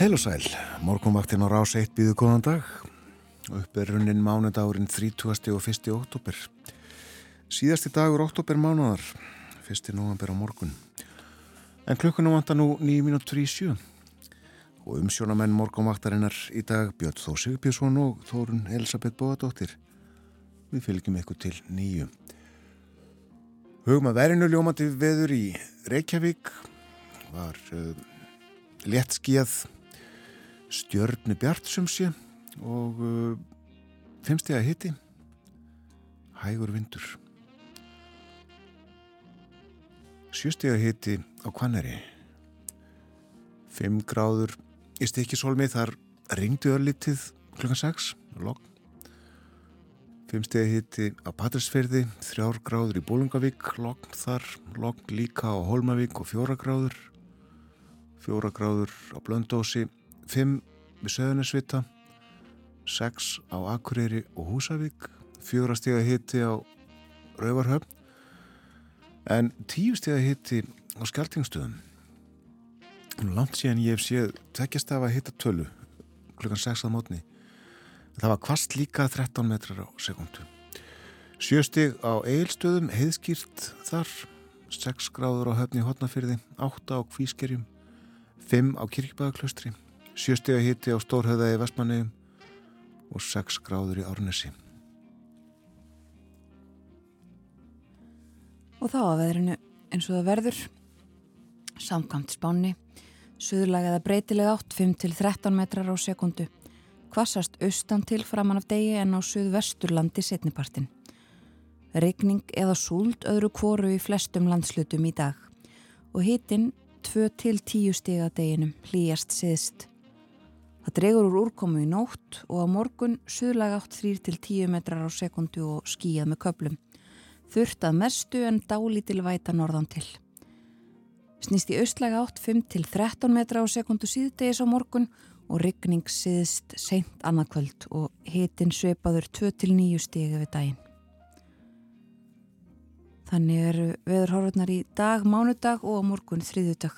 Heil 0.00 0.14
og 0.16 0.20
sæl, 0.22 0.40
morgunvaktin 0.80 1.42
á 1.44 1.48
rás 1.52 1.74
1 1.76 1.90
býðu 1.92 2.14
góðan 2.16 2.40
dag 2.40 2.64
upp 3.52 3.74
er 3.76 3.90
runnin 3.92 4.22
mánudagurinn 4.24 4.88
30. 4.88 5.26
og 5.52 5.66
1. 5.68 5.88
oktober 5.92 6.36
síðasti 7.52 7.90
dagur 7.92 8.22
oktober 8.24 8.56
mánudar 8.56 9.02
1. 9.68 9.90
november 9.92 10.30
á 10.32 10.34
morgun 10.40 10.70
en 11.84 12.00
klukkunum 12.00 12.32
vantar 12.32 12.56
nú 12.56 12.78
9 12.80 13.04
minútur 13.04 13.42
í 13.42 13.44
sjö 13.44 13.74
og 14.86 15.02
umsjónamenn 15.02 15.52
morgunvaktarinnar 15.52 16.32
í 16.56 16.62
dag 16.64 16.94
Björn 16.96 17.20
Þó 17.20 17.36
Sigbjörnsson 17.36 17.98
og 18.00 18.22
Þórun 18.30 18.62
Elisabeth 18.72 19.18
Bóðadóttir 19.20 19.74
við 20.70 20.86
fylgjum 20.86 21.18
ykkur 21.20 21.36
til 21.44 21.52
nýju 21.68 22.06
hugum 23.84 24.08
að 24.08 24.16
verinu 24.22 24.48
ljómandi 24.48 24.88
veður 25.04 25.36
í 25.36 25.44
Reykjavík 25.92 26.54
var 27.36 27.60
uh, 27.76 27.92
léttskíjað 28.88 29.52
stjörnu 30.70 31.34
bjart 31.38 31.66
sem 31.66 31.86
sé 31.90 32.10
og 32.60 33.00
uh, 33.02 33.34
fimmstega 34.26 34.60
hitti 34.64 34.92
hægur 36.40 36.72
vindur. 36.72 37.04
Sjöstega 40.30 40.78
hitti 40.78 41.18
á 41.42 41.48
Kvanneri 41.50 41.98
fimm 43.70 44.00
gráður 44.06 44.54
í 45.02 45.08
stikisólmi 45.10 45.68
þar 45.70 45.94
ringdu 46.38 46.74
örlítið 46.76 47.30
klukkan 47.58 47.78
6 47.82 48.12
logg 48.40 48.70
fimmstega 50.30 50.68
hitti 50.70 51.08
á 51.26 51.34
Patrísferði 51.34 52.04
þrjár 52.22 52.60
gráður 52.62 53.00
í 53.00 53.02
Bólungavík 53.02 53.72
logg 53.82 54.06
þar, 54.14 54.44
logg 54.78 55.10
líka 55.10 55.50
á 55.50 55.58
Holmavík 55.66 56.20
og 56.22 56.28
fjóra 56.30 56.54
gráður. 56.54 56.94
Fjóra 58.22 58.52
gráður 58.54 58.94
á 59.10 59.18
Blöndósi 59.26 59.88
5 60.30 60.60
við 61.00 61.10
Söðunisvita 61.10 61.80
6 62.86 63.30
á 63.50 63.58
Akureyri 63.74 64.20
og 64.38 64.52
Húsavík 64.52 65.08
4 65.42 65.74
stíða 65.78 66.04
hitti 66.06 66.42
á 66.46 66.54
Rauvarhöfn 67.40 67.88
en 69.26 69.50
10 69.66 69.98
stíða 69.98 70.20
hitti 70.22 70.60
á 70.94 71.02
Skeltingstöðum 71.02 71.74
langt 73.34 73.58
síðan 73.58 73.82
ég 73.82 73.98
hef 73.98 74.06
séð 74.06 74.30
tekjast 74.54 74.94
af 74.94 75.08
að 75.08 75.16
hitta 75.16 75.34
tölu 75.34 75.66
klukkan 76.38 76.62
6 76.62 76.86
að 76.86 76.94
mótni 76.94 77.20
það 78.20 78.30
var 78.36 78.42
kvast 78.46 78.78
líka 78.78 79.10
13 79.10 79.50
metrar 79.50 79.82
á 79.82 79.88
sekundu 79.98 80.46
7 81.42 81.66
stíð 81.66 81.98
á 82.06 82.22
Eilstöðum 82.22 82.94
heiðskýrt 82.94 83.70
þar 83.82 84.16
6 84.70 85.10
gráður 85.10 85.56
á 85.58 85.58
höfni 85.64 85.82
hotnafyrði 85.82 86.38
8 86.54 86.94
á 86.94 87.00
Kvískerjum 87.02 87.66
5 88.46 88.76
á 88.78 88.84
Kirkbæðaklaustri 88.86 89.74
sjöstega 90.14 90.60
hitti 90.62 90.94
á 90.94 90.98
Stórhauða 91.00 91.52
í 91.54 91.58
Vestmanni 91.60 92.00
og 93.10 93.22
6 93.22 93.60
gráður 93.66 94.02
í 94.02 94.06
Árnesi. 94.06 94.50
Og 98.80 98.88
þá 98.88 99.00
að 99.00 99.18
veðrinu 99.20 99.56
eins 99.90 100.06
og 100.08 100.16
það 100.16 100.28
verður, 100.30 100.60
samkvæmt 101.80 102.36
spánni, 102.36 102.70
suðurlega 103.40 103.92
eða 103.92 104.04
breytilega 104.04 104.54
átt 104.54 104.76
5-13 104.76 105.52
metrar 105.56 105.90
á 105.90 105.96
sekundu, 106.00 106.46
kvassast 107.10 107.58
austan 107.60 108.04
til 108.06 108.22
framann 108.24 108.60
af 108.60 108.68
degi 108.70 108.94
en 109.00 109.16
á 109.16 109.20
suðvesturlandi 109.20 110.24
setnipartin. 110.24 110.88
Regning 111.90 112.44
eða 112.54 112.76
súld 112.78 113.26
öðru 113.26 113.50
kvoru 113.50 113.90
í 113.90 113.98
flestum 113.98 114.46
landslutum 114.46 115.08
í 115.08 115.14
dag 115.16 115.34
og 116.14 116.22
hitin 116.22 116.70
2-10 117.06 117.94
stiga 117.98 118.30
deginum 118.30 118.74
hlýjast 118.90 119.34
siðst. 119.34 119.89
Það 120.80 120.94
dregur 120.96 121.28
úr 121.28 121.38
úrkomu 121.42 121.82
í 121.82 121.88
nótt 121.88 122.40
og 122.48 122.64
á 122.64 122.66
morgun 122.70 123.18
suðlega 123.28 123.80
átt 123.80 123.98
3-10 124.00 124.70
metrar 124.72 125.04
á 125.04 125.10
sekundu 125.12 125.66
og 125.76 125.88
skíjað 125.88 126.30
með 126.32 126.40
köplum. 126.46 126.78
Þurft 127.52 127.84
að 127.84 127.98
mestu 128.00 128.42
en 128.48 128.62
dálítil 128.64 129.20
væta 129.26 129.52
norðan 129.52 129.88
til. 129.90 130.06
Snýst 131.44 131.72
í 131.72 131.78
austlega 131.80 132.22
átt 132.22 132.40
5-13 132.40 133.32
metrar 133.32 133.64
á 133.64 133.68
sekundu 133.68 134.08
síðdegis 134.08 134.60
á 134.60 134.66
morgun 134.68 135.08
og 135.50 135.60
ryggning 135.64 136.06
siðst 136.08 136.76
seint 136.78 137.24
annarkvöld 137.26 137.88
og 137.90 138.10
hitin 138.24 138.72
sveipaður 138.72 139.28
2-9 139.40 140.00
stigi 140.00 140.38
við 140.38 140.50
daginn. 140.54 140.78
Þannig 143.30 143.64
eru 143.70 143.88
veðurhorfurnar 144.10 144.70
í 144.74 144.80
dag, 144.98 145.22
mánudag 145.22 145.84
og 145.86 146.00
á 146.00 146.08
morgun 146.08 146.42
þriðudag. 146.42 146.96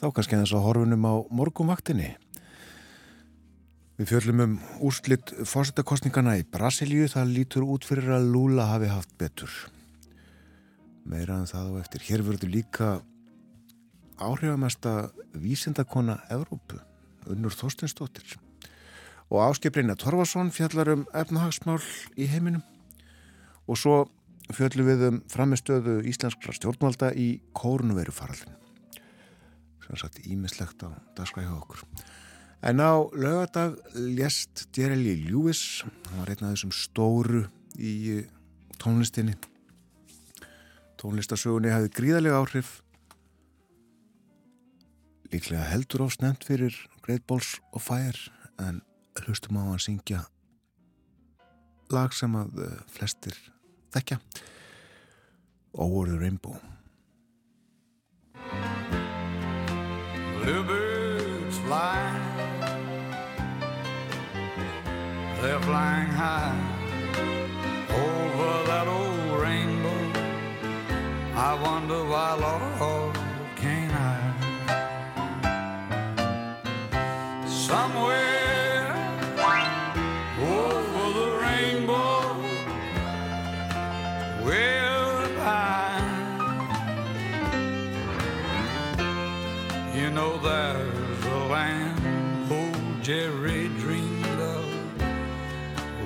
Þá 0.00 0.06
kannski 0.16 0.38
þess 0.38 0.56
að 0.56 0.62
horfunum 0.64 1.02
á 1.04 1.14
morgumvaktinni. 1.28 2.14
Við 4.00 4.08
fjöllum 4.08 4.38
um 4.40 4.52
úrslitt 4.88 5.34
fórsettakostningana 5.44 6.38
í 6.40 6.44
Brasilíu. 6.48 7.04
Það 7.12 7.34
lítur 7.34 7.66
út 7.68 7.84
fyrir 7.84 8.08
að 8.16 8.30
Lula 8.32 8.70
hafi 8.70 8.88
haft 8.88 9.12
betur. 9.20 9.52
Meira 11.04 11.36
en 11.36 11.50
það 11.50 11.74
og 11.74 11.82
eftir. 11.82 12.06
Hér 12.06 12.24
verður 12.24 12.52
líka 12.54 12.88
áhrifamesta 14.16 15.10
vísindakona 15.36 16.16
Evrópu, 16.32 16.80
Unnur 17.28 17.52
Þorstensdóttir. 17.52 18.38
Og 19.28 19.44
áskiprinna 19.50 19.98
Torfarsson 20.00 20.48
fjallar 20.48 20.94
um 20.94 21.04
efnahagsmál 21.12 21.82
í 22.16 22.30
heiminum. 22.32 22.64
Og 23.68 23.76
svo 23.76 24.00
fjöllum 24.48 24.88
við 24.88 25.06
um 25.10 25.20
framistöðu 25.28 26.00
íslenskra 26.08 26.56
stjórnvalda 26.56 27.12
í 27.12 27.34
kórnverufaraldinu 27.52 28.69
sem 29.90 29.98
sagt 29.98 30.20
ímislegt 30.22 30.84
á 30.86 30.94
dagskvæði 31.18 31.48
hjá 31.48 31.56
okkur. 31.58 31.82
En 32.62 32.78
á 32.78 32.92
lögadag 33.16 33.78
lést 33.94 34.68
Jerry 34.76 35.16
Lewis, 35.26 35.82
hann 35.82 36.20
var 36.20 36.30
einn 36.30 36.46
af 36.46 36.54
þessum 36.54 36.74
stóru 36.76 37.46
í 37.74 38.22
tónlistinni. 38.78 39.34
Tónlistasögunni 41.00 41.72
hefði 41.72 41.94
gríðarlega 41.96 42.38
áhrif, 42.38 42.74
líklega 45.32 45.66
heldur 45.72 46.04
á 46.06 46.08
snemt 46.12 46.44
fyrir 46.46 46.76
Great 47.02 47.26
Balls 47.26 47.56
of 47.72 47.88
Fire, 47.88 48.28
en 48.60 48.82
hlustum 49.24 49.58
á 49.58 49.64
að 49.72 49.86
syngja 49.88 50.26
lag 51.90 52.12
sem 52.14 52.36
að 52.38 52.60
flestir 52.92 53.34
þekkja, 53.90 54.20
Over 55.72 56.10
the 56.10 56.18
Rainbow. 56.18 56.58
Bluebirds 60.42 61.58
fly, 61.58 62.00
they're 65.42 65.60
flying 65.60 66.08
high 66.08 66.56
over 67.90 68.52
that 68.70 68.88
old 68.88 69.40
rainbow. 69.42 70.00
I 71.34 71.54
wonder 71.62 72.04
why, 72.04 72.32
Lord, 72.34 72.69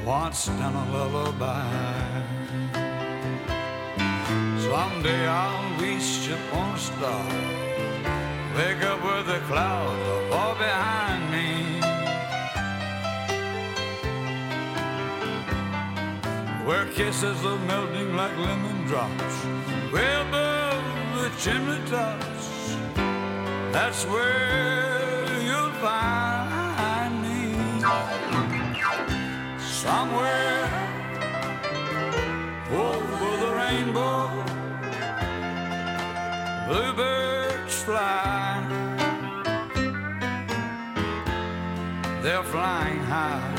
once 0.05 0.49
in 0.49 0.61
a 0.61 0.85
lullaby. 0.93 1.65
Someday 4.59 5.27
I'll 5.27 5.81
reach 5.81 6.29
upon 6.29 6.75
a 6.75 6.79
star, 6.79 7.27
wake 8.57 8.83
up 8.85 9.03
with 9.03 9.27
the 9.27 9.41
clouds 9.47 10.33
all 10.33 10.55
behind 10.57 11.23
me. 11.33 11.81
Where 16.67 16.87
kisses 16.87 17.45
are 17.45 17.59
melting 17.67 18.15
like 18.15 18.37
lemon 18.37 18.87
drops, 18.87 19.37
way 19.93 20.15
above 20.21 20.85
the 21.23 21.31
chimney 21.39 21.81
tops. 21.89 22.77
That's 23.73 24.05
where 24.05 25.41
you'll 25.43 25.73
find 25.81 26.24
Somewhere 29.85 30.65
over 32.73 33.31
the 33.45 33.53
rainbow, 33.55 34.31
bluebirds 36.67 37.83
fly. 37.83 38.65
They're 42.23 42.43
flying 42.45 43.01
high 43.01 43.55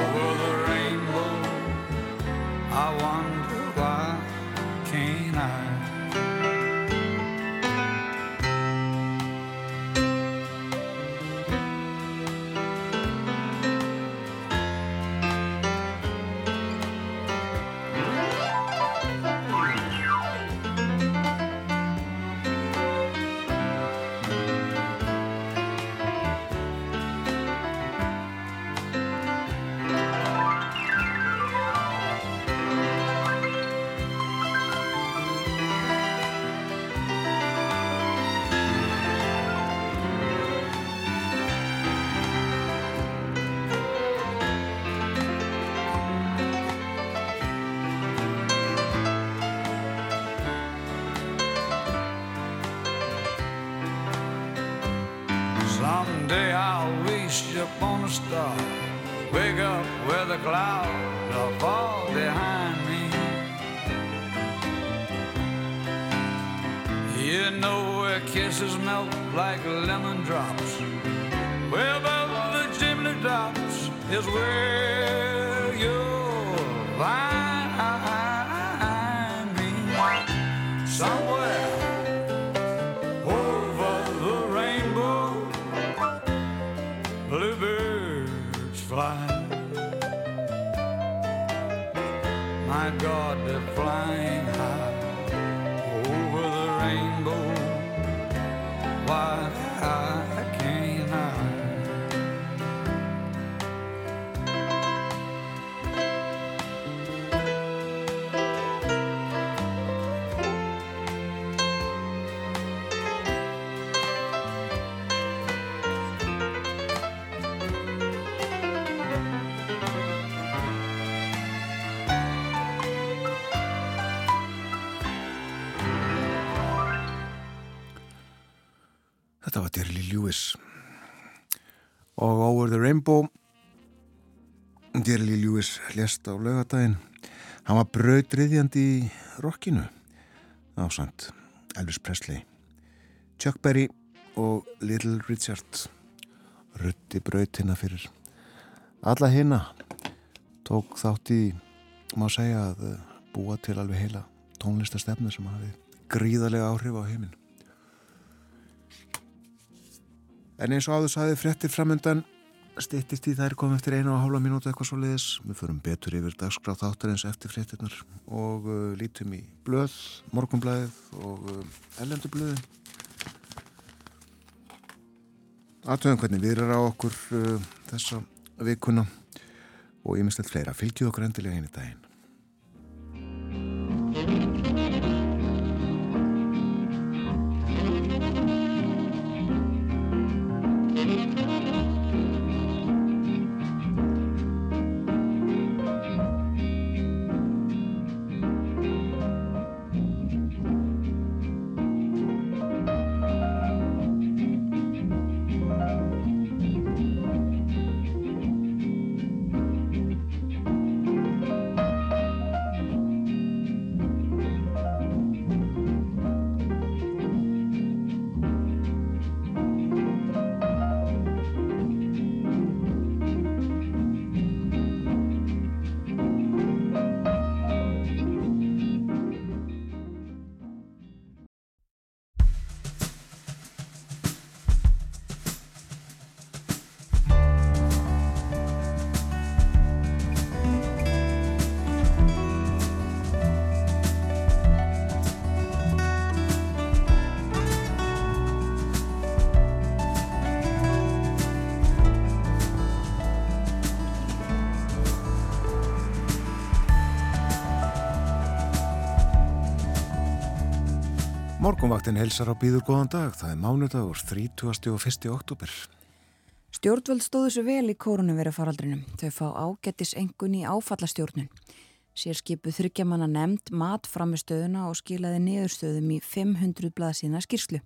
over 0.00 0.28
the 0.42 0.54
rainbow. 0.66 1.34
I 2.72 2.86
wonder 3.00 3.35
like 69.56 69.86
lemon 69.86 70.22
drops. 70.22 70.80
Way 71.72 71.88
above 71.96 72.52
the 72.52 72.78
chimney 72.78 73.14
tops 73.22 73.90
is 74.10 74.26
where 74.26 75.74
you'll 75.74 76.98
find 76.98 77.35
Over 132.66 132.74
the 132.74 132.82
Rainbow. 132.82 133.28
Dearly 134.92 135.36
Lewis 135.42 135.80
lést 135.94 136.26
á 136.26 136.34
laugadaginn 136.34 136.96
hann 137.62 137.78
var 137.78 137.86
brautriðjandi 137.94 138.82
í 138.82 139.04
rockinu 139.38 139.84
ásand 140.74 141.28
Elvis 141.78 142.00
Presley 142.02 142.42
Chuck 143.38 143.62
Berry 143.62 143.86
og 144.34 144.66
Little 144.82 145.20
Richard. 145.28 145.86
Rutti 146.82 147.22
brautina 147.22 147.78
fyrir 147.78 148.10
alla 149.06 149.30
hina. 149.30 149.62
Tók 150.66 150.98
þátt 150.98 151.30
í 151.38 151.40
má 152.18 152.26
segja 152.26 152.72
að 152.72 152.86
eh, 152.90 153.00
búa 153.30 153.62
til 153.62 153.78
alveg 153.78 154.08
heila 154.08 154.26
tónlistastefnu 154.58 155.30
sem 155.30 155.46
hafi 155.54 155.70
gríðarlega 156.10 156.74
áhrif 156.74 156.98
á 156.98 157.02
heiminn. 157.06 157.36
En 160.58 160.72
eins 160.72 160.88
og 160.90 160.98
áður 160.98 161.20
saði 161.20 161.44
fréttir 161.46 161.70
framöndan 161.70 162.26
stýttist 162.82 163.26
í 163.30 163.34
þær 163.36 163.56
komið 163.58 163.78
eftir 163.78 163.96
einu 163.98 164.12
og 164.12 164.22
hálfa 164.22 164.40
mínúti 164.42 164.70
eitthvað 164.70 164.90
svo 164.90 164.98
leiðis. 165.00 165.26
Við 165.46 165.58
förum 165.60 165.82
betur 165.84 166.16
yfir 166.18 166.36
dagskráð 166.40 166.82
þáttarins 166.82 167.24
eftir 167.28 167.52
fréttirnar 167.52 167.98
og 168.26 168.68
uh, 168.68 168.78
lítum 169.00 169.34
í 169.36 169.42
blöð, 169.66 169.94
morgunblæðið 170.36 170.98
og 171.22 171.50
uh, 171.52 171.78
ellendublöðin. 172.04 172.64
Aðtöðum 175.86 176.22
hvernig 176.22 176.42
við 176.42 176.56
erum 176.56 176.74
á 176.76 176.80
okkur 176.82 177.20
uh, 177.38 177.70
þessa 177.92 178.20
vikuna 178.66 179.06
og 180.06 180.18
ég 180.18 180.26
minnst 180.26 180.42
eitthvað 180.42 180.58
fleira. 180.58 180.76
Fylgjið 180.76 181.12
okkur 181.12 181.28
endilega 181.28 181.60
einu 181.60 181.72
daginn. 181.72 182.05
Morgunvaktin 261.86 262.16
helsar 262.18 262.48
á 262.50 262.54
býður 262.58 262.82
góðan 262.82 263.08
dag. 263.12 263.34
Það 263.38 263.50
er 263.52 263.58
mánudagur 263.62 264.18
30. 264.18 264.90
og 264.90 265.04
1. 265.06 265.26
oktober. 265.30 265.70
Stjórnvöld 266.74 267.22
stóðu 267.22 267.52
svo 267.54 267.62
vel 267.62 267.92
í 267.92 267.94
kórunuvera 267.94 268.50
faraldrinum. 268.50 269.04
Þau 269.20 269.30
fá 269.30 269.46
ágættis 269.54 270.16
engun 270.18 270.56
í 270.58 270.64
áfallastjórnun. 270.66 271.46
Sér 272.10 272.40
skipu 272.40 272.72
þryggjamanna 272.74 273.28
nefnd 273.30 273.70
mat 273.70 274.10
framistöðuna 274.10 274.88
og 274.88 274.98
skilaði 274.98 275.44
niðurstöðum 275.44 276.10
í 276.16 276.18
500 276.26 276.90
blaðsína 276.90 277.44
skýrslu. 277.46 277.78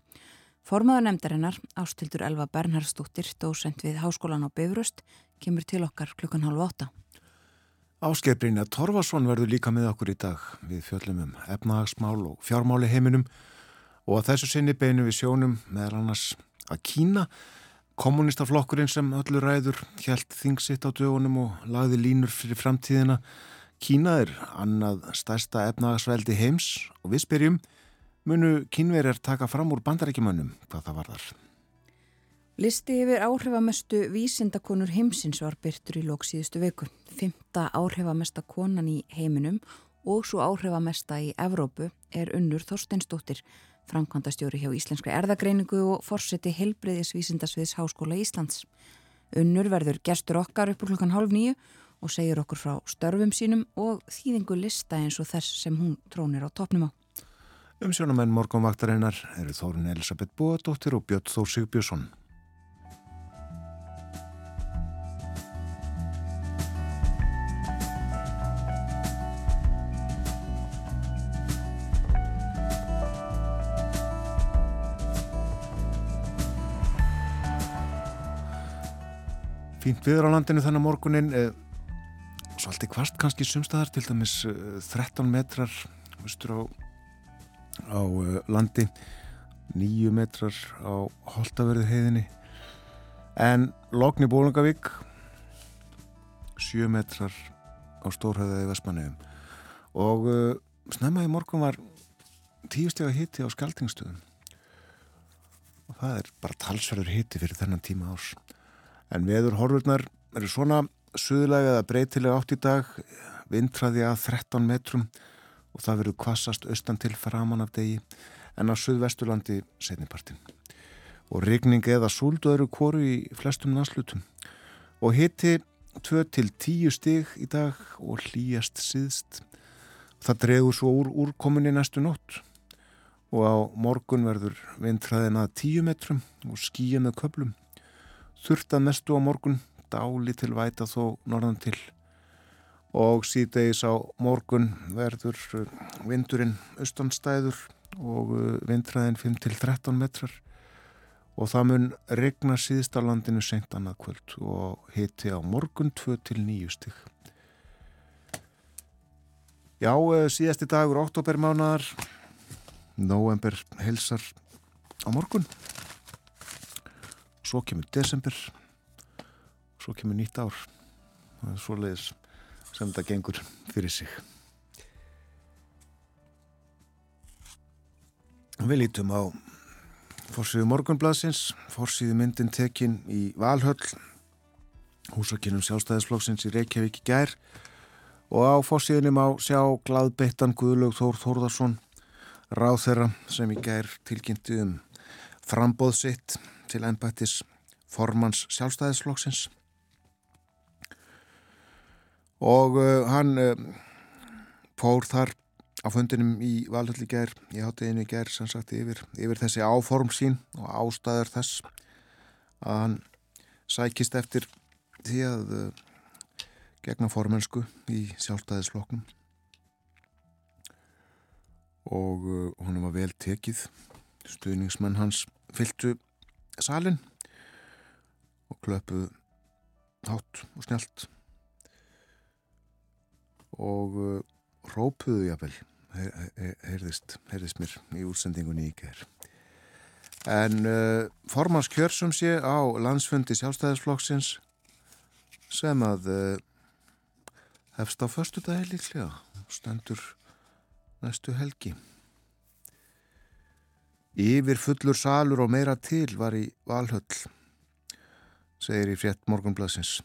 Formaður 0.64 1.10
nefndarinnar, 1.10 1.60
Ástildur 1.76 2.24
Elva 2.24 2.48
Bernhardsdóttir, 2.48 3.28
dósent 3.36 3.84
við 3.84 4.00
Háskólan 4.00 4.48
á 4.48 4.50
Bifröst, 4.56 5.04
kemur 5.44 5.68
til 5.68 5.84
okkar 5.84 6.16
klukkan 6.16 6.48
halv 6.48 6.70
åtta. 6.70 6.88
Áskeið 8.00 8.40
Brynja 8.40 8.64
Torfarsson 8.64 9.28
verður 9.28 9.52
líka 9.58 9.68
með 9.68 9.92
okkur 9.92 10.16
í 10.16 10.18
dag 10.24 10.50
við 10.64 10.86
fjöllum 10.88 11.24
um 11.28 11.40
efnahagsmál 11.52 12.16
og 12.32 12.40
fjármáli 12.40 12.88
heiminum 12.88 13.28
og 14.06 14.20
að 14.20 14.30
þessu 14.32 14.50
sinni 14.50 14.74
beinum 14.76 15.08
við 15.08 15.20
sjónum 15.20 15.58
meðal 15.68 16.00
annars 16.00 16.30
að 16.70 16.82
Kína, 16.86 17.26
kommunistaflokkurinn 18.00 18.88
sem 18.88 19.10
öllu 19.12 19.42
ræður, 19.42 19.80
hjælt 20.00 20.32
þingsitt 20.32 20.86
á 20.86 20.90
dögunum 20.94 21.36
og 21.44 21.66
lagði 21.68 22.00
línur 22.00 22.32
fyrir 22.32 22.58
framtíðina. 22.58 23.18
Kína 23.80 24.20
er 24.24 24.32
annað 24.60 25.04
stærsta 25.16 25.66
efnahagsveldi 25.68 26.36
heims 26.38 26.72
og 27.02 27.12
við 27.14 27.24
spyrjum, 27.26 27.60
munu 28.28 28.64
kínverjar 28.72 29.20
taka 29.20 29.48
fram 29.48 29.72
úr 29.74 29.82
bandarækjumönnum 29.84 30.52
hvað 30.68 30.88
það 30.88 30.98
varðar. 31.00 31.30
Listi 32.60 32.98
yfir 33.00 33.22
áhrifamestu 33.24 34.02
vísindakonur 34.12 34.90
heimsins 34.92 35.40
var 35.40 35.54
byrtur 35.64 35.96
í 35.96 36.04
lóksíðustu 36.04 36.60
viku. 36.60 36.88
Fymta 37.08 37.70
áhrifamesta 37.72 38.44
konan 38.44 38.90
í 38.92 38.98
heiminum 39.16 39.62
og 40.04 40.26
svo 40.28 40.42
áhrifamesta 40.44 41.16
í 41.24 41.30
Evrópu 41.40 41.88
er 42.12 42.32
unnur 42.36 42.60
Þorsteinsdóttir, 42.68 43.40
framkvæmdastjóri 43.90 44.62
hjá 44.62 44.70
Íslenskri 44.76 45.12
erðagreiningu 45.12 45.82
og 45.96 46.04
forseti 46.06 46.52
helbriðisvísindasviðs 46.54 47.76
Háskóla 47.78 48.18
Íslands. 48.18 48.64
Unnur 49.36 49.68
verður 49.70 50.00
gestur 50.06 50.40
okkar 50.40 50.72
upp 50.72 50.82
úr 50.82 50.94
klukkan 50.94 51.14
hálf 51.14 51.34
nýju 51.34 51.56
og 52.00 52.12
segir 52.14 52.40
okkur 52.40 52.58
frá 52.58 52.74
störfum 52.88 53.32
sínum 53.34 53.66
og 53.78 54.00
þýðingu 54.10 54.56
lista 54.58 54.98
eins 54.98 55.20
og 55.20 55.28
þess 55.30 55.62
sem 55.64 55.76
hún 55.76 55.98
trónir 56.10 56.46
á 56.46 56.50
topnum 56.50 56.88
á. 56.88 56.90
Umsjónamenn 57.80 58.32
morgunvaktarinnar 58.32 59.16
eru 59.40 59.54
Þórun 59.56 59.88
Elisabeth 59.88 60.34
Bóadóttir 60.36 60.96
og 60.96 61.06
Björn 61.08 61.28
Þór 61.28 61.48
Sigbjörnsson. 61.48 62.08
Fínt 79.90 80.06
viður 80.06 80.28
á 80.30 80.34
landinu 80.36 80.62
þannig 80.62 80.82
morgunin 80.84 81.28
eh, 81.34 81.48
svolítið 82.60 82.90
kvast 82.92 83.16
kannski 83.18 83.42
sumstaðar 83.48 83.88
til 83.90 84.04
dæmis 84.06 84.44
13 84.46 85.24
eh, 85.24 85.26
metrar 85.26 85.72
vistur, 86.22 86.52
á, 86.54 86.60
á 87.90 87.98
eh, 87.98 88.36
landi 88.46 88.84
9 89.74 90.12
metrar 90.14 90.54
á 90.86 91.10
Holtaverði 91.34 91.88
heiðinni. 91.88 92.22
En 93.34 93.72
Logni 93.90 94.28
Bólungavík 94.30 94.92
7 96.60 96.86
metrar 96.92 97.34
á 97.34 98.06
Stórhauðaði 98.14 98.70
Vestmanniðum 98.70 99.18
og 99.98 100.28
uh, 100.30 100.54
snemma 100.94 101.24
í 101.26 101.30
morgun 101.30 101.64
var 101.64 101.80
tíustega 102.70 103.10
hitti 103.10 103.42
á 103.42 103.50
Skaltingstöðum 103.50 104.22
og 105.90 105.98
það 105.98 106.16
er 106.20 106.32
bara 106.38 106.60
talsverður 106.62 107.10
hitti 107.10 107.42
fyrir 107.42 107.58
þennan 107.58 107.82
tíma 107.82 108.12
árs 108.14 108.36
en 109.10 109.26
veður 109.26 109.58
horfurnar 109.58 110.06
eru 110.36 110.48
svona 110.50 110.84
suðlega 111.18 111.76
eða 111.76 111.86
breytilega 111.88 112.38
átt 112.38 112.54
í 112.54 112.60
dag. 112.60 112.86
Vintraði 113.50 114.04
að 114.06 114.20
13 114.30 114.66
metrum 114.66 115.08
og 115.74 115.82
það 115.82 116.02
verður 116.02 116.18
kvassast 116.24 116.66
austan 116.70 117.00
til 117.02 117.12
framan 117.18 117.64
af 117.64 117.72
degi 117.74 117.98
en 118.58 118.70
á 118.70 118.74
suðvesturlandi 118.78 119.60
setnipartin 119.82 120.38
og 121.30 121.44
rigning 121.46 121.86
eða 121.86 122.10
súldu 122.10 122.50
eru 122.54 122.66
kóru 122.66 123.02
í 123.02 123.14
flestum 123.38 123.74
nánslutum 123.74 124.22
og 125.00 125.14
hitti 125.14 125.58
2 126.06 126.24
til 126.34 126.50
10 126.50 126.94
stig 126.94 127.30
í 127.38 127.46
dag 127.50 127.78
og 127.98 128.22
hlýjast 128.22 128.78
síðst 128.82 129.42
það 130.20 130.40
dregur 130.44 130.76
svo 130.76 130.92
úr 131.00 131.10
úrkominni 131.10 131.72
næstu 131.74 132.02
nótt. 132.04 132.42
Og 133.30 133.46
á 133.46 133.56
morgun 133.78 134.26
verður 134.26 134.56
vindræðin 134.82 135.38
að 135.38 135.52
10 135.62 135.86
metrum 135.86 136.22
og 136.50 136.58
skýja 136.58 137.00
með 137.02 137.16
köplum 137.22 137.52
þurftað 138.44 138.84
mestu 138.86 139.16
á 139.16 139.20
morgun, 139.20 139.58
dáli 139.92 140.34
til 140.36 140.54
væta 140.56 140.86
þó 140.88 141.16
norðan 141.28 141.58
til. 141.60 141.76
Og 142.96 143.26
síðdegis 143.28 143.84
á 143.86 143.94
morgun 144.18 144.72
verður 144.96 145.38
uh, 145.54 145.66
vindurinn 146.08 146.56
austanstæður 146.80 147.58
og 147.98 148.32
uh, 148.34 148.56
vindræðin 148.66 149.18
5-13 149.20 149.94
metrar. 149.94 150.32
Og 151.38 151.48
það 151.52 151.68
mun 151.68 151.86
regna 152.18 152.56
síðst 152.58 152.98
á 152.98 153.00
landinu 153.04 153.42
senkt 153.44 153.76
annað 153.78 154.00
kvöld 154.02 154.34
og 154.42 154.90
hiti 154.96 155.30
á 155.30 155.38
morgun 155.38 155.92
2-9 155.94 156.74
stygg. 156.74 156.96
Já, 159.80 159.94
uh, 159.94 160.26
síðasti 160.26 160.66
dagur, 160.68 160.98
oktobermánaðar, 161.06 161.86
november 162.98 163.54
helsar 163.80 164.24
á 165.06 165.08
morgun 165.14 165.46
svo 167.50 167.64
kemur 167.66 167.88
desember 167.90 168.36
svo 169.80 169.94
kemur 169.96 170.18
nýtt 170.18 170.38
ár. 170.40 170.54
Það 171.40 171.54
er 171.54 171.62
svo 171.64 171.76
leiðis 171.78 172.10
sem 172.76 172.90
þetta 172.90 173.06
gengur 173.08 173.40
fyrir 173.72 173.92
sig. 173.92 174.10
Við 178.60 178.82
lítum 178.82 179.12
á 179.16 179.32
fórsíðu 180.34 180.68
morgunbladsins 180.68 181.54
fórsíðu 181.72 182.18
myndin 182.18 182.52
tekin 182.52 183.00
í 183.08 183.30
Valhöll 183.40 183.88
húsakinnum 185.16 185.64
sjálfstæðisflokksins 185.64 186.44
í 186.46 186.52
Reykjavík 186.54 187.00
í 187.00 187.06
gær. 187.08 187.32
Og 188.30 188.44
á 188.46 188.56
fórsíðunum 188.62 189.18
á 189.18 189.28
sjá 189.42 189.58
gladbeittan 189.88 190.54
Guðlaug 190.54 190.94
Þór 190.94 191.18
Þórðarsson 191.24 191.80
ráð 192.54 192.78
þeirra 192.84 193.08
sem 193.32 193.50
í 193.50 193.58
gær 193.64 193.88
tilkynnti 194.06 194.60
um 194.60 194.76
frambóð 195.40 195.96
sitt 196.04 196.36
til 196.70 196.86
ennbættis 196.86 197.40
formans 197.90 198.46
sjálfstæðisflokksins. 198.54 199.48
Og 202.40 202.78
uh, 202.80 203.04
hann 203.10 203.36
uh, 203.38 203.52
fór 204.80 205.04
þar 205.04 205.34
á 205.84 205.88
fundinum 205.92 206.38
í 206.44 206.66
valhalli 206.72 207.08
ger, 207.08 207.32
í 207.52 207.60
háteginu 207.64 208.06
ger 208.08 208.30
sem 208.32 208.48
sagt 208.48 208.72
yfir, 208.76 209.02
yfir 209.18 209.40
þessi 209.40 209.64
áform 209.64 210.12
sín 210.14 210.38
og 210.56 210.68
ástæður 210.68 211.32
þess 211.34 211.60
að 212.60 212.80
hann 212.84 212.96
sækist 213.70 214.16
eftir 214.16 214.46
því 215.04 215.22
að 215.28 215.54
uh, 215.58 216.44
gegna 216.84 217.10
formensku 217.12 217.64
í 217.92 218.06
sjálfstæðisflokknum. 218.16 219.02
Og 221.90 222.24
honum 222.62 222.84
var 222.86 222.92
vel 222.94 223.10
tekið. 223.18 223.64
Stuðningsmenn 224.28 224.98
hans 225.00 225.24
fylgtu 225.56 225.96
salin 226.64 226.98
og 228.50 228.58
klöpuð 228.64 229.08
hátt 230.08 230.44
og 230.56 230.64
snjált 230.64 231.08
og 233.60 233.96
uh, 234.00 234.20
rópuðu 234.76 235.26
jáfnvel 235.28 235.56
heyrðist, 235.90 237.18
heyrðist 237.32 237.58
mér 237.60 237.72
í 237.98 238.04
útsendingunni 238.06 238.68
í 238.70 238.76
ger 238.78 239.02
en 240.30 240.62
uh, 240.68 241.08
formans 241.28 241.68
kjörsum 241.72 242.12
sé 242.14 242.36
á 242.38 242.58
landsfundi 242.78 243.36
sjálfstæðisflokksins 243.38 244.36
sem 245.50 245.82
að 245.84 246.08
uh, 246.12 247.36
hefst 247.80 248.04
á 248.04 248.06
förstu 248.08 248.44
dagi 248.44 248.70
líklega 248.70 249.10
stendur 249.50 250.00
næstu 251.02 251.34
helgi 251.34 251.74
Yfir 254.18 254.58
fullur 254.58 254.98
salur 254.98 255.44
og 255.44 255.50
meira 255.50 255.76
til 255.76 256.16
var 256.18 256.34
í 256.34 256.48
Valhöll, 256.66 257.26
segir 258.58 258.90
í 258.90 258.98
frétt 258.98 259.22
morgunblasins. 259.30 260.00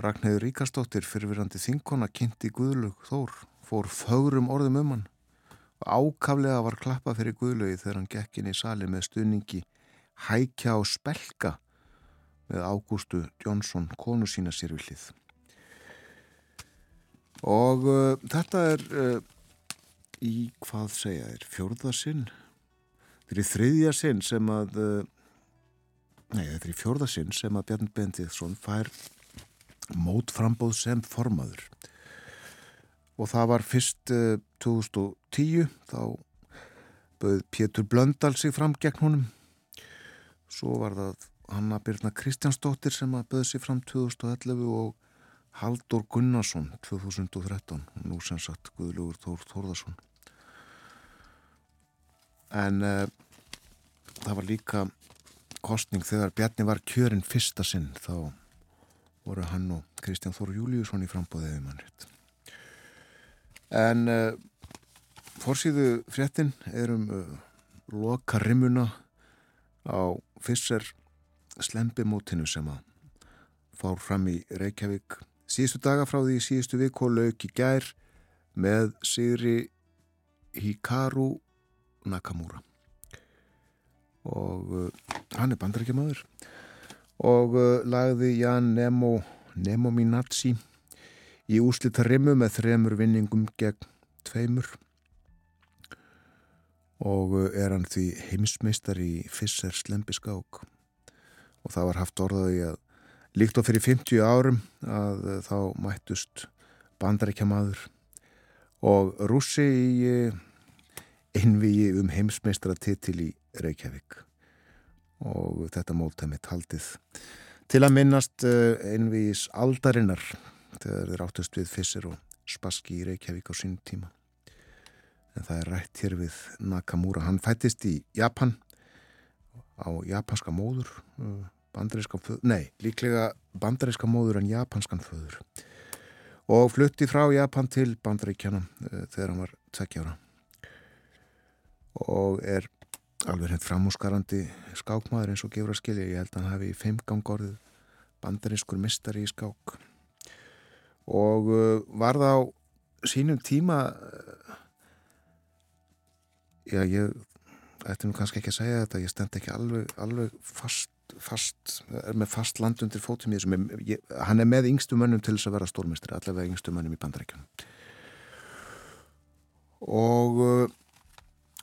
Ragnhildur 0.00 0.46
Ríkastóttir 0.46 1.04
fyrirverandi 1.04 1.60
þinkona 1.60 2.08
kynnti 2.08 2.48
Guðlug 2.48 2.96
Þór, 3.10 3.32
fór 3.60 3.90
fögrum 3.92 4.48
orðum 4.48 4.80
um 4.80 4.94
hann 4.94 5.08
ákaflega 5.86 6.60
var 6.62 6.76
klappa 6.76 7.14
fyrir 7.16 7.36
Guðlugi 7.36 7.78
þegar 7.80 7.98
hann 8.00 8.10
gekk 8.12 8.40
inn 8.40 8.50
í 8.50 8.56
sali 8.56 8.88
með 8.90 9.06
stuðningi 9.08 9.62
Hækja 10.28 10.76
og 10.76 10.86
Spelka 10.88 11.56
með 12.50 12.66
Ágústu 12.66 13.22
Jónsson, 13.44 13.88
konu 13.96 14.26
sína 14.28 14.52
sér 14.52 14.74
við 14.74 14.88
hlið. 14.88 15.04
Og 17.48 17.86
uh, 17.88 18.16
þetta 18.28 18.64
er 18.74 18.82
uh, 18.90 19.20
í 20.20 20.50
hvað 20.60 20.90
segja 20.92 21.30
er 21.30 21.46
fjórðasinn 21.48 22.26
Þetta 23.30 23.44
er 23.44 23.46
þriðja 23.46 23.90
sinn 23.94 24.20
sem 24.26 24.48
að, 24.50 24.72
eh, 24.82 25.04
nei 26.34 26.46
þetta 26.48 26.66
er 26.66 26.72
í 26.72 26.80
fjórða 26.80 27.06
sinn 27.06 27.30
sem 27.30 27.54
að 27.54 27.66
Bjarn 27.68 27.90
Bendithsson 27.94 28.56
fær 28.58 28.90
mótframbóð 29.94 30.74
sem 30.74 31.02
formaður. 31.06 31.62
Og 33.22 33.30
það 33.30 33.46
var 33.52 33.62
fyrst 33.62 34.10
uh, 34.10 34.34
eh, 34.34 34.42
2010, 34.58 35.70
þá 35.86 36.18
bauð 37.22 37.46
Pétur 37.54 37.86
Blöndal 37.86 38.34
sig 38.34 38.50
fram 38.56 38.74
gegn 38.74 38.98
honum. 38.98 39.24
Svo 40.50 40.80
var 40.82 40.98
það 40.98 41.30
Hanna 41.54 41.78
Birna 41.78 42.10
Kristjánsdóttir 42.10 42.98
sem 42.98 43.14
að 43.14 43.28
bauð 43.30 43.46
sig 43.46 43.62
fram 43.62 43.78
2011 43.86 44.66
og 44.74 44.96
Haldur 45.62 46.02
Gunnarsson 46.10 46.72
2013 46.82 47.78
og 47.78 48.06
nú 48.10 48.18
sem 48.18 48.42
sagt 48.42 48.74
Guðlugur 48.74 49.22
Þór 49.22 49.46
Þórðarsson 49.54 50.09
en 52.50 52.82
uh, 52.82 53.06
það 54.24 54.36
var 54.36 54.48
líka 54.48 54.84
kostning 55.64 56.04
þegar 56.06 56.32
Bjarni 56.34 56.66
var 56.66 56.82
kjörinn 56.88 57.24
fyrsta 57.26 57.64
sinn 57.66 57.90
þá 58.00 58.32
voru 59.26 59.44
hann 59.52 59.68
og 59.76 60.00
Kristján 60.00 60.34
Þóru 60.34 60.56
Júliusson 60.56 61.04
í 61.04 61.10
frambóðiði 61.10 61.60
mannrétt 61.64 62.06
en 63.70 64.08
uh, 64.10 64.32
fórsýðu 65.40 66.02
fréttin 66.10 66.52
er 66.72 66.92
um 66.94 67.06
uh, 67.14 67.24
loka 67.92 68.40
rimuna 68.42 68.88
á 69.86 70.16
fyrser 70.42 70.84
slembimótinu 71.60 72.46
sem 72.48 72.68
að 72.70 72.80
fár 73.80 74.00
fram 74.02 74.26
í 74.28 74.40
Reykjavík 74.50 75.20
síðustu 75.50 75.80
daga 75.84 76.06
frá 76.08 76.20
því 76.22 76.40
síðustu 76.44 76.80
vik 76.80 77.00
og 77.04 77.14
lauk 77.16 77.46
í 77.46 77.52
gær 77.56 77.86
með 78.60 78.92
Sigri 79.06 79.70
Hikaru 80.56 81.38
Nakamura. 82.08 82.60
Og 84.28 84.72
uh, 84.72 85.14
hann 85.36 85.52
er 85.52 85.60
bandarækjamaður 85.60 86.24
og 87.20 87.54
uh, 87.56 87.80
lagði 87.88 88.34
Jan 88.40 88.74
Nemo 88.76 89.18
Nemo 89.56 89.92
Minazzi 89.92 90.54
í 91.50 91.60
úslita 91.60 92.04
rimmu 92.06 92.36
með 92.38 92.60
þremur 92.60 92.96
vinningum 93.00 93.46
gegn 93.60 93.88
tveimur. 94.28 94.68
Og 97.00 97.36
uh, 97.36 97.48
er 97.56 97.72
hann 97.74 97.88
því 97.88 98.10
heimsmeistar 98.28 99.00
í 99.00 99.24
Fisser 99.32 99.74
Slembiskák. 99.76 100.62
Og 101.64 101.72
það 101.72 101.90
var 101.90 102.00
haft 102.00 102.24
orðaði 102.24 102.62
að 102.70 102.78
líkt 103.40 103.60
á 103.60 103.62
fyrir 103.64 103.84
50 103.84 104.20
árum 104.24 104.60
að 104.82 105.26
þá 105.46 105.56
mættust 105.80 106.46
bandarækjamaður 107.00 107.86
og 108.80 109.12
rússi 109.28 109.64
í 109.64 110.14
einvigi 111.36 111.90
um 112.00 112.10
heimsmeistra 112.12 112.74
titil 112.78 113.20
í 113.22 113.28
Reykjavík. 113.60 114.18
Og 115.26 115.68
þetta 115.74 115.96
mótæmi 115.96 116.40
taldið 116.42 116.86
til 117.70 117.82
að 117.84 117.94
minnast 117.94 118.44
einvís 118.44 119.44
aldarinnar 119.52 120.22
þegar 120.80 121.12
þeir 121.12 121.24
áttust 121.26 121.58
við 121.60 121.68
Fissir 121.70 122.08
og 122.10 122.16
Spassky 122.48 123.02
í 123.02 123.06
Reykjavík 123.10 123.52
á 123.52 123.54
sín 123.54 123.76
tíma. 123.86 124.10
En 125.38 125.46
það 125.46 125.60
er 125.60 125.70
rætt 125.74 126.02
hér 126.02 126.16
við 126.18 126.38
Nakamura. 126.58 127.22
Hann 127.28 127.38
fættist 127.42 127.84
í 127.86 128.00
Japan 128.16 128.56
á 129.78 129.88
japanska 130.08 130.52
móður 130.52 130.90
bandaríska 131.74 132.18
föður, 132.18 132.40
nei, 132.42 132.70
líklega 132.82 133.30
bandaríska 133.54 134.08
móður 134.10 134.40
en 134.40 134.48
japanskan 134.50 135.02
föður. 135.04 135.38
Og 136.50 136.66
flutti 136.74 137.06
frá 137.06 137.28
Japan 137.30 137.70
til 137.70 137.94
bandaríkjana 138.02 138.64
þegar 139.12 139.28
hann 139.30 139.44
var 139.44 139.54
tvekkjára 139.76 140.16
og 141.98 142.40
er 142.46 142.68
alveg 143.28 143.54
hendt 143.54 143.66
framúsgarandi 143.66 144.44
skákmaður 144.78 145.34
eins 145.34 145.44
og 145.44 145.52
gefur 145.54 145.74
að 145.74 145.80
skilja. 145.82 146.08
Ég 146.08 146.22
held 146.22 146.32
að 146.34 146.40
hann 146.40 146.54
hafi 146.54 146.70
í 146.70 146.76
feimgang 146.76 147.34
orðið 147.34 147.56
bandarískur 148.20 148.80
mistari 148.80 149.24
í 149.24 149.30
skák. 149.30 149.76
Og 151.10 151.50
uh, 151.50 151.82
var 152.00 152.20
það 152.20 152.36
á 152.36 152.40
sínum 153.10 153.40
tíma 153.42 153.82
uh, 153.90 154.40
já 156.70 156.84
ég 156.84 157.12
ætti 157.88 158.08
nú 158.08 158.14
kannski 158.16 158.40
ekki 158.40 158.52
að 158.52 158.58
segja 158.60 158.80
þetta 158.84 159.02
ég 159.02 159.12
stend 159.12 159.36
ekki 159.38 159.52
alveg, 159.54 159.92
alveg 160.00 160.34
fast, 160.44 160.90
fast 161.18 161.80
er 162.04 162.18
með 162.18 162.32
fast 162.34 162.60
land 162.60 162.82
undir 162.84 163.02
fótum 163.02 163.34
þessum 163.34 163.70
ég, 163.86 164.02
hann 164.26 164.42
er 164.42 164.48
með 164.48 164.68
yngstu 164.70 164.98
mönnum 165.00 165.22
til 165.24 165.36
þess 165.36 165.48
að 165.48 165.56
vera 165.56 165.70
stórmestri 165.70 166.16
allavega 166.16 166.52
yngstu 166.52 166.74
mönnum 166.76 166.96
í 166.96 167.00
bandaríkjum 167.00 167.46
og 169.88 170.42
uh, 170.44 170.66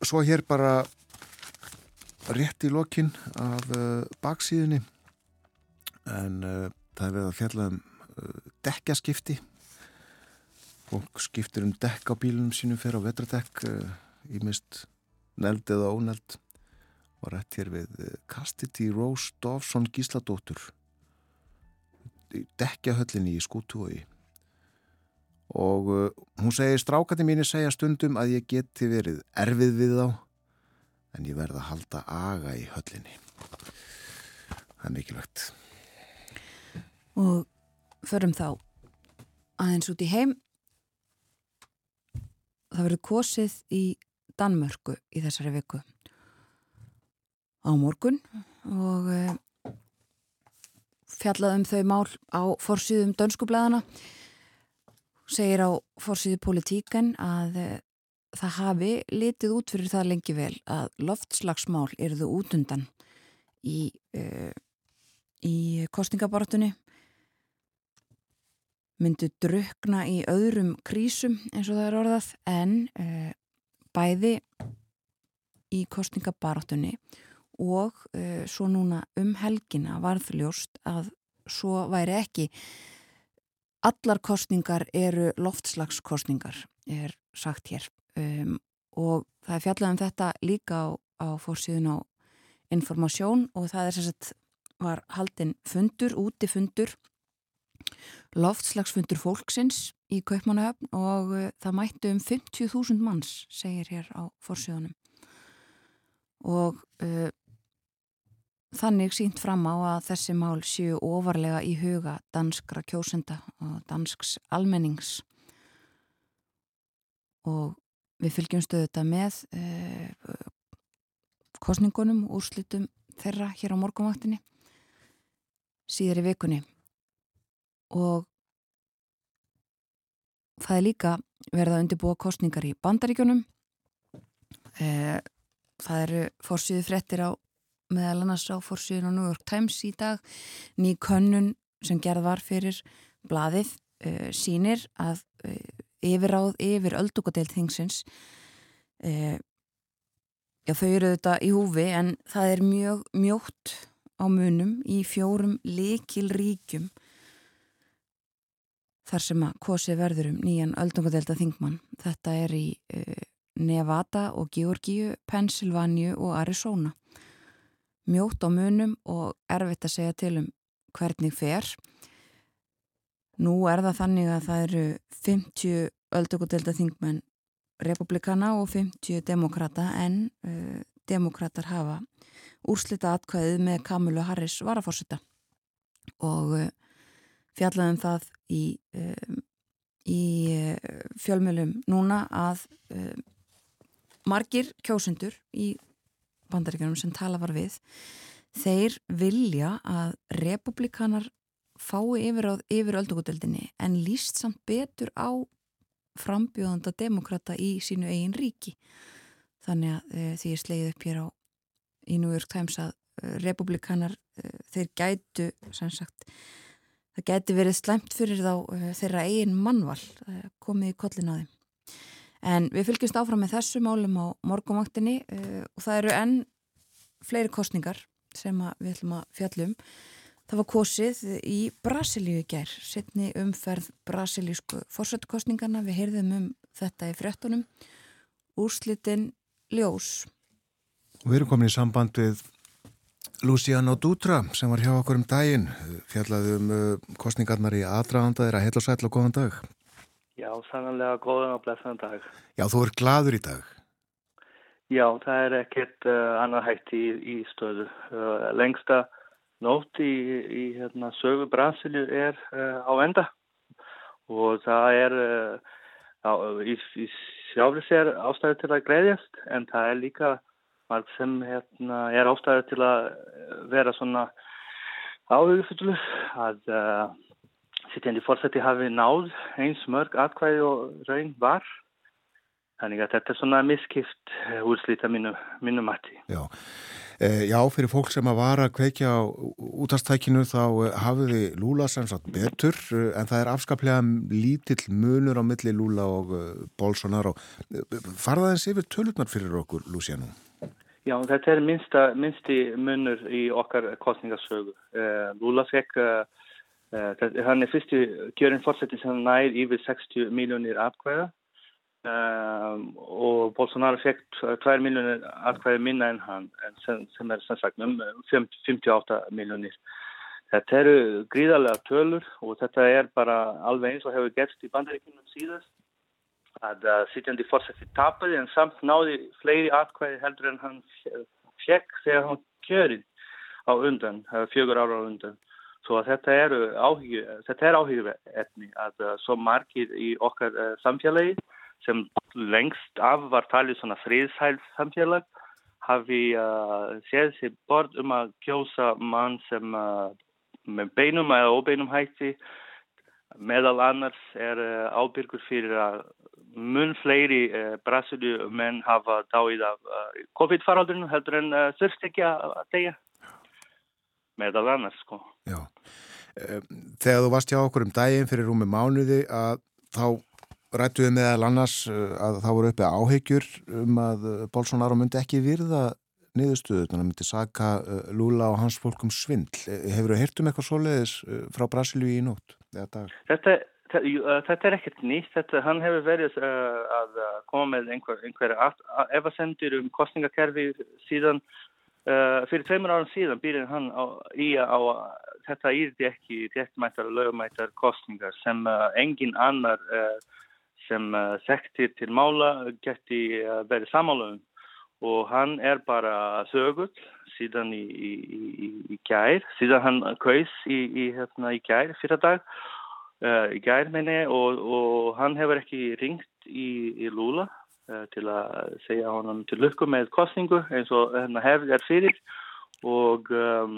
svo 0.01 0.21
hér 0.21 0.43
bara 0.45 0.81
rétt 2.35 2.65
í 2.67 2.71
lokin 2.71 3.09
af 3.39 3.69
uh, 3.71 4.03
baksíðinni 4.21 4.81
en 6.11 6.41
uh, 6.43 6.65
það 6.97 7.05
er 7.07 7.13
verið 7.15 7.29
að 7.29 7.37
fjalla 7.37 7.67
um 7.71 7.77
uh, 7.77 8.49
dekkjaskipti. 8.67 9.37
Fólk 10.87 11.21
skiptir 11.23 11.65
um 11.67 11.73
dekk 11.75 12.11
á 12.11 12.15
bílunum 12.19 12.53
sínum 12.55 12.79
fyrir 12.79 13.01
á 13.03 13.07
vetradekk 13.07 13.65
í 14.31 14.39
mist 14.39 14.85
neld 15.35 15.67
eða 15.67 15.91
óneld. 15.91 16.37
Og 17.23 17.33
rétt 17.33 17.57
hér 17.59 17.73
við 17.73 18.03
Kastiti 18.29 18.87
Rose 18.93 19.33
Dovson 19.43 19.89
Gísladóttur. 19.91 20.61
Dekkjahöllinni 22.31 23.35
í 23.35 23.43
skútúi 23.43 24.05
og 24.05 24.16
hún 25.55 26.51
segir 26.51 26.79
strákati 26.81 27.23
mínu 27.23 27.45
segja 27.47 27.71
stundum 27.71 28.17
að 28.19 28.37
ég 28.37 28.47
geti 28.49 28.89
verið 28.91 29.21
erfið 29.37 29.77
við 29.79 29.93
þá 29.99 30.07
en 31.17 31.27
ég 31.27 31.37
verða 31.37 31.61
að 31.61 31.69
halda 31.71 32.03
aga 32.11 32.55
í 32.57 32.65
höllinni. 32.73 33.15
Það 34.77 34.89
er 34.89 34.93
mikilvægt. 34.93 35.45
Og 37.17 37.47
förum 38.05 38.35
þá 38.37 38.59
aðeins 39.57 39.89
út 39.89 40.03
í 40.03 40.09
heim. 40.11 40.35
Það 42.73 42.83
verður 42.83 43.05
kosið 43.09 43.55
í 43.73 43.83
Danmörku 44.37 44.97
í 45.15 45.23
þessari 45.23 45.55
viku 45.55 45.79
á 47.67 47.71
morgun 47.75 48.19
og 48.69 49.07
eh, 49.11 49.33
fjallað 51.09 51.57
um 51.57 51.65
þau 51.67 51.81
mál 51.89 52.05
á 52.29 52.41
forsýðum 52.61 53.15
dönskublaðana 53.17 53.81
segir 55.27 55.63
á 55.63 55.69
forsýðu 56.01 56.39
politíken 56.43 57.13
að 57.19 57.59
eh, 57.61 57.77
það 58.37 58.53
hafi 58.57 58.91
litið 59.11 59.55
út 59.55 59.73
fyrir 59.73 59.91
það 59.91 60.09
lengi 60.11 60.35
vel 60.37 60.53
að 60.69 60.89
loftslagsmál 61.01 61.87
eruðu 61.97 62.27
útundan 62.39 62.85
í, 63.65 63.89
uh, 64.17 64.51
í 65.47 65.87
kostningabortunni 65.95 66.73
myndu 69.03 69.29
drukna 69.41 70.05
í 70.09 70.19
öðrum 70.29 70.75
krísum 70.87 71.37
eins 71.53 71.69
og 71.69 71.79
það 71.79 71.87
er 71.87 71.99
orðað 72.01 72.29
en 72.51 72.75
uh, 72.99 73.31
bæði 73.95 74.35
í 75.73 75.83
kostningabortunni 75.91 76.95
og 77.63 78.03
uh, 78.13 78.43
svo 78.49 78.69
núna 78.69 79.03
um 79.19 79.33
helgina 79.41 80.01
varðljóst 80.03 80.81
að 80.87 81.11
svo 81.47 81.87
væri 81.91 82.17
ekki 82.19 82.49
allar 83.85 84.19
kostningar 84.23 84.87
eru 84.93 85.31
loftslagskostningar 85.37 86.65
er 86.87 87.13
sagt 87.33 87.69
hér. 87.71 87.87
Um, 88.17 88.57
og 88.97 89.27
það 89.45 89.55
er 89.55 89.63
fjallað 89.65 89.91
um 89.93 89.99
þetta 90.01 90.31
líka 90.41 90.77
á, 90.81 90.87
á 91.21 91.27
fórsíðun 91.41 91.91
á 91.93 91.97
informasjón 92.73 93.47
og 93.55 93.69
það 93.71 93.89
er 93.89 93.97
sagt 93.97 94.33
var 94.81 95.01
haldinn 95.09 95.55
fundur, 95.65 96.13
úti 96.17 96.49
fundur 96.49 96.93
loftslagsfundur 98.37 99.17
fólksins 99.17 99.91
í 100.13 100.21
Kaupmannahöfn 100.25 100.89
og 100.95 101.33
uh, 101.33 101.49
það 101.61 101.77
mættu 101.79 102.11
um 102.13 102.21
50.000 102.21 103.01
manns 103.01 103.45
segir 103.53 103.89
hér 103.91 104.09
á 104.13 104.29
fórsíðunum 104.43 104.93
og 106.45 106.81
uh, 107.03 107.29
þannig 108.75 109.13
sínt 109.15 109.39
fram 109.39 109.63
á 109.69 109.95
að 109.95 110.05
þessi 110.11 110.35
mál 110.35 110.61
séu 110.63 110.99
ofarlega 111.01 111.63
í 111.63 111.77
huga 111.79 112.19
danskra 112.35 112.83
kjósenda 112.83 113.39
og 113.63 113.81
dansks 113.87 114.37
almennings. 114.51 115.21
Og 117.47 117.77
Við 118.17 118.33
fylgjum 118.33 118.63
stöðu 118.65 118.87
þetta 118.87 119.03
með 119.05 119.35
eh, 119.53 120.37
kostningunum, 121.61 122.23
úrslitum 122.33 122.87
þeirra 123.21 123.51
hér 123.59 123.75
á 123.77 123.81
morgunvaktinni 123.81 124.39
síðar 125.87 126.23
í 126.23 126.25
vikunni. 126.25 126.57
Og 127.93 128.25
það 130.65 130.79
er 130.79 130.85
líka 130.87 131.13
verið 131.53 131.75
að 131.75 131.83
undirbúa 131.85 132.17
kostningar 132.19 132.65
í 132.65 132.73
bandaríkjunum. 132.83 133.43
Eh, 134.81 135.21
það 135.85 136.03
eru 136.07 136.23
fórsýðu 136.43 136.87
frettir 136.89 137.21
á 137.21 137.29
meðal 137.93 138.23
annars 138.25 138.47
á 138.51 138.57
fórsýðun 138.59 139.09
á 139.09 139.15
New 139.15 139.27
York 139.29 139.43
Times 139.47 139.79
í 139.87 139.93
dag. 139.95 140.19
Ný 140.77 140.95
könnun 140.99 141.53
sem 141.85 141.99
gerð 142.03 142.25
var 142.27 142.41
fyrir 142.43 142.81
bladið 143.27 143.73
eh, 144.03 144.29
sínir 144.35 144.87
að 144.99 145.23
eh, 145.47 145.83
yfirráð 146.05 146.55
yfir 146.61 146.95
öldungadeild 146.97 147.51
þingsins 147.55 148.03
e, 149.01 149.37
já 150.69 150.73
þau 150.77 150.89
eru 150.91 151.09
þetta 151.15 151.33
í 151.41 151.49
húfi 151.55 151.85
en 151.97 152.11
það 152.29 152.51
er 152.53 152.61
mjög 152.63 153.01
mjótt 153.17 153.73
á 154.21 154.25
munum 154.29 154.75
í 154.85 154.99
fjórum 155.05 155.57
likil 155.65 156.29
ríkjum 156.29 156.85
þar 159.09 159.25
sem 159.25 159.47
að 159.47 159.57
kosi 159.63 159.97
verður 159.97 160.29
um 160.35 160.39
nýjan 160.45 160.75
öldungadeilda 160.77 161.37
þingmann. 161.39 161.79
Þetta 162.03 162.33
er 162.43 162.53
í 162.53 162.65
Nevada 163.57 164.27
og 164.37 164.51
Georgíu, 164.53 165.15
Pennsylvania 165.25 166.13
og 166.13 166.35
Arizona 166.37 166.91
mjótt 168.07 168.43
á 168.43 168.49
munum 168.51 168.95
og 169.05 169.35
erfitt 169.51 169.87
að 169.87 169.93
segja 169.93 170.15
til 170.17 170.33
um 170.41 170.47
hvernig 170.97 171.33
fer. 171.35 171.67
Nú 173.37 173.53
er 173.69 173.83
það 173.85 173.99
þannig 174.01 174.29
að 174.33 174.45
það 174.47 174.63
eru 174.67 174.83
50 175.27 175.89
öldökudelda 176.17 176.73
þingmenn 176.77 177.21
republikana 177.85 178.55
og 178.57 178.71
50 178.73 179.21
demokrata 179.27 179.91
en 180.01 180.29
uh, 180.47 180.79
demokrater 181.09 181.67
hafa 181.69 181.99
úrslita 182.67 183.13
atkvæðið 183.17 183.61
með 183.67 183.83
Kamilu 183.85 184.23
Harris 184.25 184.57
varafórsita 184.65 185.19
og 186.25 186.55
uh, 186.57 186.69
fjallaðum 187.57 187.99
það 188.01 188.25
í, 188.49 188.63
uh, 188.97 189.37
í 190.07 190.23
fjölmjölum 191.19 191.81
núna 191.91 192.23
að 192.31 192.63
margir 194.27 194.69
kjósundur 194.79 195.35
í 195.51 195.73
bandaríkjum 196.51 196.95
sem 196.99 197.13
tala 197.15 197.39
var 197.41 197.53
við 197.55 197.77
þeir 198.57 198.97
vilja 199.07 199.77
að 199.85 200.15
republikanar 200.41 201.27
fái 201.77 202.25
yfir, 202.29 202.49
yfir 202.73 202.99
öldungudeldinni 203.01 203.69
en 203.83 203.97
líst 204.01 204.39
samt 204.41 204.59
betur 204.65 205.11
á 205.13 205.29
frambjóðanda 206.17 206.93
demokrata 206.97 207.53
í 207.53 207.77
sínu 207.83 208.07
eigin 208.09 208.33
ríki. 208.33 208.73
Þannig 209.65 209.97
að 209.97 210.15
e, 210.15 210.29
því 210.41 210.53
ég 210.53 210.61
slegið 210.63 210.93
upp 210.93 211.05
hér 211.05 211.19
á 211.21 211.25
í 212.07 212.17
New 212.21 212.31
York 212.33 212.49
Times 212.49 212.79
að 212.81 212.93
e, 212.95 213.35
republikanar 213.43 214.15
e, 214.39 214.49
þeir 214.71 214.89
gætu 214.97 215.49
sagt, 215.75 216.25
það 217.13 217.27
gæti 217.29 217.57
verið 217.59 217.77
slemt 217.77 218.17
fyrir 218.17 218.41
þá 218.41 218.53
þeirra 218.97 219.27
eigin 219.27 219.53
mannval 219.53 219.99
komið 220.63 220.95
í 220.95 220.97
kollin 220.97 221.29
á 221.29 221.35
þeim 221.37 221.56
en 222.41 222.69
við 222.73 222.91
fylgjumst 222.91 223.17
áfram 223.17 223.41
með 223.43 223.55
þessu 223.57 223.81
málum 223.81 224.19
á 224.21 224.25
morgumvaktinni 224.47 225.21
og 225.27 225.81
það 225.83 226.01
eru 226.01 226.13
enn 226.17 226.35
fleiri 227.25 227.49
kostningar 227.49 228.03
sem 228.35 228.59
við 228.79 228.93
ætlum 228.93 229.17
að 229.17 229.25
fjallum 229.37 229.75
Það 230.47 230.59
var 230.61 230.67
kosið 230.71 231.17
í 231.43 231.57
Brasilíu 231.83 232.43
gær, 232.47 232.69
setni 232.79 233.33
umferð 233.35 233.89
brasilísku 234.07 234.79
fórsættukostningarna. 234.95 235.81
Við 235.83 235.97
heyrðum 235.99 236.29
um 236.37 236.45
þetta 236.77 237.09
í 237.11 237.15
frettunum. 237.19 237.65
Úrslitin 238.55 239.33
ljós. 239.75 240.23
Og 241.25 241.33
við 241.33 241.41
erum 241.41 241.49
komin 241.51 241.67
í 241.67 241.73
samband 241.75 242.15
við 242.15 242.45
Luciano 243.43 243.97
Dutra 243.99 244.39
sem 244.55 244.71
var 244.71 244.85
hjá 244.85 244.93
okkur 244.95 245.19
um 245.19 245.27
daginn 245.27 245.67
fjallaði 246.09 246.55
um 246.55 246.71
uh, 246.71 247.17
kostningarnar 247.19 247.75
í 247.75 247.83
aðdraðanda 247.83 248.47
þeirra 248.47 248.63
heil 248.63 248.79
og 248.79 248.85
sætla 248.87 249.11
og 249.11 249.17
góðan 249.17 249.35
dag 249.35 249.59
Já, 250.37 250.51
sannlega 250.69 251.17
góðan 251.17 251.55
og 251.55 251.63
blessan 251.65 251.97
dag. 251.97 252.21
Já, 252.59 252.67
þú 252.69 252.83
er 252.85 252.91
gladur 252.99 253.33
í 253.33 253.39
dag? 253.41 253.69
Já, 254.93 255.05
það 255.23 255.39
er 255.47 255.55
ekkert 255.63 256.07
uh, 256.07 256.35
annar 256.43 256.61
hætti 256.67 256.99
í, 256.99 257.15
í 257.17 257.37
stöðu. 257.55 257.87
Uh, 258.11 258.45
lengsta 258.53 259.07
nótt 259.65 259.97
í, 259.97 260.11
í 260.45 260.65
hérna, 260.77 261.09
sögu 261.17 261.49
Brasilju 261.49 262.05
er 262.13 262.37
uh, 262.53 262.85
á 262.85 262.93
enda. 263.07 263.25
Og 264.29 264.61
það 264.61 265.01
er 265.01 265.17
á, 266.21 266.31
í, 266.61 266.77
í 267.01 267.09
sjálfur 267.55 267.89
sér 267.89 268.13
ástæði 268.29 268.61
til 268.61 268.71
að 268.75 268.85
greiðjast 268.91 269.43
en 269.55 269.65
það 269.71 269.89
er 269.89 270.01
líka 270.03 270.33
marg 270.91 271.09
sem 271.17 271.39
hérna, 271.47 272.01
er 272.13 272.29
ástæði 272.29 272.67
til 272.69 272.83
að 272.85 273.07
vera 273.71 273.95
svona 273.97 274.27
áhugufullu 275.31 275.95
að 276.45 276.61
sittjandi 277.97 278.21
fórsætti 278.21 278.61
hafi 278.61 278.91
náð 278.93 279.31
eins 279.57 279.81
mörg 279.89 280.13
atkvæði 280.21 280.61
og 280.61 281.09
raun 281.09 281.33
var. 281.41 281.65
Þannig 282.77 283.01
að 283.01 283.13
þetta 283.15 283.33
er 283.33 283.37
svona 283.39 283.59
miskipt 283.65 284.33
úrslita 284.61 285.09
mínu, 285.09 285.31
mínu 285.65 285.81
mati. 285.81 286.13
Já. 286.29 286.43
E, 287.17 287.49
já, 287.49 287.57
fyrir 287.73 287.89
fólk 287.89 288.11
sem 288.13 288.29
að 288.29 288.37
vara 288.37 288.67
að 288.69 288.75
kveikja 288.77 289.09
á 289.17 289.25
útastækinu 289.57 290.43
þá 290.45 290.61
eh, 290.85 290.99
hafiði 291.01 291.41
Lula 291.57 291.87
sem 291.89 292.05
sagt 292.05 292.29
betur 292.29 292.77
en 293.17 293.25
það 293.25 293.39
er 293.41 293.49
afskaplega 293.55 294.03
lítill 294.29 294.93
munur 294.93 295.41
á 295.41 295.43
milli 295.43 295.73
Lula 295.73 296.05
og 296.05 296.35
Bolsonaro. 296.77 297.33
Farðaðins 298.21 298.69
yfir 298.69 298.85
tölutnar 298.93 299.33
fyrir 299.33 299.57
okkur, 299.65 299.89
Luciano? 299.89 300.29
Já, 301.07 301.15
þetta 301.23 301.53
er 301.53 301.61
minsta, 301.63 302.01
minnsti 302.19 302.57
munur 302.77 303.21
í 303.31 303.47
okkar 303.55 303.93
kostningasögu. 304.03 304.73
Uh, 304.91 305.31
Lula 305.39 305.63
fekk, 305.69 305.95
uh, 306.03 306.46
hann 306.91 307.63
er 307.63 307.71
fyrstu 307.71 308.31
kjörinn 308.39 308.63
fórsætti 308.63 308.99
sem 309.01 309.23
nær 309.25 309.51
yfir 309.51 309.81
60 309.83 310.31
miljónir 310.31 310.79
atkvæða 310.79 311.27
og 312.07 313.53
Bolsonaro 313.57 313.99
fekk 313.99 314.21
2 314.63 314.77
miljónir 314.79 315.25
atkvæði 315.49 315.81
minna 315.83 316.09
en 316.13 316.19
hann, 316.19 316.51
sem, 316.85 317.07
sem 317.17 317.31
er 317.31 317.43
sem 317.43 317.57
sagt 317.57 317.79
um 317.83 317.99
58 318.31 319.19
miljónir. 319.31 319.75
Þetta 320.51 320.77
eru 320.79 321.25
gríðarlega 321.33 321.81
tölur 321.89 322.27
og 322.41 322.55
þetta 322.61 322.85
er 322.87 323.09
bara 323.15 323.37
alveg 323.67 323.97
eins 323.97 324.05
og 324.07 324.15
hefur 324.15 324.31
gerst 324.37 324.63
í 324.63 324.71
bandaríkunum 324.71 325.25
síðast 325.33 325.71
að 326.63 326.85
uh, 326.87 327.03
sitjandi 327.11 327.43
fórsætti 327.49 327.85
tapaði 327.97 328.39
en 328.39 328.47
samt 328.53 328.79
náði 328.81 329.19
fleiri 329.41 329.67
atkvæði 329.75 330.21
heldur 330.23 330.53
en 330.53 330.61
hann 330.63 330.79
fekk 331.65 331.99
þegar 332.05 332.29
hann 332.29 332.41
kjörinn 332.65 333.03
á 333.67 333.73
undan, 333.75 334.23
fjögur 334.53 334.79
ára 334.79 335.01
á 335.03 335.03
undan. 335.03 335.35
Svo 335.87 336.01
þetta 336.03 336.33
er 336.35 336.55
áhugju 336.75 338.11
etni 338.35 338.69
að 338.75 339.05
uh, 339.05 339.13
svo 339.23 339.37
margir 339.39 339.93
í 339.95 340.15
okkar 340.19 340.51
uh, 340.51 340.73
samfélagi 340.83 341.37
sem 341.85 342.03
lengst 342.35 342.99
af 342.99 343.29
var 343.31 343.47
talið 343.51 343.79
svona 343.79 343.97
friðshæls 344.03 344.63
samfélag 344.75 345.23
hafi 345.87 346.33
séð 347.07 347.29
sér 347.37 347.53
bort 347.69 347.93
um 348.01 348.11
að 348.11 348.33
kjósa 348.43 348.89
mann 348.99 349.37
sem 349.45 349.75
með 350.67 350.89
beinum 350.99 351.31
eða 351.31 351.53
óbeinum 351.53 351.87
hætti. 351.87 352.33
Meðal 353.39 353.79
annars 353.85 354.19
er 354.35 354.59
ábyrgur 354.91 355.39
fyrir 355.47 355.77
að 355.79 356.01
mun 356.57 356.95
fleiri 357.03 357.47
uh, 357.53 357.75
Brasilíu 357.85 358.49
menn 358.49 358.81
hafa 358.85 359.21
dáið 359.33 359.61
af 359.67 359.77
uh, 359.85 360.21
COVID-faraldurinn 360.39 361.09
heldur 361.11 361.37
en 361.37 361.51
uh, 361.53 361.69
þurft 361.77 362.07
ekki 362.09 362.23
að 362.25 362.55
tegja 362.73 362.93
meðal 364.41 364.67
annars 364.75 364.97
sko. 365.03 365.19
Já, 365.49 365.59
þegar 367.03 367.23
þú 367.25 367.29
varst 367.33 367.53
hjá 367.53 367.59
okkur 367.63 367.87
um 367.87 367.93
daginn 367.95 368.29
fyrir 368.29 368.49
rúmi 368.49 368.67
mánuði 368.69 369.23
að 369.27 369.61
þá 369.95 370.07
rættuði 370.77 371.13
meðal 371.15 371.47
annars 371.47 371.77
að 371.87 372.41
þá 372.43 372.49
voru 372.51 372.73
uppið 372.73 372.97
áhegjur 372.97 373.47
um 373.83 374.03
að 374.03 374.27
Bolsonaro 374.53 374.97
myndi 374.99 375.19
ekki 375.21 375.39
virða 375.45 375.85
niðurstöðu, 376.37 376.85
þannig 376.89 377.01
að 377.01 377.07
myndi 377.07 377.25
saka 377.25 377.69
Lula 378.13 378.51
og 378.51 378.59
hans 378.61 378.77
fólkum 378.77 379.09
svindl. 379.13 379.63
Hefur 379.65 380.13
þú 380.13 380.19
heyrt 380.19 380.41
um 380.43 380.51
eitthvað 380.51 380.67
svoleiðis 380.67 381.15
frá 381.55 381.65
Brasilíu 381.71 382.11
í 382.13 382.21
nótt? 382.25 382.57
Þetta 382.75 383.07
er 383.07 383.65
Þetta 383.87 384.67
er 384.67 384.75
ekkert 384.75 384.97
nýtt, 384.99 385.29
þetta, 385.31 385.61
hann 385.63 385.79
hefur 385.79 386.01
verið 386.03 386.37
að 386.43 387.19
koma 387.47 387.77
með 387.77 387.93
einhver, 387.95 388.19
einhver 388.27 388.53
efasendur 389.15 389.77
um 389.79 389.87
kostningakerfi 389.95 390.73
síðan, 391.07 391.39
fyrir 392.47 392.63
tveimur 392.67 392.93
árum 392.93 393.09
síðan 393.11 393.41
býrinn 393.43 393.67
hann 393.67 393.89
á, 393.91 394.03
í 394.35 394.53
að 394.61 394.85
þetta 395.47 395.73
írði 395.75 396.07
ekki 396.07 396.37
réttmættar 396.55 397.09
og 397.09 397.17
lögumættar 397.17 397.73
kostningar 397.79 398.35
sem 398.43 398.63
uh, 398.67 398.87
engin 398.95 399.35
annar 399.35 399.81
sem 400.87 401.11
sektir 401.43 401.91
til 401.99 402.07
mála 402.15 402.71
geti 402.85 403.41
verið 403.67 403.89
samálum 403.91 404.37
og 405.03 405.27
hann 405.27 405.59
er 405.59 405.81
bara 405.83 406.45
sögull 406.47 406.93
síðan 407.35 407.73
í, 407.75 407.83
í, 407.83 408.11
í, 408.31 408.69
í 408.95 408.97
gær, 409.05 409.43
síðan 409.59 409.83
hann 409.83 409.99
kaus 410.23 410.53
í 410.65 411.11
hérna, 411.13 411.51
gær 411.67 411.91
fyrir 411.99 412.21
dag 412.23 412.39
uh, 413.23 413.47
í 413.53 413.61
gærminni 413.63 414.23
og, 414.25 414.57
og 414.57 415.17
hann 415.19 415.37
hefur 415.39 415.61
ekki 415.61 415.95
ringt 416.01 416.49
í, 416.49 417.09
Lula 417.13 417.47
til 418.13 418.25
að 418.31 418.73
segja 418.87 419.13
honum 419.13 419.43
til 419.47 419.61
lukku 419.63 419.87
með 419.89 420.09
kostningu 420.15 420.63
eins 420.71 420.91
og 420.91 421.15
hérna 421.15 421.43
hefði 421.43 421.75
er 421.77 421.85
fyrir 421.87 422.17
og 422.83 423.31
um, 423.31 423.77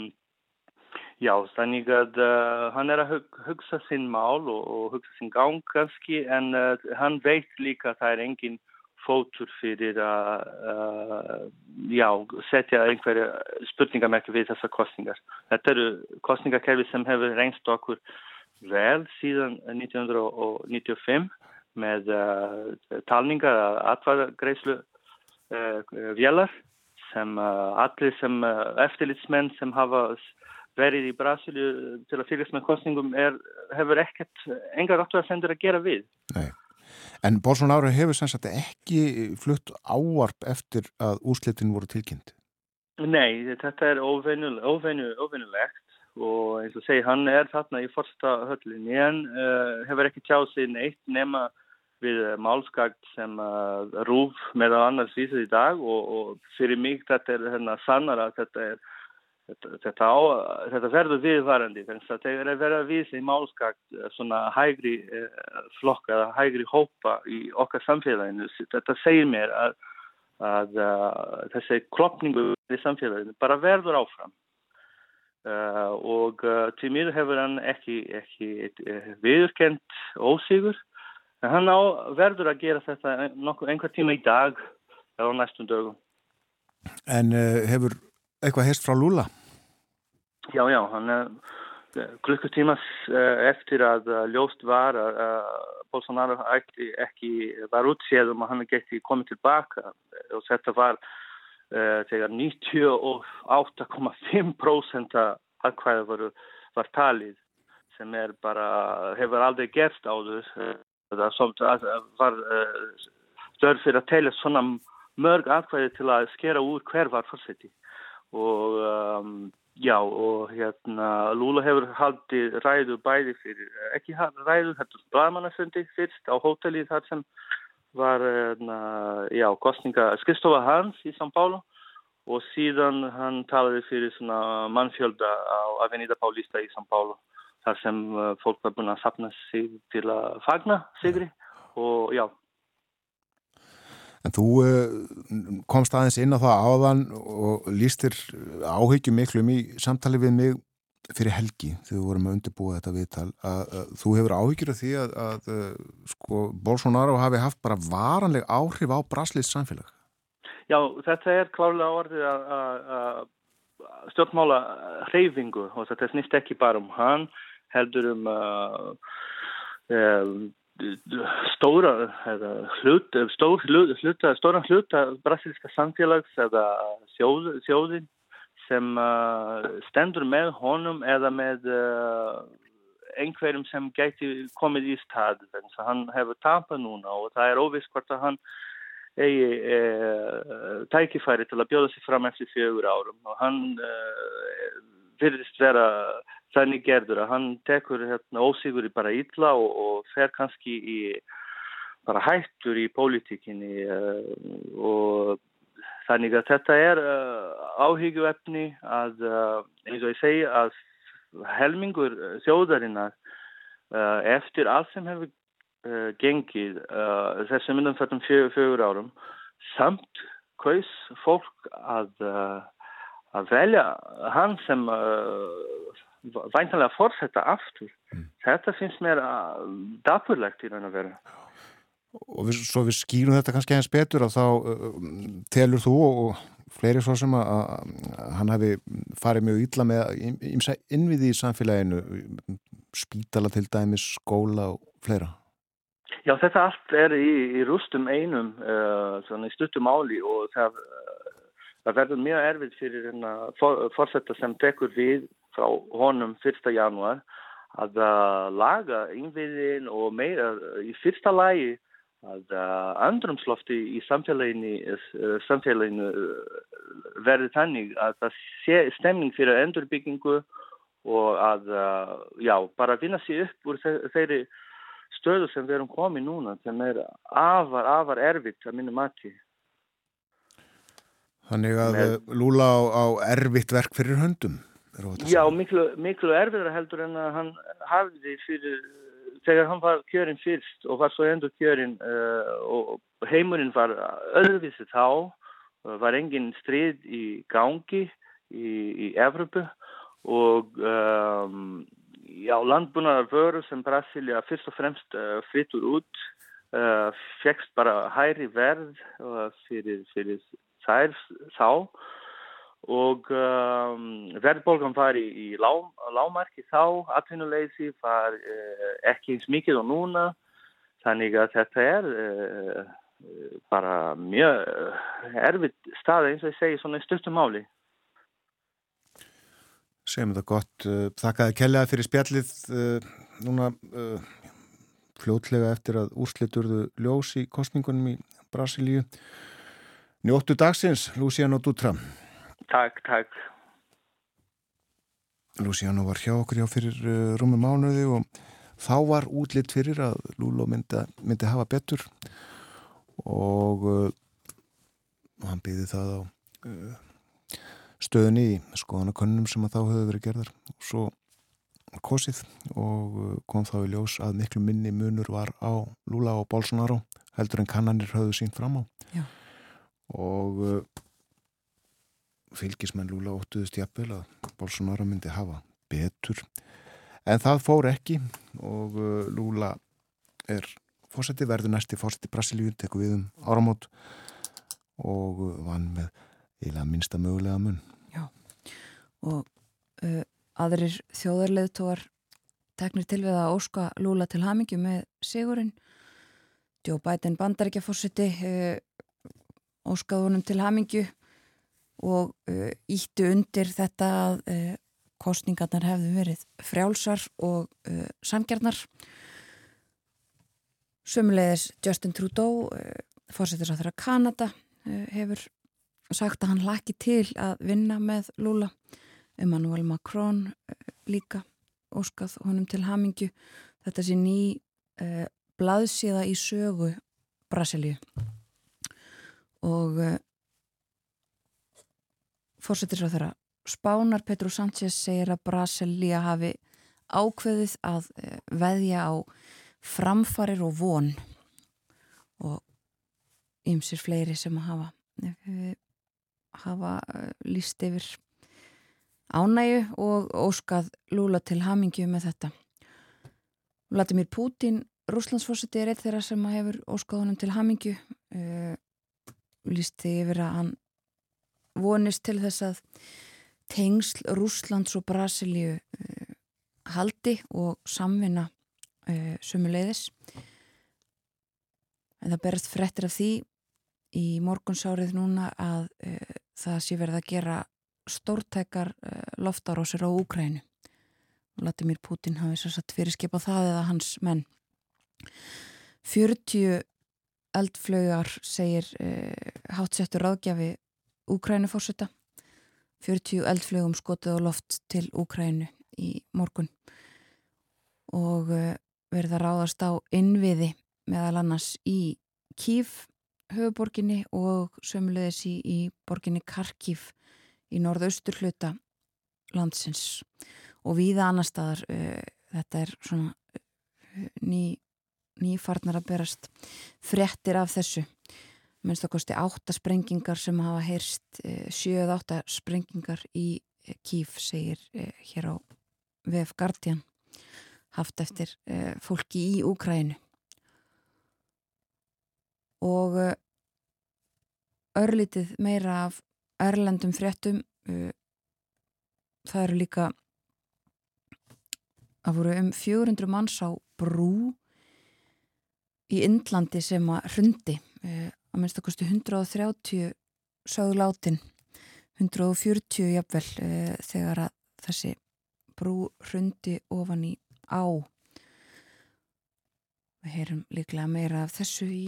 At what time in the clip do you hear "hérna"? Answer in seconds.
57.56-57.76, 120.54-121.34, 128.22-128.78, 198.06-198.46, 253.10-253.34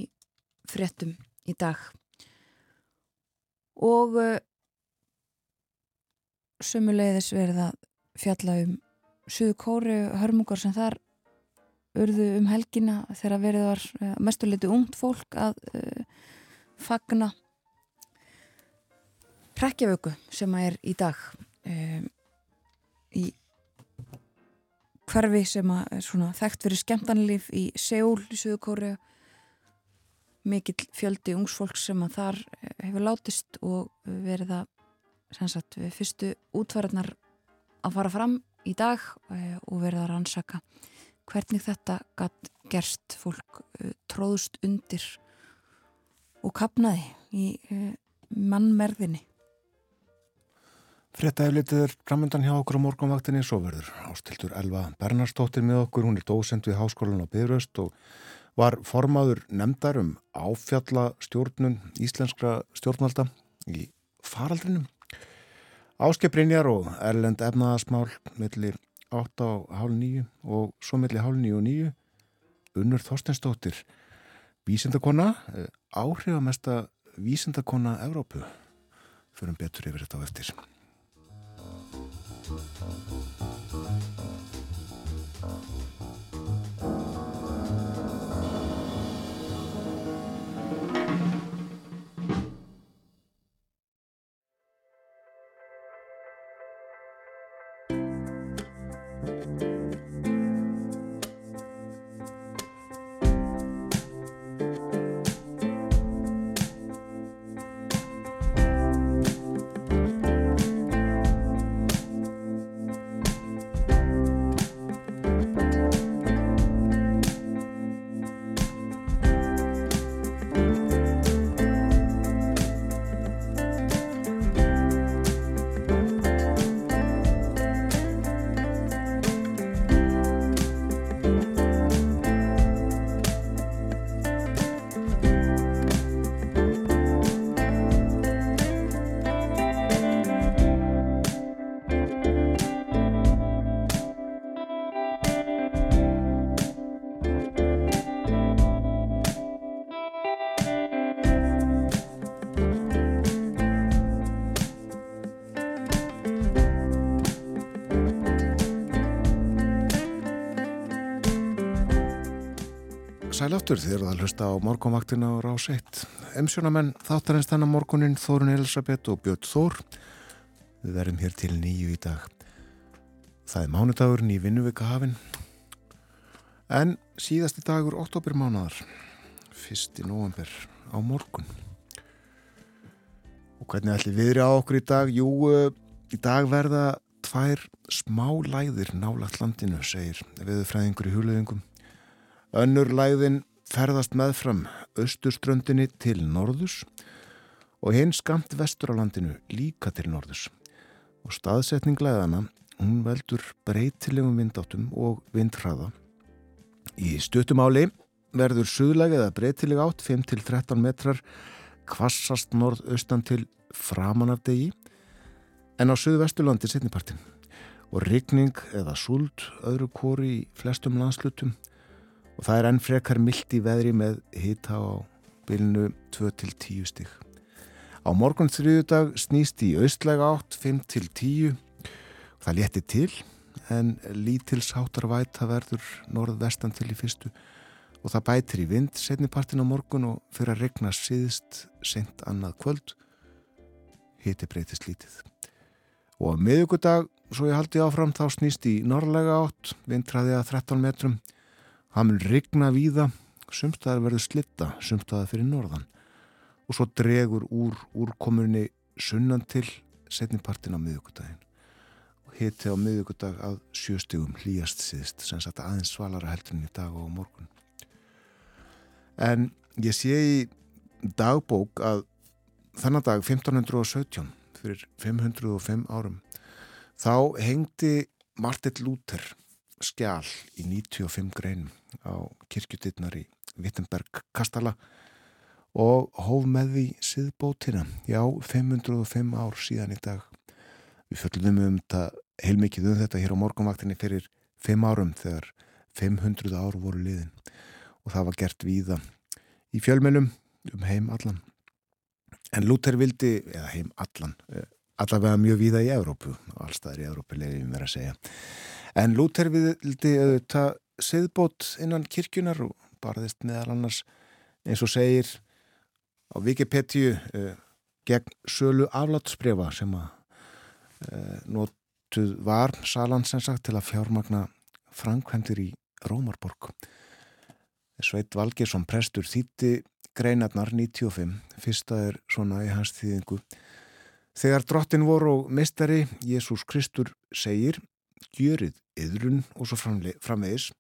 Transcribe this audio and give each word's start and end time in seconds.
fréttum 0.68 1.14
í 1.48 1.56
dag. 1.56 1.80
Og 3.82 4.18
uh, 4.20 4.40
sömuleiðis 6.62 7.32
verða 7.34 7.72
fjalla 8.20 8.60
um 8.66 8.76
Suðu 9.32 9.56
Kóri 9.56 9.96
hörmungar 10.20 10.60
sem 10.60 10.74
þar 10.76 10.98
urðu 12.02 12.28
um 12.38 12.50
helgina 12.52 13.02
þegar 13.16 13.44
verið 13.46 13.68
var 13.70 13.86
uh, 14.02 14.12
mestuleiti 14.20 14.70
ungt 14.70 15.00
fólk 15.00 15.40
að 15.40 15.56
uh, 15.72 16.04
fagna 16.82 17.32
hrekkjavöku 19.62 20.14
sem 20.34 20.58
að 20.58 20.68
er 20.72 20.78
í 20.82 20.96
dag 20.98 21.18
um, 21.70 22.10
í 23.14 23.26
hverfi 25.12 25.44
sem 25.46 25.72
að 25.74 25.96
er 25.98 26.06
svona 26.06 26.32
þekkt 26.38 26.66
fyrir 26.66 26.82
skemmtanlíf 26.82 27.50
í 27.54 27.64
Seúl 27.78 28.20
í 28.32 28.40
Suðukóri 28.40 28.96
mikill 30.50 30.88
fjöldi 30.98 31.36
ungsfólk 31.38 31.78
sem 31.78 32.00
að 32.02 32.16
þar 32.16 32.40
hefur 32.82 33.06
látist 33.06 33.60
og 33.62 33.92
verið 34.06 34.56
að 34.62 35.50
sagt, 35.52 35.78
fyrstu 35.94 36.32
útvarðnar 36.58 37.12
að 37.86 37.98
fara 37.98 38.14
fram 38.14 38.40
í 38.68 38.74
dag 38.78 39.04
og 39.30 39.84
verið 39.84 40.02
að 40.02 40.10
rannsaka 40.16 40.62
hvernig 41.32 41.64
þetta 41.64 42.00
gætt 42.20 42.50
gerst. 42.72 43.18
Fólk 43.20 43.62
uh, 43.62 43.92
tróðust 44.12 44.58
undir 44.66 45.04
og 46.42 46.54
kapnaði 46.58 47.04
í 47.32 47.46
uh, 47.72 47.92
mannmerðinni. 48.30 49.22
Fretta 51.12 51.50
eflitið 51.50 51.86
er 51.86 51.94
framöndan 52.08 52.46
hjá 52.46 52.54
okkur 52.56 52.80
á 52.80 52.86
morgunvaktinni. 52.86 53.42
Svo 53.44 53.60
verður 53.64 53.90
ástiltur 54.08 54.54
Elva 54.56 54.86
Bernarstóttir 55.02 55.66
með 55.66 55.86
okkur, 55.86 56.08
hún 56.08 56.20
er 56.20 56.28
dósend 56.28 56.70
við 56.70 56.80
Háskólan 56.80 57.24
á 57.24 57.28
Byrjöst 57.28 57.82
og 57.84 57.92
var 58.60 58.78
formaður 58.88 59.44
nefndar 59.52 60.00
um 60.00 60.14
áfjallastjórnun 60.32 61.80
íslenskra 62.00 62.62
stjórnvalda 62.78 63.28
í 63.68 63.90
faraldrinum. 64.24 64.88
Áskiprinjar 66.02 66.70
og 66.72 66.88
erlend 67.04 67.44
efnaðasmál 67.44 68.08
millir 68.40 68.80
8 69.12 69.44
á 69.44 69.52
hálf 69.82 69.94
nýju 69.94 70.24
og 70.48 70.72
svo 70.80 70.98
melli 70.98 71.20
hálf 71.20 71.38
nýju 71.38 71.60
og 71.60 71.66
nýju 71.68 71.92
Unnur 72.80 73.04
Þorstensdóttir 73.04 73.76
vísendakonna 74.66 75.34
eh, 75.54 75.68
áhrifamesta 75.92 76.90
vísendakonna 77.18 77.98
Evrópu. 78.06 78.44
Fyrir 79.36 79.56
betur 79.60 79.88
yfir 79.92 80.06
þetta 80.06 80.20
á 80.20 80.26
eftir 80.28 80.54
Sæláttur 163.62 163.78
þér 163.78 164.04
að 164.10 164.22
hlusta 164.24 164.46
á 164.50 164.58
morgunvaktina 164.58 165.28
á 165.38 165.46
rás 165.46 165.68
1. 165.70 166.00
Emsjónamenn 166.34 166.88
þáttarins 167.06 167.46
þennan 167.46 167.70
morgunin 167.70 168.16
Þórun 168.18 168.50
Elisabeth 168.56 169.12
og 169.14 169.20
Björn 169.22 169.46
Þór. 169.46 169.76
Við 170.82 170.96
verðum 170.96 171.20
hér 171.22 171.36
til 171.38 171.52
nýju 171.54 171.92
í 171.94 172.00
dag. 172.02 172.24
Það 173.46 173.68
er 173.68 173.70
mánudagurinn 173.76 174.32
í 174.34 174.40
vinnuvika 174.42 174.88
hafinn. 174.90 175.14
En 176.74 176.96
síðasti 177.22 177.62
dagur 177.68 178.00
oktobermánadar, 178.02 178.74
fyrsti 179.54 180.08
november 180.10 180.50
á 180.90 180.98
morgun. 180.98 181.46
Og 183.62 183.70
hvernig 183.70 183.94
ætli 183.94 184.16
viðri 184.18 184.42
á 184.42 184.50
okkur 184.58 184.80
í 184.82 184.84
dag? 184.90 185.14
Jú, 185.14 185.30
í 186.10 186.18
dag 186.18 186.50
verða 186.50 186.96
tvær 187.30 187.62
smá 187.94 188.26
læðir 188.42 188.96
nálagt 188.98 189.38
landinu, 189.38 189.86
segir 189.86 190.26
viðfræðingur 190.42 191.14
í 191.14 191.16
húleðingum. 191.20 191.62
Önnur 192.58 192.90
læðin 192.90 193.44
ferðast 193.72 194.18
meðfram 194.20 194.66
austurströndinni 195.00 195.88
til 196.02 196.18
norðus 196.28 196.82
og 197.82 197.96
hinn 197.96 198.12
skamt 198.14 198.52
vestur 198.60 198.92
á 198.92 199.00
landinu 199.00 199.38
líka 199.54 199.94
til 199.96 200.10
norðus. 200.12 200.50
Og 201.24 201.32
staðsetning 201.36 202.02
læðana, 202.02 202.44
hún 202.82 203.02
veldur 203.06 203.44
breytilegum 203.68 204.36
vindáttum 204.42 204.90
og 204.92 205.22
vindhraða. 205.36 205.92
Í 207.00 207.16
stuttumáli 207.24 207.88
verður 208.36 208.68
suðlæg 208.68 209.16
eða 209.20 209.32
breytileg 209.40 209.80
átt 209.80 210.04
5-13 210.04 210.82
metrar 210.82 211.24
kvassast 211.88 212.56
norð-austan 212.58 213.24
til 213.24 213.46
framan 213.72 214.34
af 214.36 214.44
degi 214.48 214.72
en 215.80 215.92
á 215.92 215.96
suðvesturlandi 215.96 216.68
setnipartin 216.68 217.22
og 217.92 218.04
rigning 218.08 218.56
eða 218.76 218.98
súld 219.00 219.48
öðru 219.68 219.88
kóri 219.96 220.32
í 220.32 220.48
flestum 220.60 221.00
landslutum 221.00 221.56
og 222.42 222.48
það 222.48 222.58
er 222.58 222.68
enn 222.72 222.82
frekar 222.82 223.20
mildt 223.22 223.54
í 223.54 223.60
veðri 223.62 223.92
með 223.94 224.16
hita 224.34 224.80
á 224.82 225.06
bylnu 225.46 225.92
2-10 226.10 226.88
stík. 226.90 227.12
Á 228.02 228.10
morgun 228.18 228.50
þriðudag 228.50 229.12
snýst 229.22 229.62
í 229.62 229.76
austlæga 229.78 230.32
átt 230.34 230.58
5-10 230.58 231.54
það 232.42 232.58
létti 232.58 232.82
til 232.82 233.12
en 233.70 233.94
lítilsháttar 234.18 235.06
væta 235.06 235.46
verður 235.46 235.86
norð-vestan 236.10 236.74
til 236.74 236.90
í 236.90 236.98
fyrstu 236.98 237.30
og 238.02 238.10
það 238.10 238.26
bætir 238.32 238.64
í 238.64 238.70
vind 238.72 238.98
setnipartin 238.98 239.62
á 239.62 239.66
morgun 239.70 240.08
og 240.10 240.24
fyrir 240.34 240.56
að 240.56 240.64
regna 240.66 240.90
síðst 240.98 241.68
sent 241.86 242.26
annað 242.26 242.58
kvöld 242.64 242.96
hiti 244.26 244.50
breytist 244.50 244.88
lítið. 244.90 245.22
Og 246.18 246.34
á 246.34 246.42
miðugudag, 246.42 247.06
svo 247.34 247.50
ég 247.50 247.58
haldi 247.58 247.82
áfram, 247.82 248.14
þá 248.14 248.26
snýst 248.34 248.66
í 248.70 248.80
norrlega 248.86 249.40
átt, 249.46 249.76
vindræði 249.90 250.36
að 250.38 250.50
13 250.58 250.82
metrum 250.82 251.16
Það 251.92 252.08
mun 252.08 252.20
rigna 252.24 252.70
víða, 252.72 253.10
sumstaðar 253.52 254.06
verður 254.06 254.24
slitta, 254.24 254.68
sumstaðar 254.80 255.28
fyrir 255.28 255.48
norðan. 255.48 255.88
Og 256.70 256.78
svo 256.78 256.88
dregur 256.96 257.44
úr 257.52 257.76
úrkomunni 257.92 258.70
sunnan 258.96 259.44
til 259.44 259.66
setnipartin 260.12 260.76
á 260.76 260.80
miðugudagin 260.80 261.40
og 262.28 262.38
hiti 262.40 262.72
á 262.72 262.76
miðugudag 262.80 263.40
að 263.44 263.58
sjöstegum 263.76 264.38
hlýjast 264.40 264.84
síðist 264.84 265.24
sem 265.26 265.42
sagt 265.44 265.60
aðeins 265.64 265.92
svalara 265.92 266.32
heldurinn 266.32 266.68
í 266.68 266.72
dag 266.76 266.96
og 266.96 267.10
morgun. 267.12 267.50
En 269.20 269.50
ég 269.84 269.96
sé 269.96 270.16
í 270.16 270.38
dagbók 271.02 271.84
að 271.84 272.06
þannig 272.80 273.06
dag 273.08 273.24
1517 273.26 274.32
fyrir 274.62 274.88
505 275.02 275.86
árum 275.92 276.22
þá 277.02 277.36
hengdi 277.42 277.94
Martin 278.40 278.84
Luther 278.86 279.24
skjál 279.82 280.28
í 280.56 280.68
95 280.70 281.32
greinum 281.36 281.72
á 282.06 282.14
kirkjutinnar 282.52 283.16
í 283.20 283.26
Wittenberg 283.60 284.24
kastala 284.36 284.76
og 285.72 286.12
hóf 286.20 286.48
með 286.50 286.74
því 286.76 286.86
siðbótina. 287.04 287.86
Já, 288.08 288.22
505 288.24 289.36
ár 289.40 289.56
síðan 289.56 289.96
í 289.96 290.00
dag. 290.04 290.24
Við 291.12 291.24
föllum 291.24 291.60
um 291.60 291.80
þetta 291.80 292.04
heilmikið 292.42 292.92
um 292.92 293.00
þetta 293.00 293.22
hér 293.22 293.36
á 293.36 293.42
morgunvaktinni 293.44 293.98
fyrir 294.00 294.28
5 294.66 294.88
árum 294.88 295.14
þegar 295.18 295.48
500 295.98 296.56
ár 296.56 296.78
voru 296.80 297.02
liðin 297.04 297.32
og 298.06 298.14
það 298.14 298.28
var 298.30 298.38
gert 298.40 298.66
víða 298.66 298.98
í 299.76 299.82
fjölmennum 299.84 300.30
um 300.74 300.86
heim 300.88 301.10
allan. 301.14 301.42
En 302.52 302.68
Luther 302.68 302.98
vildi, 303.00 303.40
eða 303.48 303.70
heim 303.72 303.92
allan, 303.96 304.36
eh, 304.52 304.68
allavega 305.00 305.40
mjög 305.40 305.60
víða 305.62 305.84
í 305.86 305.92
Európu 305.94 306.34
og 306.36 306.64
allstaðar 306.68 307.00
í 307.00 307.08
Európu 307.08 307.38
leiðum 307.40 307.72
við 307.72 307.86
að 307.86 307.94
segja. 307.94 308.16
En 308.96 309.16
Luther 309.16 309.50
vildi 309.50 310.18
auðvitað 310.20 310.76
siðbót 311.04 311.76
innan 311.82 312.06
kirkjunar 312.08 312.62
og 312.66 312.76
barðist 313.02 313.44
meðal 313.48 313.74
annars 313.76 314.02
eins 314.66 314.84
og 314.86 314.92
segir 314.94 315.28
á 316.32 316.38
Wikipedia 316.40 317.18
uh, 317.36 317.54
gegn 318.08 318.34
sölu 318.50 318.88
aflátsbrefa 318.94 319.70
sem 319.76 319.94
að 319.98 320.10
uh, 321.12 321.38
notuð 321.46 322.36
var 322.46 322.76
salan 322.86 323.26
sem 323.28 323.42
sagt 323.44 323.66
til 323.68 323.78
að 323.78 323.90
fjármagna 323.90 324.46
framkvæmdir 324.92 325.62
í 325.64 325.70
Rómarborg. 326.08 326.72
Sveit 328.02 328.34
Valgersson 328.34 328.88
prestur 328.90 329.28
þýtti 329.30 329.84
greinarnar 330.18 330.72
95, 330.74 331.36
fyrsta 331.62 332.00
er 332.10 332.18
svona 332.32 332.64
í 332.66 332.72
hans 332.72 332.92
þýðingu. 332.98 333.38
Þegar 334.38 334.66
drottin 334.68 335.06
voru 335.06 335.34
og 335.36 335.52
mistari 335.54 336.06
Jésús 336.26 336.64
Kristur 336.68 337.12
segir, 337.36 337.78
gjörið 338.36 338.76
yðrun 339.00 339.42
og 339.56 339.70
svo 339.70 339.78
framvegis 340.24 340.72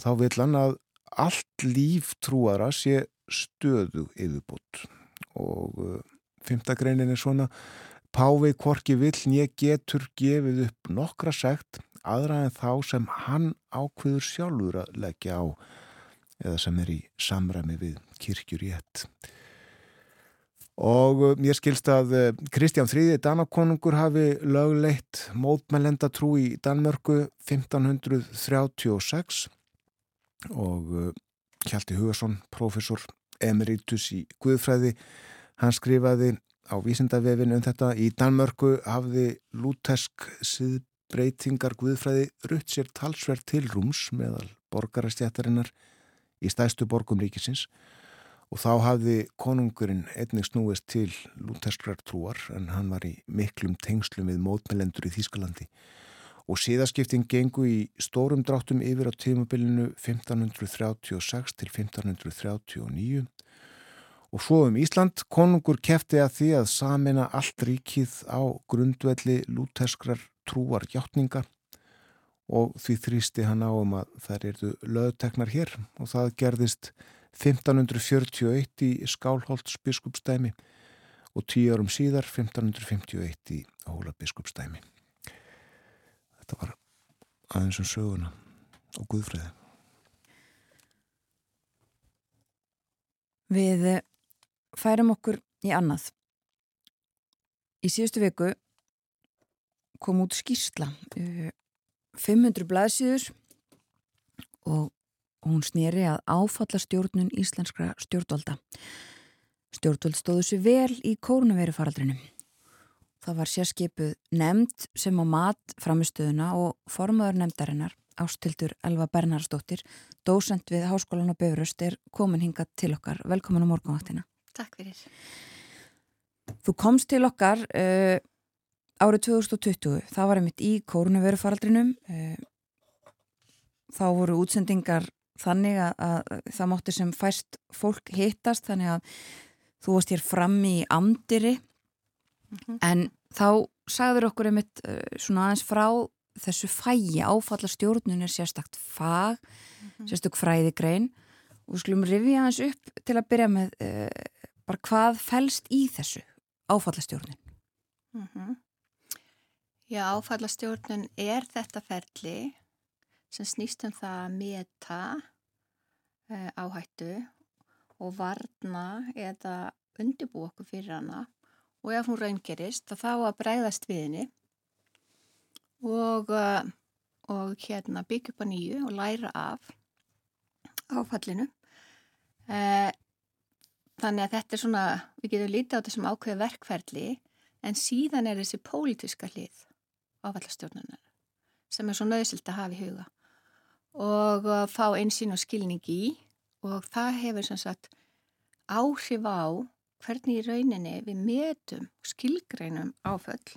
þá 0.00 0.10
vil 0.20 0.34
hann 0.36 0.58
að 0.58 0.76
allt 1.14 1.64
líf 1.64 2.14
trúara 2.24 2.70
sé 2.74 3.04
stöðu 3.30 4.08
yfirbútt 4.14 4.84
og 5.38 5.80
uh, 5.80 5.98
fymta 6.44 6.76
greinin 6.78 7.12
er 7.14 7.20
svona 7.20 7.48
Páfi 8.14 8.52
Korki 8.54 8.94
vill 8.94 9.16
nýja 9.26 9.48
getur 9.58 10.04
gefið 10.18 10.68
upp 10.68 10.90
nokkra 10.94 11.32
segt 11.34 11.80
aðra 12.06 12.44
en 12.44 12.52
þá 12.54 12.70
sem 12.86 13.08
hann 13.24 13.48
ákveður 13.74 14.22
sjálfur 14.22 14.76
að 14.84 14.92
leggja 15.02 15.40
á 15.40 15.44
eða 16.44 16.58
sem 16.60 16.78
er 16.82 16.92
í 16.92 17.00
samræmi 17.18 17.78
við 17.80 17.96
kirkjur 18.22 18.62
í 18.66 18.70
ett. 18.76 19.06
Og 20.74 21.20
uh, 21.22 21.34
ég 21.42 21.58
skilst 21.58 21.88
að 21.90 22.14
uh, 22.18 22.30
Kristján 22.54 22.90
III. 22.90 23.18
Danakonungur 23.22 23.94
hafi 23.94 24.32
lögleitt 24.42 25.28
mótmælenda 25.38 26.10
trú 26.10 26.34
í 26.38 26.56
Danmörku 26.62 27.28
1536 27.46 29.46
og 30.50 30.90
uh, 30.92 31.12
Hjalti 31.64 31.96
Hugarsson, 31.96 32.38
professor 32.52 33.00
emeritus 33.42 34.10
í 34.14 34.24
Guðfræði, 34.42 34.94
hann 35.62 35.72
skrifaði 35.74 36.34
á 36.68 36.76
vísindavefin 36.84 37.54
um 37.56 37.62
þetta. 37.64 37.92
Í 37.96 38.10
Danmörku 38.16 38.76
hafði 38.88 39.38
lútesk 39.56 40.28
siðbreytingar 40.44 41.76
Guðfræði 41.80 42.28
rutt 42.50 42.70
sér 42.72 42.90
talsverð 42.96 43.44
til 43.48 43.64
rúms 43.72 44.08
meðal 44.16 44.48
borgarastjættarinnar 44.74 45.70
í 46.44 46.50
stæstu 46.52 46.88
borgum 46.90 47.22
ríkisins 47.22 47.66
og 48.52 48.60
þá 48.60 48.70
hafði 48.84 49.16
konungurinn 49.40 50.04
einnig 50.14 50.46
snúist 50.48 50.86
til 50.90 51.08
lúteskrar 51.40 52.00
trúar 52.04 52.38
en 52.54 52.68
hann 52.74 52.90
var 52.92 53.06
í 53.06 53.16
miklum 53.26 53.76
tengslum 53.82 54.28
við 54.30 54.42
mótmelendur 54.44 55.08
í 55.08 55.14
Þýskalandi 55.16 55.68
og 56.44 56.60
síðaskipting 56.60 57.24
gengu 57.30 57.64
í 57.68 57.78
stórum 58.00 58.44
dráttum 58.44 58.82
yfir 58.84 59.08
á 59.08 59.12
tímabilinu 59.16 59.92
1536 59.96 61.56
til 61.56 61.70
1539 61.72 63.24
og 64.34 64.42
svo 64.42 64.64
um 64.66 64.76
Ísland 64.76 65.22
konungur 65.30 65.78
kefti 65.78 66.18
að 66.18 66.32
því 66.38 66.48
að 66.58 66.70
samina 66.72 67.28
allt 67.30 67.64
ríkið 67.68 68.14
á 68.26 68.42
grundvelli 68.66 69.44
lúteskrar 69.46 70.18
trúar 70.42 70.82
hjáttninga 70.90 71.44
og 72.50 72.74
því 72.82 72.96
þrýsti 73.04 73.44
hann 73.46 73.62
á 73.62 73.70
um 73.70 73.94
að 74.00 74.10
þær 74.26 74.46
erðu 74.50 74.70
löðteknar 74.82 75.52
hér. 75.54 75.70
Og 76.02 76.10
það 76.10 76.34
gerðist 76.42 76.90
1541 77.38 78.84
í 78.88 78.90
Skálholts 79.06 79.78
biskupstæmi 79.86 80.50
og 81.34 81.46
tíu 81.46 81.70
árum 81.74 81.90
síðar 81.90 82.26
1551 82.26 83.54
í 83.54 83.62
Hóla 83.86 84.14
biskupstæmi. 84.18 84.82
Þetta 86.44 86.56
var 86.60 86.72
aðeins 87.56 87.78
um 87.80 87.86
söguna 87.88 88.30
og 89.00 89.06
Guðfræði. 89.08 89.46
Við 93.54 93.86
eh, 93.88 94.02
færum 94.76 95.14
okkur 95.14 95.38
í 95.64 95.72
annað. 95.72 96.10
Í 97.80 97.88
síðustu 97.88 98.20
viku 98.20 98.50
kom 100.04 100.20
út 100.20 100.36
skýrsla 100.36 100.90
500 101.16 102.20
eh, 102.20 102.68
blaðsíður 102.68 103.30
og 104.68 104.92
hún 105.48 105.64
snýri 105.64 106.04
að 106.12 106.20
áfalla 106.28 106.82
stjórnun 106.84 107.32
íslenskra 107.40 107.94
stjórnvalda. 108.04 108.58
Stjórnvald 109.80 110.20
stóðu 110.20 110.44
sér 110.44 110.64
vel 110.68 110.92
í 111.00 111.16
kórnaveri 111.16 111.72
faraldrinum. 111.72 112.20
Það 113.24 113.36
var 113.40 113.48
sérskipuð 113.48 114.14
nefnd 114.36 114.88
sem 115.00 115.16
á 115.16 115.24
mat 115.24 115.76
framistöðuna 115.80 116.50
og 116.60 116.74
formaður 116.92 117.38
nefndarinnar 117.40 117.94
Ástildur 118.20 118.74
Elva 118.84 119.06
Bernarsdóttir, 119.10 119.80
dósend 120.26 120.68
við 120.70 120.86
Háskólan 120.90 121.32
á 121.32 121.36
Böfröst, 121.38 121.80
er 121.82 121.96
komin 122.14 122.44
hinga 122.44 122.66
til 122.78 122.92
okkar. 122.94 123.18
Velkomin 123.26 123.66
á 123.66 123.68
morgunvaktina. 123.72 124.22
Takk 124.54 124.76
fyrir. 124.78 125.00
Þú 126.62 126.76
komst 126.78 127.08
til 127.10 127.24
okkar 127.26 127.64
uh, 127.64 128.20
árið 129.02 129.24
2020. 129.26 130.04
Það 130.12 130.30
var 130.30 130.40
einmitt 130.40 130.62
í 130.62 130.72
kórnuverufaraldrinum. 130.86 131.94
Uh, 132.06 132.36
þá 133.94 134.06
voru 134.14 134.38
útsendingar 134.44 135.08
þannig 135.40 135.80
að, 135.82 135.94
að 135.98 136.50
það 136.54 136.70
mótti 136.70 136.94
sem 136.94 137.12
fæst 137.14 137.58
fólk 137.74 138.14
hittast, 138.14 138.68
þannig 138.68 138.94
að 138.94 139.14
þú 139.82 139.96
varst 139.96 140.14
hér 140.14 140.22
fram 140.22 140.60
í 140.68 140.76
andiri, 140.92 141.56
mm 142.50 142.58
-hmm. 142.58 142.78
en 142.82 143.10
þá 143.34 143.66
sagður 143.90 144.28
okkur 144.30 144.46
einmitt 144.46 144.80
uh, 144.88 145.00
svona 145.18 145.48
aðeins 145.48 145.64
frá 145.64 145.86
þessu 146.34 146.68
fægi 146.68 147.22
áfallastjórnun 147.22 148.22
er 148.22 148.32
sérstakt 148.32 148.76
fag, 148.76 149.38
mm 149.38 149.90
-hmm. 149.90 150.08
sérstök 150.08 150.36
fræðigrein 150.36 151.10
og 151.66 151.78
skulum 151.78 152.04
rifja 152.04 152.42
hans 152.42 152.60
upp 152.60 152.90
til 153.04 153.16
að 153.16 153.28
byrja 153.28 153.48
með 153.48 153.70
uh, 153.80 154.08
bara 154.66 154.78
hvað 154.88 155.18
fælst 155.18 155.66
í 155.70 155.88
þessu 155.88 156.22
áfallastjórnun? 156.68 157.38
Mm 158.14 158.28
-hmm. 158.34 158.56
Já, 159.90 160.02
áfallastjórnun 160.16 161.08
er 161.16 161.44
þetta 161.44 161.80
ferli 161.80 162.54
sem 163.30 163.46
snýst 163.46 163.84
um 163.84 163.92
það 163.92 164.18
að 164.24 164.36
meta 164.38 165.00
uh, 166.30 166.50
áhættu 166.56 167.26
og 167.98 168.16
varna 168.18 169.12
eða 169.14 169.70
undirbú 169.98 170.44
okkur 170.48 170.66
fyrir 170.66 170.94
hana 170.96 171.26
og 171.84 171.92
ef 171.92 172.08
hún 172.08 172.20
raungerist 172.20 172.94
þá 172.96 173.12
að 173.28 173.38
bregðast 173.42 173.88
við 173.90 174.00
henni 174.06 174.24
og, 175.84 176.32
uh, 176.32 176.64
og 177.28 177.56
hérna 177.60 178.04
byggja 178.08 178.32
upp 178.32 178.44
á 178.44 178.46
nýju 178.48 178.84
og 178.88 178.94
læra 178.96 179.32
af 179.34 179.74
áfallinu. 180.92 181.46
Eh, 182.44 182.90
þannig 184.02 184.26
að 184.26 184.34
þetta 184.34 184.56
er 184.56 184.60
svona, 184.60 184.84
við 185.22 185.32
getum 185.32 185.52
lítið 185.52 185.80
á 185.80 185.84
þessum 185.86 186.08
ákveðu 186.10 186.40
verkferðli 186.42 187.06
en 187.64 187.78
síðan 187.78 188.28
er 188.28 188.40
þessi 188.40 188.60
pólitiska 188.60 189.30
hlið 189.32 189.64
áfallastjórnunar 190.24 191.00
sem 191.72 191.88
er 191.88 191.96
svo 191.96 192.06
nöðsilt 192.08 192.48
að 192.48 192.58
hafa 192.58 192.76
í 192.76 192.80
huga 192.82 193.06
og 193.94 194.48
uh, 194.48 194.64
fá 194.68 194.92
einsýn 194.98 195.32
og 195.34 195.40
skilning 195.40 195.84
í 195.88 196.02
og 196.66 196.84
það 196.92 197.20
hefur 197.22 197.48
sem 197.48 197.60
sagt 197.60 197.88
áhrif 198.68 199.24
á 199.24 199.64
hvernig 200.04 200.40
í 200.40 200.46
rauninni 200.46 200.98
við 201.06 201.20
metum 201.24 201.86
skilgreinum 202.06 202.92
áföll 203.06 203.56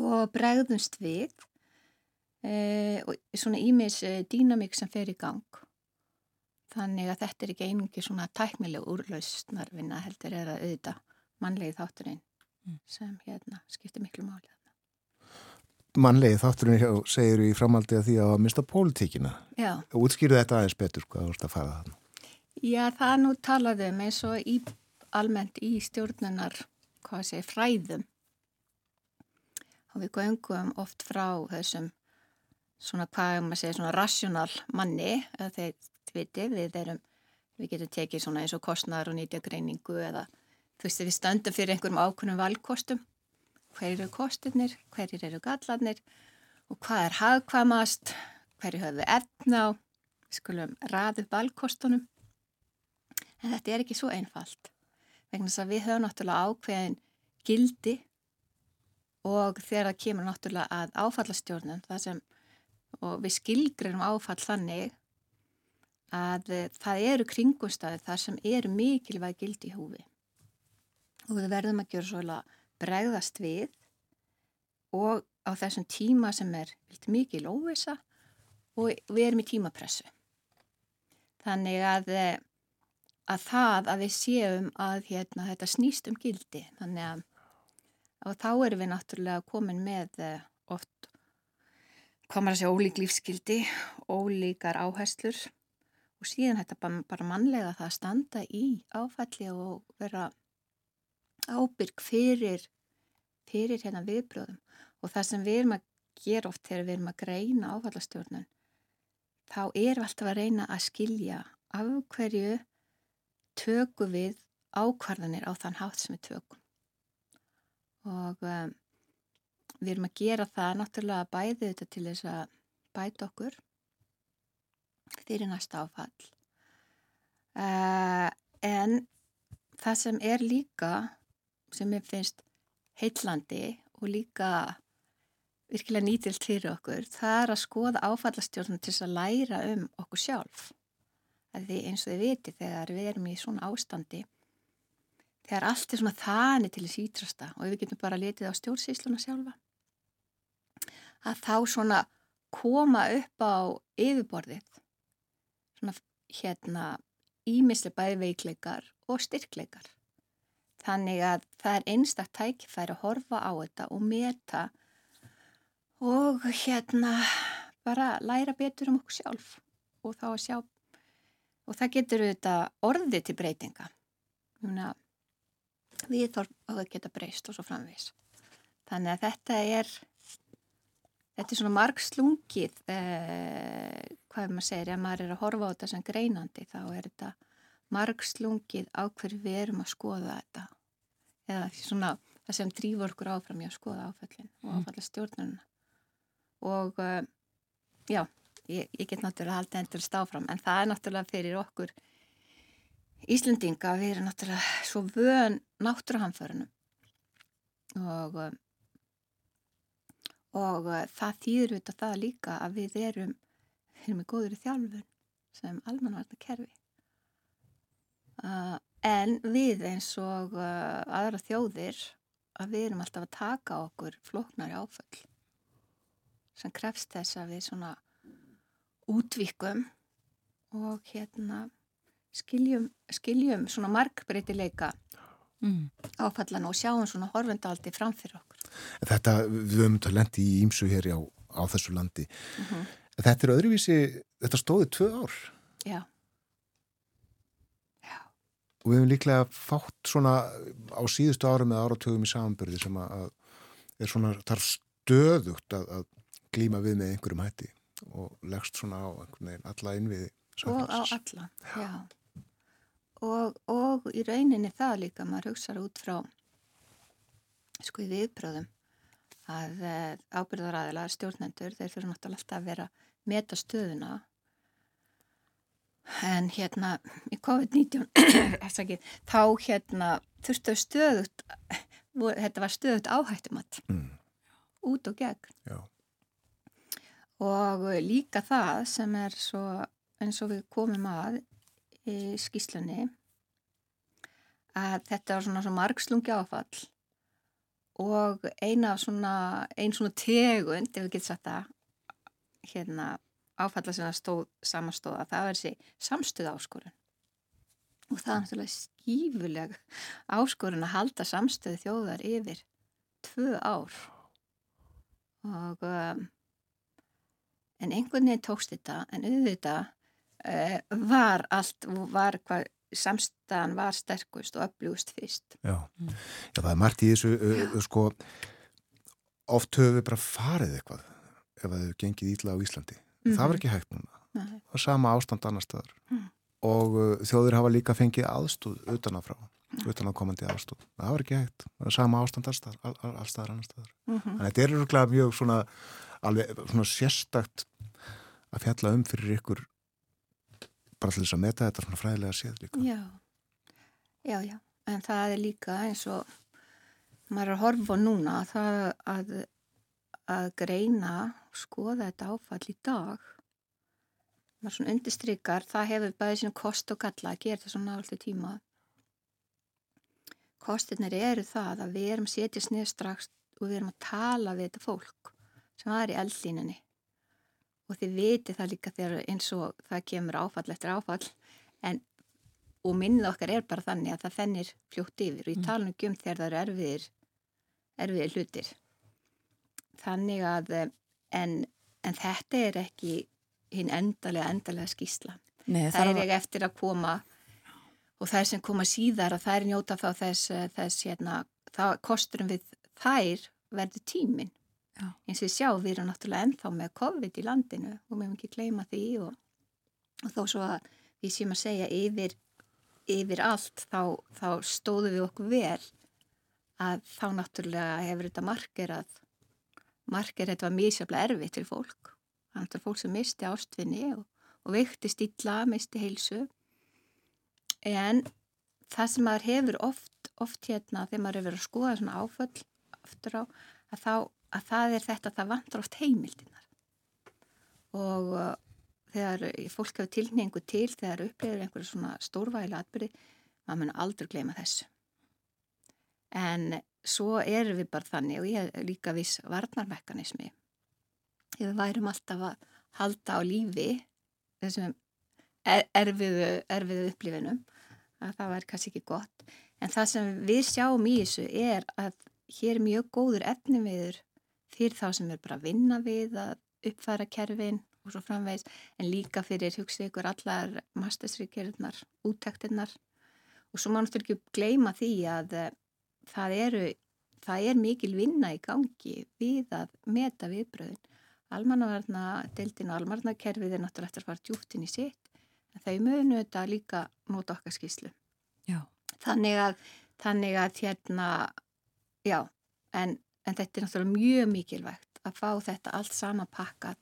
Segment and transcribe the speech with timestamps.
[0.00, 1.32] og bregðumst við
[2.46, 5.44] e, og svona ímis e, dýnamík sem fer í gang.
[6.72, 10.96] Þannig að þetta er ekki einungi svona tæknileg úrlausnarvinna heldur er að auðvita
[11.44, 12.20] mannlegi þátturinn
[12.64, 12.80] mm.
[12.88, 14.48] sem hérna skiptir miklu máli.
[16.00, 19.34] Mannlegi þátturinn segir í framaldi að því að mista pólitíkina.
[19.60, 19.74] Já.
[19.92, 21.98] Útskýru þetta aðeins betur hvað þú ert að fara þarna?
[22.62, 24.54] Já, það nú talaðum eins og í,
[25.16, 26.56] almennt í stjórnunar,
[27.22, 28.04] sé, fræðum.
[29.92, 31.90] Og við göngum oft frá þessum
[32.82, 35.74] svona hvað maður segir svona rassjónal manni þeir
[36.14, 36.48] viti.
[36.48, 37.00] Við erum
[37.60, 40.24] við getum tekið svona eins og kostnar og nýtja greiningu eða
[40.80, 43.02] þú veist við stöndum fyrir einhverjum ákvönum valkostum.
[43.76, 46.00] Hver eru kostirnir, hver eru gallarnir
[46.72, 48.14] og hvað er hagkvamast
[48.62, 49.68] hverju höfum við efna á.
[50.26, 52.06] Við skulum raðu valkostunum.
[53.42, 54.71] En þetta er ekki svo einfalt
[55.32, 56.96] vegna þess að við höfum náttúrulega ákveðin
[57.46, 57.94] gildi
[59.28, 62.22] og þegar það kemur náttúrulega að áfallastjórnum það sem,
[63.00, 64.96] og við skilgrinum áfall þannig
[66.12, 70.02] að það eru kringumstæði þar sem eru mikilvæg gildi í húfi.
[71.30, 73.68] Og við verðum að gera svolítið bregðast við
[74.92, 76.72] og á þessum tíma sem er
[77.08, 77.96] mikil óvisa
[78.76, 80.04] og við erum í tímapressu.
[81.42, 82.10] Þannig að,
[83.30, 86.64] að það að við séum að hérna, þetta snýst um gildi.
[86.80, 87.22] Þannig að
[88.26, 91.08] og þá erum við náttúrulega komin með eh, oft
[92.32, 93.58] komar að segja ólík lífskildi,
[94.08, 95.36] ólíkar áherslur
[96.22, 98.64] og síðan þetta bara mannlega það að standa í
[98.94, 100.28] áfalli og vera
[101.50, 102.62] ábyrg fyrir,
[103.50, 104.60] fyrir hérna viðbröðum
[105.02, 105.88] og það sem við erum að
[106.22, 108.48] gera oft þegar við erum að greina áfallastjórnun
[109.52, 111.40] þá erum við alltaf að reyna að skilja
[111.72, 112.52] af hverju
[113.58, 114.38] tökum við
[114.72, 116.60] ákvarðanir á þann hátt sem við tökum.
[118.08, 118.72] Og um,
[119.80, 122.54] við erum að gera það náttúrulega bæði þetta til þess að
[122.96, 123.58] bæta okkur
[125.22, 126.28] fyrir næsta áfall.
[127.52, 128.30] Uh,
[128.64, 129.02] en
[129.82, 130.92] það sem er líka
[131.72, 132.42] sem ég finnst
[133.00, 134.48] heitlandi og líka
[135.72, 140.20] virkilega nýtilt fyrir okkur það er að skoða áfallastjórnum til þess að læra um okkur
[140.20, 140.70] sjálf
[141.52, 144.22] að því eins og þið viti þegar við erum í svona ástandi
[145.48, 149.20] þegar allt er svona þannig til þess ítrasta og við getum bara letið á stjórnsýsluna
[149.22, 149.54] sjálfa
[151.28, 152.02] að þá svona
[152.52, 153.56] koma upp á
[154.00, 154.68] yfirborðið
[155.78, 155.96] svona
[156.32, 156.86] hérna
[157.48, 159.84] ímisli bæði veikleikar og styrkleikar.
[160.82, 164.62] Þannig að það er einstaktt tækifæri að horfa á þetta og meta
[166.02, 167.14] og hérna
[167.86, 169.52] bara læra betur um okkur sjálf
[170.02, 170.56] og þá að sjá
[171.66, 173.90] og það getur auðvitað orðið til breytinga
[174.62, 174.92] Núna,
[176.06, 178.10] við þarfum að það geta breyst og svo framvis.
[178.86, 179.88] Þannig að þetta er,
[181.38, 185.88] þetta er svona margslungið, eh, hvað maður segir, ef maður er að horfa á þetta
[185.90, 187.32] sem greinandi þá er þetta
[187.92, 190.64] margslungið á hverju við erum að skoða þetta.
[191.50, 192.12] Eða svona
[192.46, 194.78] það sem drýfur okkur áfram í að skoða áfællin og mm.
[194.78, 195.66] áfælla stjórnuna.
[196.62, 197.26] Og uh,
[198.06, 198.22] já,
[198.70, 201.94] ég, ég get náttúrulega haldið endur stáfram en það er náttúrulega fyrir okkur
[203.30, 206.70] Íslendinga, við erum náttúrulega svo vön náttúruhamförunum
[208.02, 208.38] og,
[210.58, 213.34] og það þýður auðvitað það líka að við erum,
[213.94, 215.04] við erum með góður í þjálfun
[215.52, 216.70] sem almanvarna kerfi.
[218.42, 221.98] Uh, en við eins og uh, aðra þjóðir
[222.58, 225.22] að við erum alltaf að taka okkur flóknari áföll
[226.58, 227.92] sem krefst þess að við svona
[229.10, 229.84] útvikum
[230.72, 231.66] og hérna
[232.32, 234.92] skiljum, skiljum svona markbreytileika
[235.62, 235.90] mm.
[236.22, 238.62] áfallan og sjáum svona horfendaldi framfyrir okkur.
[239.08, 242.26] Þetta, við höfum þetta lendi í ímsu hér á, á þessu landi.
[242.26, 242.86] Mm -hmm.
[243.22, 243.98] Þetta er öðruvísi,
[244.40, 245.34] þetta stóði tvö ár.
[245.84, 246.00] Já.
[248.02, 248.18] Já.
[248.84, 250.48] Og við hefum líklega fátt svona
[250.96, 253.30] á síðustu árum eða áratögum í samanbyrði sem að
[254.00, 256.04] er svona, er stöðugt að, að
[256.52, 257.68] glíma við með einhverjum hætti
[258.10, 259.08] og leggst svona á
[259.70, 260.32] alla innviði.
[260.66, 261.78] Og á alla, já.
[261.78, 261.92] já
[263.22, 266.16] og, og í rauninni það líka maður hugsaður út frá
[267.82, 268.68] sko í viðbröðum
[269.52, 272.88] að eh, ábyrðaræðilega stjórnendur þeir fyrir náttúrulega alltaf að vera
[273.30, 274.12] meta stöðuna
[276.26, 276.96] en hérna
[277.30, 278.06] í COVID-19
[279.30, 281.46] þá hérna þurftu stöðut
[282.12, 284.08] þetta var stöðut áhættumatt mm.
[284.90, 285.78] út og gegn Já.
[287.42, 289.64] Og líka það sem er svo
[290.22, 291.40] eins og við komum að
[292.08, 293.08] í skýslunni
[294.78, 296.82] að þetta var svona, svona margslungi áfall.
[298.02, 299.34] Og eina svona,
[299.76, 301.68] ein svona tegund, ef við getum sagt það,
[302.72, 303.08] hérna
[303.60, 306.94] áfalla sem það stóð samastóða, það var þessi samstöð áskorun
[308.12, 309.74] og það er náttúrulega skífuleg
[310.36, 312.62] áskorun að halda samstöðu þjóðar yfir
[313.24, 313.98] tvö ár.
[315.48, 316.26] Og um,
[317.82, 319.90] en einhvern veginn tókst þetta en auðvitað
[320.48, 320.78] uh,
[321.10, 325.56] var allt, var hvað samstæðan var sterkust og öflugust fyrst.
[325.64, 326.12] Já, mm.
[326.52, 328.08] Já það er margt í þessu, uh, sko,
[329.52, 331.08] oft höfum við bara farið eitthvað
[331.62, 332.98] ef það hefur gengið ítla á Íslandi.
[333.22, 333.34] Mm.
[333.38, 334.20] Það var ekki hægt núna.
[334.32, 334.44] Nei.
[334.44, 335.96] Það var sama ástand annar staðar.
[336.10, 336.28] Mm.
[336.68, 339.36] Og uh, þjóður hafa líka fengið aðstóð utanafrá,
[339.88, 340.86] utanakomandi aðstóð.
[341.00, 341.66] Það var ekki hægt.
[341.66, 343.92] Það var sama ástand allstaðar, all, allstaðar annar staðar.
[344.06, 344.22] -hmm.
[344.24, 345.58] Þannig að þetta er mjög svona,
[346.22, 347.66] alveg, svona sérstakt
[348.52, 349.64] að fjalla um fyrir ykkur
[351.02, 352.82] bara til þess að meta þetta svona fræðilega séð líka.
[352.86, 353.00] Já,
[354.28, 354.56] já, já,
[354.92, 356.36] en það er líka eins og
[357.32, 358.80] maður er að horfa núna það
[359.12, 359.32] að,
[360.36, 361.14] að greina,
[361.56, 363.30] skoða þetta áfall í dag,
[364.62, 368.22] maður svona undistrykar, það hefur bæðið sínum kost og galla að gera það svona alltaf
[368.22, 368.52] tíma.
[370.62, 374.68] Kostirnir eru það að við erum setjast niður strax og við erum að tala við
[374.68, 375.32] þetta fólk
[375.80, 376.76] sem var í eldlínunni
[377.92, 381.26] og þið viti það líka þegar eins og það kemur áfall eftir áfall.
[381.84, 382.00] En,
[382.82, 385.44] og minnið okkar er bara þannig að það fennir fljótt yfir.
[385.44, 385.66] Og ég mm.
[385.68, 387.10] tala um um þegar það eru erfiðir
[388.02, 388.72] erfiðir hlutir.
[390.02, 390.72] Þannig að
[391.32, 391.58] en,
[392.02, 393.20] en þetta er ekki
[393.72, 395.36] hinn endalega endalega skísla
[395.66, 397.14] Nei, það er ekki eftir að koma
[398.22, 401.38] og það er sem koma síðar að það er njóta þá þess, þess hérna,
[401.74, 402.66] það kosturum við
[403.02, 404.52] þær verður tíminn
[404.98, 405.08] Já.
[405.26, 408.36] eins og við sjáum við erum náttúrulega ennþá með COVID í landinu og við hefum
[408.36, 409.36] ekki gleyma því og,
[410.22, 410.90] og þó svo að
[411.22, 412.36] við séum að segja yfir,
[413.10, 414.02] yfir allt þá,
[414.36, 415.82] þá stóðum við okkur vel
[416.82, 419.18] að þá náttúrulega hefur þetta margir að
[420.12, 422.12] margir þetta var mjög sérfla erfið til fólk
[422.52, 424.26] þannig að fólk sem misti ástfinni og,
[424.66, 426.42] og veikti stilla, misti heilsu
[427.88, 428.22] en
[428.92, 432.66] það sem maður hefur oft, oft hérna þegar maður hefur verið að skoða svona áföll
[433.02, 434.14] aftur á að þá
[434.52, 436.68] að það er þetta að það vantar oft heimildinar
[437.92, 438.54] og uh,
[439.12, 443.10] þegar fólk hefur tilningu til þegar upplifir einhverju svona stórvægilega atbyrði,
[443.68, 444.86] maður mun aldrei gleyma þessu.
[446.32, 450.48] En svo erum við bara þannig og ég er líka viss varnarmekanismi
[451.58, 452.68] ef við værum alltaf að
[453.00, 453.88] halda á lífi
[454.62, 454.94] þessum
[455.68, 457.60] er, erfiðu, erfiðu upplifinum
[458.22, 459.46] að það væri kannski ekki gott.
[459.82, 462.12] En það sem við sjáum í þessu er að
[462.58, 464.20] hér er mjög góður efniviður
[464.72, 466.58] fyrir þá sem er bara að vinna við að
[466.92, 468.66] uppfæra kerfin og svo framvegs
[468.98, 472.90] en líka fyrir hugsið ykkur allar mastersríkjörðnar, úttektinnar
[473.72, 475.70] og svo mannst ekki gleyma því að uh,
[476.32, 476.84] það, eru,
[477.46, 481.00] það er mikil vinna í gangi við að meta viðbröðin.
[481.52, 485.32] Almannavarna, deildin og almannakerfið er náttúrulega eftir að fara djúftin í sitt
[485.72, 487.02] en þau munu þetta líka
[487.32, 488.12] móta okkar skýslu.
[488.68, 488.80] Já.
[489.22, 489.76] Þannig að,
[490.20, 491.28] þannig að hérna,
[492.26, 492.38] já,
[492.96, 496.98] en en þetta er náttúrulega mjög mikilvægt að fá þetta allt sama pakkat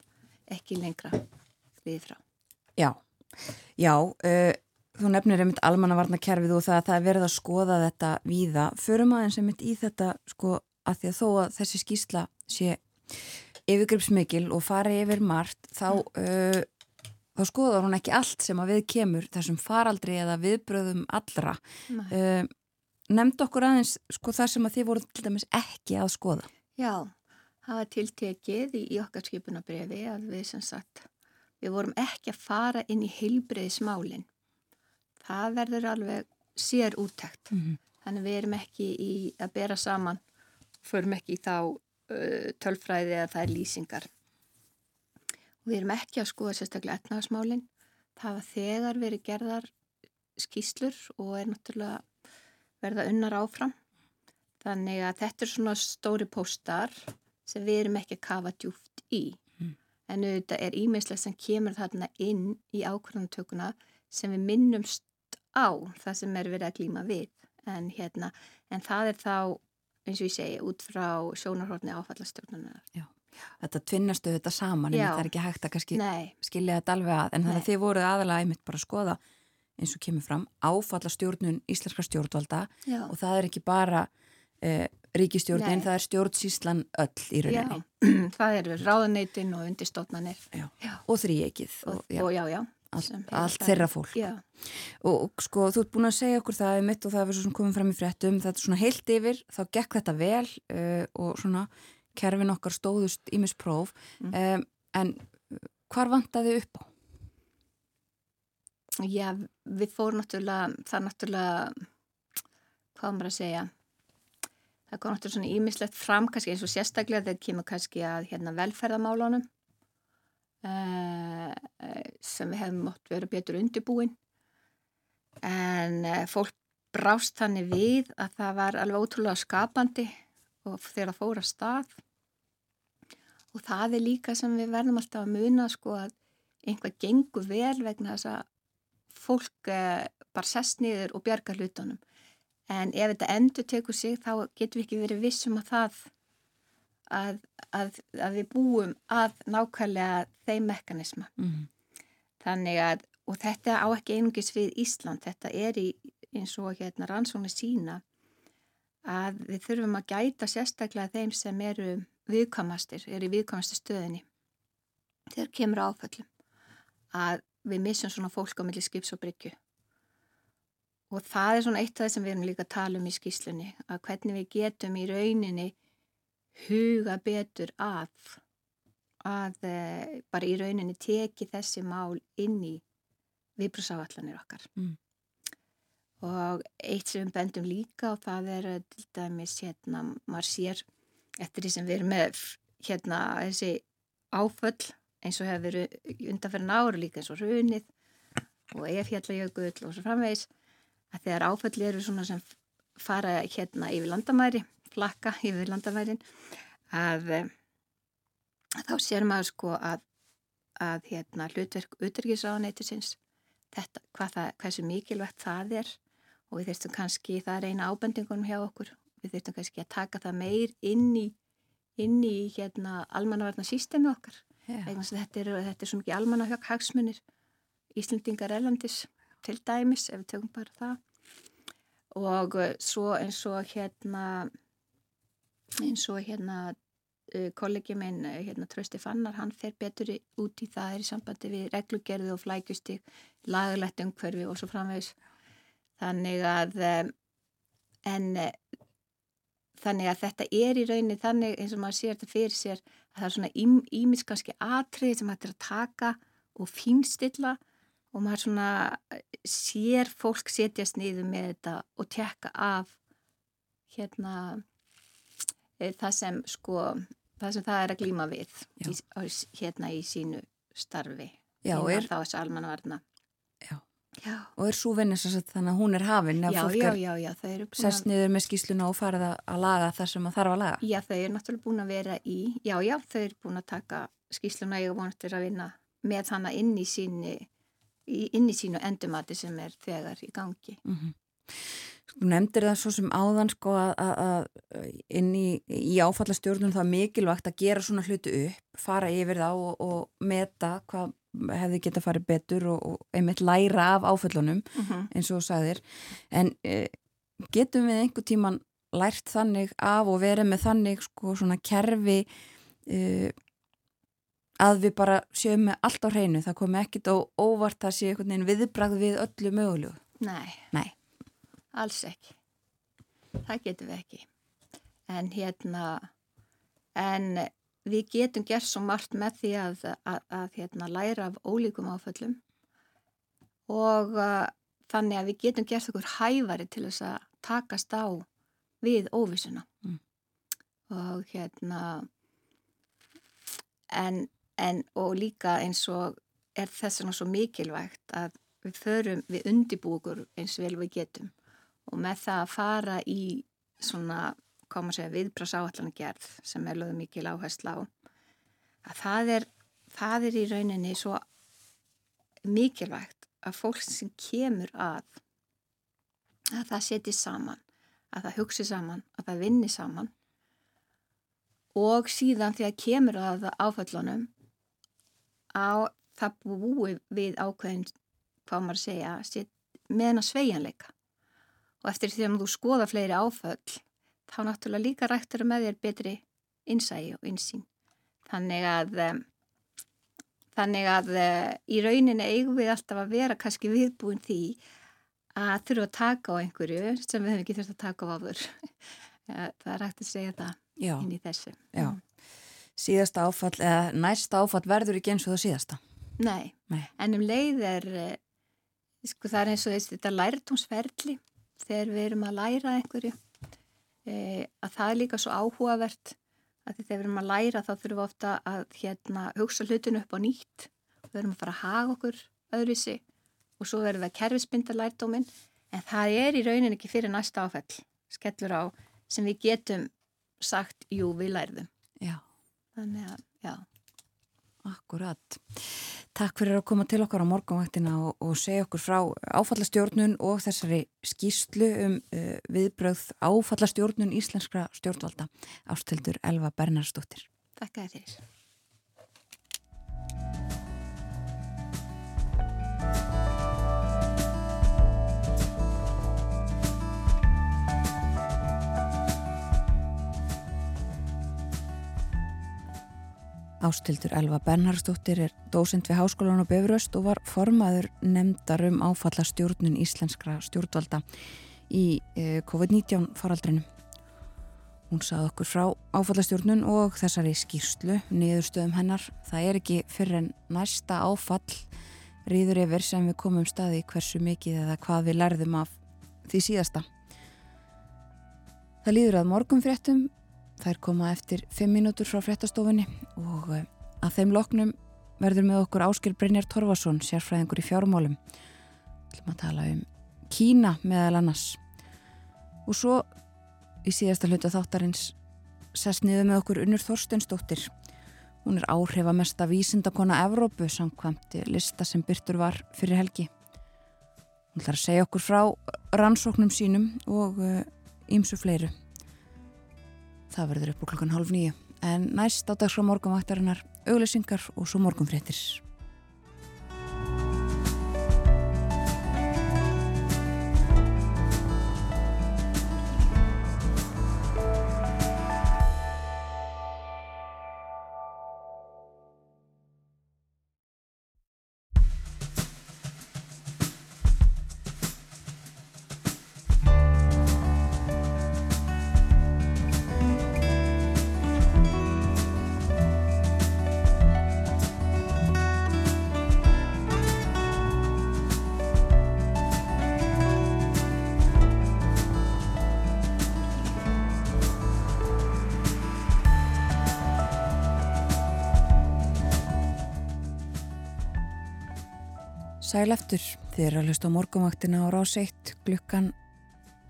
[0.50, 1.12] ekki lengra
[1.86, 2.16] við frá.
[2.78, 2.90] Já,
[3.78, 4.52] já, uh,
[5.00, 8.66] þú nefnir einmitt almannavarnakerfið og það að það er verið að skoða þetta víða.
[8.80, 12.76] Förum aðeins einmitt í þetta sko að því að þó að þessi skýsla sé
[13.70, 16.60] yfirgripsmikil og fari yfir margt þá, uh,
[17.36, 21.54] þá skoðar hún ekki allt sem að við kemur þessum faraldri eða viðbröðum allra
[22.10, 22.42] uh,
[23.10, 26.50] nefnd okkur aðeins sko það sem að þið voru til dæmis ekki að skoða.
[26.80, 26.94] Já,
[27.66, 31.04] það var tiltekið í, í okkar skipunabriði að við sem sagt
[31.60, 34.24] við vorum ekki að fara inn í heilbreyðismálin
[35.26, 37.76] það verður alveg sér úttækt mm -hmm.
[38.04, 40.20] þannig við erum ekki í að bera saman
[40.82, 44.06] förum ekki í þá uh, tölfræði eða það er lýsingar.
[45.60, 47.66] Og við erum ekki að skoða sérstaklega etnagasmálin
[48.20, 49.66] það var þegar verið gerðar
[50.40, 52.00] skýslur og er náttúrulega
[52.82, 53.74] verða unnar áfram.
[54.60, 56.92] Þannig að þetta er svona stóri póstar
[57.48, 59.24] sem við erum ekki að kafa djúft í.
[59.60, 59.76] Mm.
[60.10, 63.72] en auðvitað er ímeinslega sem kemur þarna inn í ákvörðantökuna
[64.10, 65.04] sem við minnumst
[65.54, 65.70] á
[66.02, 67.28] það sem er verið að glíma við.
[67.68, 68.30] En, hérna,
[68.72, 69.36] en það er þá
[70.08, 71.06] eins og ég segi út frá
[71.38, 72.80] sjónarhórni áfallastjórnunar.
[73.60, 75.10] Þetta tvinnastu þetta saman en Já.
[75.12, 78.44] það er ekki hægt að skilja þetta alveg að en þannig að þið voruð aðalega
[78.44, 79.16] einmitt bara að skoða
[79.80, 84.86] eins og kemur fram áfalla stjórnun íslenskra stjórnvalda já, og það er ekki bara uh,
[85.16, 85.84] ríkistjórnin, Nei.
[85.86, 87.64] það er stjórnsíslan öll í já.
[87.64, 90.66] rauninni það eru ráðaneytin og undirstofnanir Já.
[90.84, 90.92] Já.
[91.06, 92.60] og þrýekið og, og, já, og já, já
[92.90, 94.30] allt, allt þeirra fólk Já,
[95.06, 97.44] og, og sko þú ert búin að segja okkur það mitt og það er svo
[97.46, 101.04] sem komið fram í fréttum þetta er svona heilt yfir, þá gekk þetta vel uh,
[101.22, 101.64] og svona
[102.18, 104.34] kerfin okkar stóðust ímis próf Mm.
[104.34, 104.64] um,
[104.98, 105.12] en
[105.90, 106.82] hvar vantaði upp á?
[109.08, 109.32] Já,
[109.64, 111.60] við fórum náttúrulega, það náttúrulega,
[113.00, 113.62] hvað maður að segja,
[114.90, 118.54] það kom náttúrulega svona ímislegt fram, kannski eins og sérstaklega þegar kemur kannski að hérna
[118.58, 119.46] velferðamálunum
[120.66, 121.52] uh,
[122.20, 124.12] sem við hefum mótt vera betur undirbúin.
[125.46, 126.52] En uh, fólk
[126.92, 130.08] brást þannig við að það var alveg ótrúlega skapandi
[130.68, 131.98] og þegar það fór að stað.
[133.54, 136.16] Og það er líka sem við verðum alltaf að muna sko að
[136.68, 138.48] einhvað gengur vel vegna þess að
[139.16, 141.98] fólk eh, bara sest niður og bjarga hlutunum.
[142.70, 146.00] En ef þetta endur tekur sig þá getum við ekki verið vissum að það
[147.10, 147.40] að,
[147.74, 151.26] að, að við búum að nákvæmlega þeim mekanisma.
[151.40, 151.66] Mm.
[152.44, 155.88] Þannig að, og þetta á ekki einungis við Ísland, þetta er í
[156.30, 158.00] eins og hérna rannsóknir sína
[159.10, 161.92] að við þurfum að gæta sérstaklega þeim sem eru
[162.30, 164.22] viðkvamastir, eru í viðkvamastir stöðinni
[165.30, 166.28] þegar kemur áföllum
[167.16, 169.52] að við missum svona fólk á milli skips og bryggju
[171.10, 173.14] og það er svona eitt af það sem við erum líka að tala um í
[173.14, 175.66] skýslunni að hvernig við getum í rauninni
[176.68, 178.36] huga betur að
[179.26, 179.74] að e,
[180.32, 182.76] bara í rauninni teki þessi mál inn í
[183.60, 184.96] viðbrúsáallanir okkar Mm.
[186.22, 190.82] og eitt sem við bendum líka og það er eh, til dæmis hérna, maður sér
[191.40, 192.40] eftir því sem við erum með
[192.86, 193.70] hérna þessi
[194.32, 194.92] áföll
[195.24, 197.86] eins og hefur verið undanferðin ára líka eins og runið
[198.78, 200.46] og efjallajökull og svo framvegis
[201.14, 202.42] að þegar áföll eru svona sem
[203.00, 204.62] fara hérna yfir landamæri
[204.94, 206.20] flakka yfir landamærin
[206.96, 207.50] að eh,
[208.86, 210.04] þá sér maður sko að,
[210.80, 213.16] að hérna hlutverk utryggisráðaneytisins
[213.74, 215.92] þetta, hvað það, hversu mikilvægt það er
[216.50, 218.90] og við þurftum kannski, það er eina ábendingunum hjá okkur,
[219.22, 221.26] við þurftum kannski að taka það meir inn í,
[222.02, 224.40] inn í hérna almannavarna sístemi okkar
[224.70, 227.20] Þetta er, þetta er svo mikið almannahjökk hagsmunir
[227.98, 229.06] Íslendingar erlandis
[229.42, 230.98] til dæmis ef við tökum bara það.
[232.20, 234.24] Og uh, svo eins og hérna
[235.80, 240.12] eins og hérna uh, kollegi minn uh, hérna Trösti Fannar, hann fer betur
[240.42, 243.00] út í það er í sambandi við reglugerði og flækjusti,
[243.50, 245.14] lagalegt umhverfi og svo framvegis.
[246.00, 246.78] Þannig að
[248.08, 248.26] en
[249.80, 252.80] þannig að þetta er í rauninni þannig eins og maður sér þetta fyrir sér
[253.20, 253.50] það er svona
[254.00, 256.14] ímis kannski atrið sem hættir að taka
[256.60, 257.56] og fínstilla
[258.10, 258.70] og maður svona
[259.14, 262.96] eh, sér fólk setjast niður með þetta og tekka af
[263.94, 264.34] hérna
[265.78, 266.80] e, það sem sko
[267.40, 268.56] það sem það er að glíma við
[268.86, 268.96] í,
[269.60, 270.42] hérna í sínu
[270.76, 271.30] starfi
[271.66, 273.00] Já, er, þá þessu almannavarna
[273.60, 273.76] Já.
[274.18, 274.36] Já.
[274.58, 278.42] og er svo vinnis þannig að hún er hafin ef Já, fólk sest niður með
[278.46, 281.34] skýsluna og farið að- að laga það sem að þarf að laga Já, þau eru
[281.34, 285.18] náttúrulega búin að vera í, já, já, þau eru búin að taka skýsluna ég vonast
[285.18, 287.36] til að vinna með hana inn í sínu,
[288.06, 290.78] inn í sínu endumati sem er þegar í gangi.
[290.84, 291.14] mm -hmm.
[292.10, 294.14] Þú nefndir það svo sem áðan sko að, að,
[294.74, 299.36] að inn í, í áfallastjórnum það er mikilvægt að gera svona hluti upp, fara yfir
[299.38, 304.62] þá og, og meta hvað hefði geta farið betur og, og einmitt læra af áföllunum
[304.74, 305.06] Mm -hmm.
[305.14, 305.80] eins og þú sagðir
[306.30, 306.88] en e,
[307.52, 308.60] getum við einhver tíman
[308.92, 312.26] lært þannig af og verið með þannig sko svona kerfi
[312.90, 313.30] uh,
[314.60, 318.10] að við bara séum með allt á hreinu, það komi ekkit á óvart að sé
[318.10, 319.92] einhvern veginn viðbrað við öllu mögulegu.
[320.26, 320.88] Nei, Nei,
[321.72, 322.34] alls ekki.
[323.46, 324.20] Það getum við ekki.
[325.10, 325.84] En hérna,
[326.98, 327.30] en
[327.88, 332.36] við getum gert svo margt með því að, að, að hérna, læra af ólíkum áföllum
[333.70, 334.46] og uh,
[334.90, 338.06] þannig að við getum gert okkur hæfari til þess að takast á
[338.84, 339.64] við óvissuna.
[339.86, 339.98] Mm.
[340.90, 341.80] Og hérna,
[343.94, 344.26] en,
[344.58, 346.18] en og líka eins og
[346.58, 351.30] er þess vegna svo mikilvægt að við förum, við undibúkur eins vel við getum
[351.90, 353.22] og með það að fara í
[353.80, 354.34] svona,
[354.70, 357.78] hvað maður segja, viðbrás áallan gerð sem er lögðu mikil áhersla á
[358.90, 359.48] að það er,
[359.92, 361.16] það er í rauninni svo
[362.48, 365.04] mikilvægt að fólk sem kemur að
[366.50, 367.60] að það seti saman
[368.10, 370.10] að það hugsi saman, að það vinni saman.
[371.78, 374.26] Og síðan þegar kemur að áföllunum
[375.54, 375.86] á
[376.18, 377.86] það búi við ákveðin
[378.48, 379.50] hvað maður segja set,
[379.88, 380.90] með hennar sveigjanleika.
[381.80, 383.78] Og eftir því að þú skoða fleiri áföll
[384.30, 386.14] þá náttúrulega líka rættur með þér betri
[386.70, 387.64] innsægi og insýn
[388.30, 388.98] þannig að
[390.58, 394.42] þannig að uh, í rauninni eigum við alltaf að vera kannski viðbúin því
[395.38, 398.42] að þurfa að taka á einhverju sem við hefum ekki þurft að taka á áður.
[399.30, 401.52] Það er hægt að segja það já, inn í þessu.
[401.76, 401.86] Já.
[402.80, 405.78] Síðasta áfall, eða næsta áfall verður ekki eins og það síðasta.
[406.20, 406.82] Nei, Nei.
[406.98, 408.16] en um leið er eh,
[409.06, 411.14] sko það er eins og þessi, þetta lærtumsferli
[411.62, 413.12] þegar við erum að læra einhverju
[414.10, 416.14] e, að það er líka svo áhugavert
[416.66, 420.12] að þegar við erum að læra þá þurfum við ofta að hérna, hugsa hlutinu upp
[420.14, 420.66] á nýtt.
[421.10, 422.20] Við erum að fara að haga okkur
[422.58, 422.96] öðruðsi
[423.60, 425.26] og svo verðum við að kerfisbynda lærdóminn.
[425.70, 427.80] En það er í raunin ekki fyrir næsta áfell
[428.10, 428.62] skellur á
[429.10, 429.88] sem við getum
[430.42, 431.68] sagt, jú, við lærðum.
[432.02, 432.16] Já,
[432.74, 433.54] þannig að, já
[434.68, 435.38] akkurat.
[436.16, 438.98] Takk fyrir að koma til okkar á morgunvaktina og, og segja okkur frá
[439.40, 445.30] áfallastjórnun og þessari skýslu um uh, viðbröð áfallastjórnun íslenskra stjórnvalda
[445.70, 447.28] ástildur Elva Bernarsdóttir.
[447.60, 448.20] Takk að þér
[463.60, 469.76] Ástildur Elva Bernhardsdóttir er dósend við Háskólan og Befuröst og var formaður nefndar um áfallastjórnun
[469.76, 471.02] íslenskra stjórnvalda
[471.68, 473.60] í eh, COVID-19 faraldrinu.
[474.88, 479.04] Hún sað okkur frá áfallastjórnun og þessari skýrslu niðurstöðum hennar.
[479.28, 481.60] Það er ekki fyrir en næsta áfall
[482.32, 485.76] rýður yfir sem við komum staði hversu mikið eða hvað við lærðum af
[486.32, 486.82] því síðasta.
[488.86, 490.00] Það líður að morgunfréttum
[490.60, 492.84] Þær koma eftir 5 mínútur frá fréttastofunni
[493.16, 493.64] og eh,
[494.04, 494.72] að þeim loknum
[495.20, 498.16] verður með okkur Áskil Brynjar Torfarsson, sérfræðingur í fjármálum.
[499.10, 499.80] Þú ætlum að tala um
[500.30, 501.46] Kína meðal annars.
[502.68, 503.00] Og svo
[503.88, 505.10] í síðasta hluta þáttarins
[505.76, 507.64] sest niður með okkur Unnur Þorsteinsdóttir.
[508.44, 513.28] Hún er áhrifamesta vísindakona Evrópu samkvæmt lista sem byrtur var fyrir helgi.
[514.52, 515.40] Hún ætlar að segja okkur frá
[515.96, 517.40] rannsóknum sínum og
[518.10, 518.70] ímsu uh, fleiru.
[520.30, 521.56] Það verður upp úr klokkan hálf nýju.
[521.82, 525.38] En næst á dags frá morgunvaktarinnar auglýsingar og svo morgunfréttir.
[572.70, 573.18] Sæl eftir,
[573.50, 576.04] þið eru að hlusta á morgumvaktina á rás 1 glukkan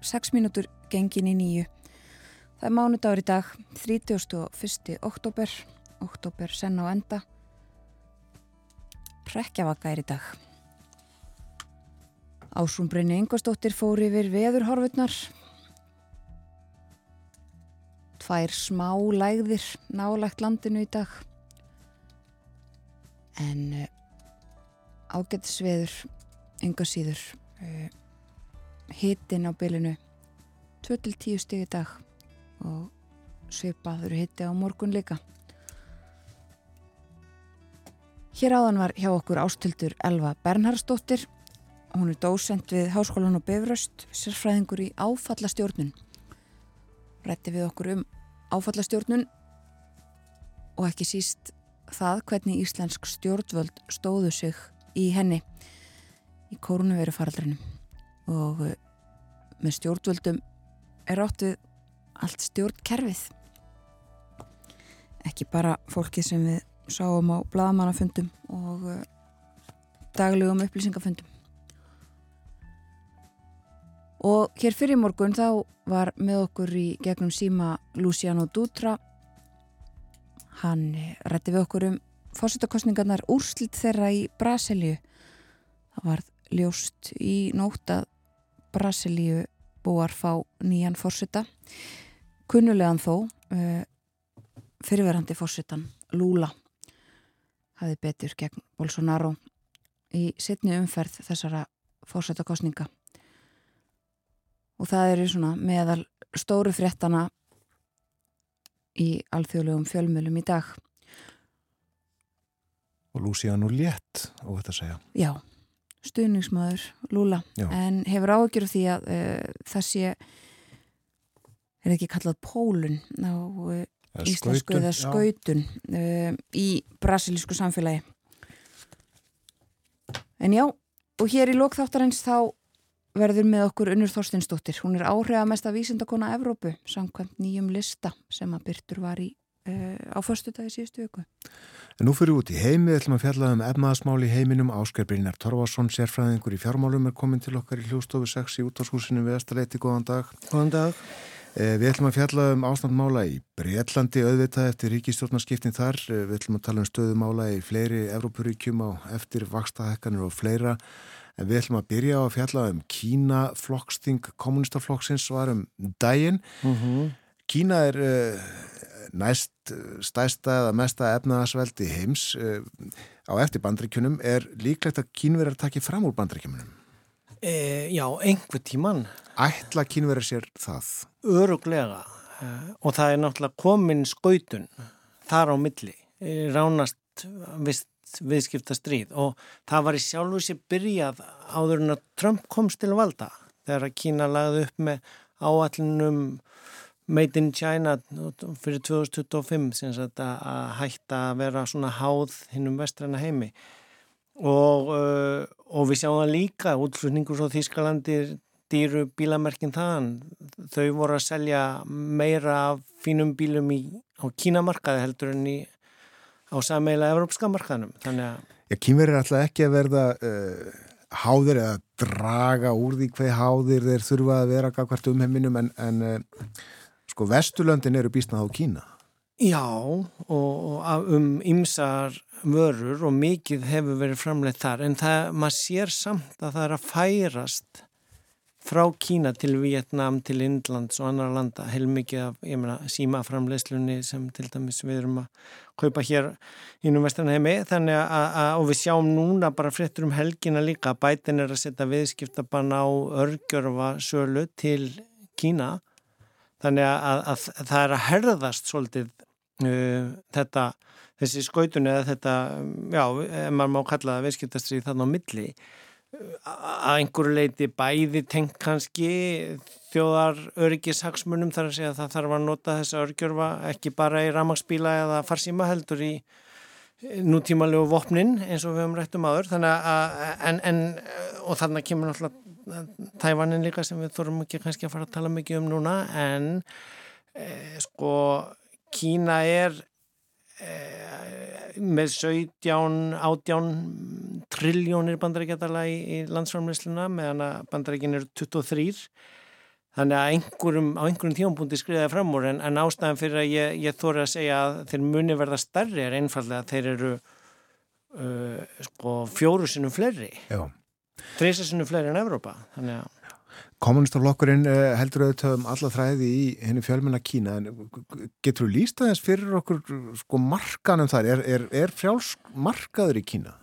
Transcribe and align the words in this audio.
6 0.04 0.34
mínútur 0.36 0.66
gengin 0.92 1.30
í 1.30 1.32
nýju. 1.38 1.62
Það 2.60 2.66
er 2.68 2.74
mánudagur 2.76 3.20
í 3.22 3.24
dag, 3.24 3.46
31. 3.80 4.98
oktober, 5.08 5.54
oktober 6.04 6.52
senn 6.52 6.76
á 6.76 6.92
enda. 6.92 7.22
Rekkjavaka 9.32 9.94
er 9.94 10.02
í 10.02 10.04
dag. 10.10 10.26
Ásrúmbrynni 12.60 13.16
Ingvarsdóttir 13.22 13.72
fór 13.72 14.02
yfir 14.04 14.28
veðurhorfurnar. 14.34 15.14
Tvær 18.20 18.52
smá 18.52 18.90
lægðir 19.16 19.64
nálægt 19.88 20.44
landinu 20.44 20.84
í 20.84 20.90
dag. 20.92 21.08
En 23.40 23.88
ágættisveður 25.10 25.94
enga 26.64 26.86
síður 26.86 27.20
uh, 27.62 27.88
hitin 28.94 29.48
á 29.48 29.52
bylinu 29.52 29.96
2-10 30.86 31.42
stig 31.42 31.66
í 31.66 31.70
dag 31.70 31.90
og 32.64 32.88
svipaður 33.52 34.14
hitti 34.16 34.46
á 34.46 34.52
morgun 34.54 34.94
líka 34.94 35.18
Hér 38.40 38.54
áðan 38.56 38.78
var 38.80 38.92
hjá 38.96 39.10
okkur 39.10 39.36
ástildur 39.42 39.92
Elva 40.06 40.30
Bernhardsdóttir. 40.46 41.26
Hún 41.92 42.12
er 42.12 42.16
dósent 42.22 42.70
við 42.72 42.86
Háskólan 42.94 43.36
og 43.36 43.42
Befröst, 43.44 44.06
sérfræðingur 44.16 44.80
í 44.80 44.86
áfallastjórnun. 44.96 45.90
Rætti 47.26 47.52
við 47.52 47.66
okkur 47.66 47.90
um 47.96 48.04
áfallastjórnun 48.54 49.26
og 50.78 50.86
ekki 50.86 51.04
síst 51.10 51.52
það 51.92 52.22
hvernig 52.30 52.62
íslensk 52.62 53.10
stjórnvöld 53.10 53.82
stóðu 53.92 54.30
sig 54.32 54.56
í 54.98 55.10
henni 55.14 55.40
í 56.50 56.58
kórnuveru 56.62 57.14
faraldrinu 57.14 57.56
og 58.30 58.64
eh, 58.66 58.78
með 59.60 59.76
stjórnvöldum 59.76 60.40
er 61.10 61.22
átt 61.22 61.44
við 61.44 61.58
allt 62.20 62.48
stjórnkerfið 62.50 63.28
ekki 65.26 65.46
bara 65.52 65.76
fólki 65.90 66.22
sem 66.24 66.42
við 66.46 66.60
sáum 66.90 67.30
á 67.32 67.38
bladamannafundum 67.52 68.30
og 68.50 68.86
uh, 68.88 69.02
daglegum 70.16 70.62
upplýsingafundum. 70.64 71.26
Og 74.26 74.50
hér 74.60 74.76
fyrir 74.76 74.98
morgun 75.00 75.36
þá 75.36 75.62
var 75.88 76.12
með 76.20 76.44
okkur 76.46 76.72
í 76.76 76.88
gegnum 77.02 77.30
síma 77.32 77.76
Luciano 77.96 78.46
Dutra. 78.46 78.98
Hann 80.60 80.92
rétti 81.24 81.54
við 81.54 81.62
okkur 81.62 81.86
um 81.88 82.00
fórsetakostningarnar 82.36 83.24
úrslitt 83.28 83.78
þeirra 83.78 84.10
í 84.14 84.26
Brasilíu. 84.38 84.98
Það 85.94 86.10
var 86.10 86.24
ljóst 86.50 87.12
í 87.18 87.50
nótt 87.56 87.92
að 87.94 88.06
Brasilíu 88.74 89.44
búar 89.84 90.12
fá 90.14 90.40
nýjan 90.62 90.98
fórseta. 90.98 91.44
Kunnulegan 92.50 92.98
þó, 93.02 93.26
uh, 93.26 93.82
fyrirverandi 94.84 95.36
fórsetan 95.36 95.86
Lula 96.12 96.50
hafi 97.80 97.96
betur 98.00 98.34
gegn 98.36 98.62
Bolsonaro 98.76 99.34
í 100.16 100.30
setni 100.38 100.74
umferð 100.76 101.20
þessara 101.24 101.64
fórsetakostninga 102.08 102.86
og 104.80 104.88
það 104.88 105.12
eru 105.14 105.26
svona 105.28 105.52
meðal 105.56 106.02
stóru 106.36 106.72
fréttana 106.74 107.28
í 109.00 109.20
alþjóðlegum 109.32 109.86
fjölmjölum 109.88 110.40
í 110.40 110.44
dag 110.46 110.72
Og 113.14 113.24
Luciano 113.24 113.70
létt 113.72 114.30
á 114.38 114.48
þetta 114.48 114.70
að 114.70 114.76
segja. 114.76 114.98
Já, 115.18 115.32
stuðningsmaður 116.06 116.84
Lula, 117.10 117.40
Já. 117.58 117.66
en 117.74 118.04
hefur 118.08 118.36
ágjör 118.36 118.68
því 118.70 118.84
að 118.94 119.08
uh, 119.10 119.64
það 119.68 119.86
sé 119.88 120.12
er 121.84 121.96
ekki 121.96 122.08
kallað 122.10 122.38
pólun 122.44 123.00
á 123.24 123.34
uh, 123.34 123.82
íslensku 124.26 124.78
eða 124.78 124.92
skautun 124.96 125.64
uh, 125.92 126.32
í 126.56 126.68
brasilísku 127.02 127.56
samfélagi 127.56 128.02
en 130.40 130.56
já 130.56 130.64
og 130.66 131.28
hér 131.28 131.52
í 131.52 131.58
lókþáttarins 131.58 132.22
þá 132.24 132.52
verður 133.18 133.48
með 133.50 133.66
okkur 133.68 133.92
Unnur 133.94 134.12
Þorstinsdóttir 134.12 134.78
hún 134.84 134.96
er 134.98 135.08
áhrifamesta 135.08 135.72
vísindakona 135.74 136.34
Evrópu 136.36 136.76
samkvæmt 136.88 137.40
nýjum 137.42 137.70
lista 137.74 138.14
sem 138.32 138.52
að 138.54 138.70
byrtur 138.70 139.02
var 139.04 139.20
í 139.20 139.32
á 139.66 140.18
förstu 140.24 140.54
dagi 140.56 140.70
síðustu 140.72 141.04
viku 141.04 141.24
En 142.00 142.06
nú 142.08 142.14
fyrir 142.16 142.32
út 142.32 142.48
í 142.48 142.56
heimi, 142.56 142.94
ætlum 142.96 143.18
að 143.18 143.26
fjalla 143.26 143.48
um 143.52 143.60
efnaðasmál 143.60 144.22
í 144.24 144.30
heiminum. 144.32 144.70
Ásker 144.72 145.04
Brynjar 145.04 145.36
Torfarsson, 145.36 145.90
sérfræðingur 145.92 146.54
í 146.56 146.60
fjármálum, 146.62 147.10
er 147.10 147.12
komin 147.12 147.42
til 147.44 147.58
okkar 147.58 147.82
í 147.82 147.84
hljóstofu 147.90 148.24
6 148.24 148.56
í 148.56 148.64
útvarshúsinu 148.64 149.20
við 149.26 149.36
Östaleiti. 149.36 149.76
Góðan 149.76 150.06
dag. 150.08 150.30
Góðan 150.48 150.72
dag. 150.72 151.02
Eh, 151.60 151.76
Við 151.76 151.90
ætlum 151.90 152.08
að 152.08 152.16
fjalla 152.16 152.46
um 152.54 152.64
ástandmála 152.70 153.26
í 153.28 153.36
Breitlandi 153.58 154.24
auðvitað 154.24 154.70
eftir 154.70 154.94
ríkistjórnarskiptin 154.96 155.76
þar. 155.76 156.00
Eh, 156.08 156.24
Við 156.24 156.34
ætlum 156.38 156.56
að 156.56 156.64
tala 156.70 156.80
um 156.80 156.88
stöðumála 156.88 157.50
í 157.52 157.60
fleiri 157.60 158.02
Evrópuríkjum 158.16 158.80
á 158.80 158.90
eftir 159.12 159.44
vakstahekkanir 159.44 160.24
og 160.24 160.32
fleira. 160.32 160.78
En 161.36 161.52
við 161.52 161.60
ætlum 161.60 161.82
að 161.82 161.88
byrja 161.92 162.16
á 162.16 162.22
að 162.24 162.34
fjalla 162.38 162.68
um 162.70 162.80
Kína 162.88 163.42
flokksting 163.60 164.24
kommunistaflokksins 164.40 165.28
var 165.28 165.52
um 165.52 165.66
daginn. 166.00 166.40
Mm 166.64 167.12
Kína 167.50 167.80
er 167.88 167.96
uh, 167.98 168.50
næst 169.10 169.72
eh, 169.74 169.98
stæsta 170.06 170.52
eða 170.60 170.74
mesta 170.78 171.08
efnaðasveldi 171.16 171.88
heims 171.90 172.28
uh, 172.38 172.60
á 173.26 173.34
eftir 173.42 173.62
bandrykjunum. 173.64 174.20
Er 174.22 174.46
líklegt 174.62 175.00
að 175.02 175.10
Kínverjar 175.18 175.58
taki 175.58 175.82
fram 175.82 176.06
úr 176.06 176.14
bandrykjunum? 176.14 176.68
E, 177.40 177.88
já, 177.90 178.04
einhver 178.22 178.62
tíman, 178.62 179.06
Ætla 179.40 179.86
Kínverjar 179.88 180.26
sér 180.26 180.46
það? 180.60 180.90
öruglega 181.24 182.02
og 182.80 182.94
það 182.96 183.14
er 183.14 183.18
náttúrulega 183.20 183.60
komin 183.60 184.04
skautun 184.08 184.66
þar 185.28 185.52
á 185.52 185.56
milli, 185.60 185.94
ránast 186.54 187.24
viðskipta 188.20 188.76
stríð 188.76 189.12
og 189.12 189.40
það 189.68 189.86
var 189.86 189.98
í 189.98 190.02
sjálfu 190.04 190.40
sér 190.44 190.60
byrjað 190.72 191.20
áður 191.52 191.84
en 191.84 191.94
að 191.96 192.04
Trump 192.20 192.46
komst 192.52 192.80
til 192.82 192.92
valda 192.96 193.30
þegar 193.66 193.88
að 193.88 193.96
Kína 194.02 194.28
lagði 194.30 194.64
upp 194.66 194.86
með 194.88 195.12
áallunum 195.40 196.22
Made 197.10 197.40
in 197.40 197.50
China 197.56 197.96
fyrir 198.62 198.82
2025 198.86 199.72
sem 199.74 199.94
sagt 199.96 200.22
að 200.22 200.76
hætta 200.78 201.22
að 201.30 201.40
vera 201.42 201.64
svona 201.66 201.90
háð 201.98 202.36
hinnum 202.54 202.78
vestræna 202.78 203.18
heimi. 203.18 203.50
Og, 204.40 204.92
uh, 204.94 205.42
og 205.74 205.90
við 205.90 206.04
sjáum 206.04 206.20
það 206.22 206.36
líka 206.36 206.76
útflutningur 206.80 207.36
svo 207.36 207.50
Þískalandi 207.52 208.20
dýru 208.70 209.08
bílamerkin 209.18 209.74
þaðan. 209.74 210.12
Þau 210.70 210.86
voru 211.00 211.18
að 211.18 211.26
selja 211.26 211.64
meira 211.90 212.56
af 212.70 212.86
fínum 213.02 213.34
bílum 213.36 213.68
í, 213.74 213.82
á 214.22 214.30
kínamarkaði 214.30 215.02
heldur 215.02 215.34
en 215.34 215.44
í 215.50 215.58
á 216.50 216.56
sameila 216.64 217.10
evrópska 217.14 217.50
markaðnum. 217.50 217.92
Að 218.06 218.22
Já, 218.70 218.76
Kínverjar 218.78 219.24
ætla 219.24 219.44
ekki 219.48 219.66
að 219.66 219.74
verða 219.74 220.02
uh, 220.14 220.74
háðir 221.24 221.58
eða 221.58 221.78
draga 221.98 222.74
úr 222.78 222.96
því 223.00 223.08
hvað 223.16 223.32
háðir 223.38 223.86
þeir 223.88 224.04
þurfa 224.06 224.36
að 224.36 224.52
vera 224.54 224.74
gagvart 224.74 225.08
um 225.10 225.24
heiminum 225.24 225.58
en, 225.58 225.70
en 225.74 226.04
uh, 226.06 226.44
sko 227.10 227.26
Vesturlöndin 227.30 227.98
eru 227.98 228.12
býstnað 228.12 228.46
á 228.46 228.48
Kína. 228.54 228.86
Já, 229.40 229.64
og, 229.64 230.08
og 230.28 231.06
um 231.16 231.28
ymsar 231.40 232.16
vörur 232.44 233.06
og 233.08 233.14
mikið 233.16 233.64
hefur 233.70 234.00
verið 234.00 234.18
framleitt 234.20 234.60
þar 234.60 234.82
en 234.84 234.96
það, 235.00 235.30
maður 235.32 235.56
sér 235.56 235.94
samt 235.94 236.42
að 236.44 236.58
það 236.58 236.66
er 236.66 236.74
að 236.76 236.84
færast 236.90 237.82
frá 238.60 238.82
Kína 239.00 239.32
til 239.32 239.56
Vietnam, 239.62 240.20
til 240.20 240.42
Indlands 240.44 241.00
og 241.00 241.08
annar 241.08 241.32
landa, 241.32 241.64
heilmikið 241.72 242.22
af, 242.26 242.38
meina, 242.44 242.76
símaframleislunni 242.92 244.02
sem 244.04 244.28
til 244.36 244.50
dæmis 244.52 244.82
við 244.84 244.98
erum 245.00 245.22
að 245.22 245.52
kaupa 245.80 246.04
hér 246.04 246.34
innum 246.84 247.08
vestan 247.08 247.32
heimi, 247.32 247.62
þannig 247.68 247.96
að, 247.96 248.58
og 248.60 248.66
við 248.68 248.82
sjáum 248.82 249.08
núna 249.16 249.48
bara 249.56 249.72
fréttur 249.72 250.04
um 250.04 250.12
helgina 250.12 250.60
líka, 250.60 250.92
bætin 250.92 251.40
er 251.40 251.54
að 251.54 251.62
setja 251.64 251.88
viðskiptabann 251.88 252.76
á 252.76 252.84
örgjörfa 253.24 253.94
sölu 254.04 254.44
til 254.60 254.90
Kína 255.40 255.78
þannig 256.64 256.86
að, 256.86 257.24
að, 257.32 257.44
að 257.56 257.72
það 257.72 257.82
er 257.82 257.96
að 257.96 258.06
herðast 258.06 258.70
svolítið 258.70 259.10
uh, 259.64 260.08
þetta, 260.36 260.64
þessi 261.20 261.44
skautun 261.46 261.90
eða 261.90 262.08
þetta, 262.12 262.38
um, 262.56 262.72
já, 262.94 263.04
ef 263.44 263.54
maður 263.56 263.76
má 263.76 263.80
kalla 263.92 264.16
það 264.16 264.26
viðskiptastrið 264.28 264.88
þarna 264.88 265.08
á 265.08 265.12
milli 265.14 265.46
uh, 265.50 266.26
að 266.50 266.98
einhverju 266.98 267.36
leiti 267.38 267.70
bæði 267.70 268.24
tengt 268.34 268.60
kannski 268.62 269.10
þjóðar 269.90 270.44
öryggishagsmunum 270.60 271.54
þar 271.54 271.70
að 271.70 271.76
segja 271.78 271.94
að 271.94 272.02
það 272.02 272.14
þarf 272.16 272.36
að 272.36 272.46
nota 272.46 272.78
þessa 272.82 273.02
örgjörfa 273.06 273.50
ekki 273.72 273.94
bara 273.96 274.22
í 274.26 274.30
ramagsbíla 274.34 274.94
eða 275.06 275.24
farsíma 275.26 275.68
heldur 275.70 276.04
í 276.06 276.14
nútímalegu 277.00 277.88
vopnin 277.88 278.36
eins 278.44 278.66
og 278.68 278.74
við 278.74 278.84
höfum 278.84 278.96
rætt 278.98 279.16
um 279.16 279.26
áður. 279.26 279.48
Þannig 279.54 279.86
að 279.92 280.18
en, 280.50 280.58
en, 280.68 280.80
og 281.46 281.56
þannig 281.60 281.86
kemur 281.88 282.10
náttúrulega 282.10 282.49
Tævanin 283.22 283.64
líka 283.66 283.84
sem 283.86 284.00
við 284.00 284.14
þurfum 284.16 284.44
ekki 284.44 284.62
kannski 284.62 284.88
að 284.88 284.94
fara 284.94 285.08
að 285.08 285.14
tala 285.16 285.32
mikið 285.32 285.60
um 285.62 285.70
núna 285.72 285.94
en 286.16 286.50
e, 287.34 287.46
sko 287.82 288.12
Kína 288.90 289.40
er 289.46 289.76
e, 290.58 290.76
með 291.80 292.14
17 292.16 293.18
18 293.18 293.68
triljónir 294.50 295.20
bandarækjadala 295.22 295.84
í, 295.88 295.98
í 296.00 296.22
landsframleysluna 296.30 297.06
meðan 297.12 297.44
að 297.46 297.68
bandarækin 297.70 298.18
eru 298.18 298.30
23 298.38 299.04
þannig 299.96 300.16
að 300.16 300.32
einhverjum, 300.34 300.90
á 300.98 301.02
einhverjum 301.06 301.36
tímapunkti 301.38 301.78
skriðaði 301.80 302.12
fram 302.12 302.34
úr 302.36 302.48
en, 302.52 302.60
en 302.62 302.80
ástæðan 302.82 303.18
fyrir 303.18 303.42
að 303.42 303.52
ég, 303.52 303.78
ég 303.86 303.98
þóri 303.98 304.24
að 304.24 304.32
segja 304.34 304.58
að 304.64 304.80
þeir 304.92 305.06
muni 305.06 305.38
verða 305.38 305.58
starri 305.60 306.04
er 306.04 306.16
einfallega 306.18 306.62
að 306.62 306.74
þeir 306.74 306.90
eru 306.94 307.12
uh, 307.16 308.84
sko 308.86 309.16
fjóru 309.30 309.70
sinnum 309.70 309.94
fleiri 309.94 310.30
Já. 310.50 310.62
Þreysasinu 311.38 311.86
fleiri 311.88 312.12
en 312.12 312.20
Evrópa 312.20 312.56
þannig 312.76 313.02
að 313.02 313.16
Kommunistaflokkurinn 313.80 314.66
uh, 314.68 314.92
heldur 315.00 315.24
auðvitað 315.24 315.54
um 315.56 315.62
alla 315.72 315.88
þræði 315.92 316.26
í 316.28 316.42
henni 316.60 316.82
fjölmenna 316.84 317.20
Kína 317.24 317.54
en 317.60 317.70
getur 318.44 318.66
þú 318.66 318.72
líst 318.74 319.00
aðeins 319.00 319.22
fyrir 319.24 319.54
okkur 319.56 319.80
sko 320.20 320.40
markanum 320.40 321.08
þar? 321.08 321.28
Er, 321.32 321.42
er, 321.48 321.64
er 321.72 321.94
frjáls 321.96 322.34
markaður 322.52 323.22
í 323.22 323.24
Kína? 323.32 323.54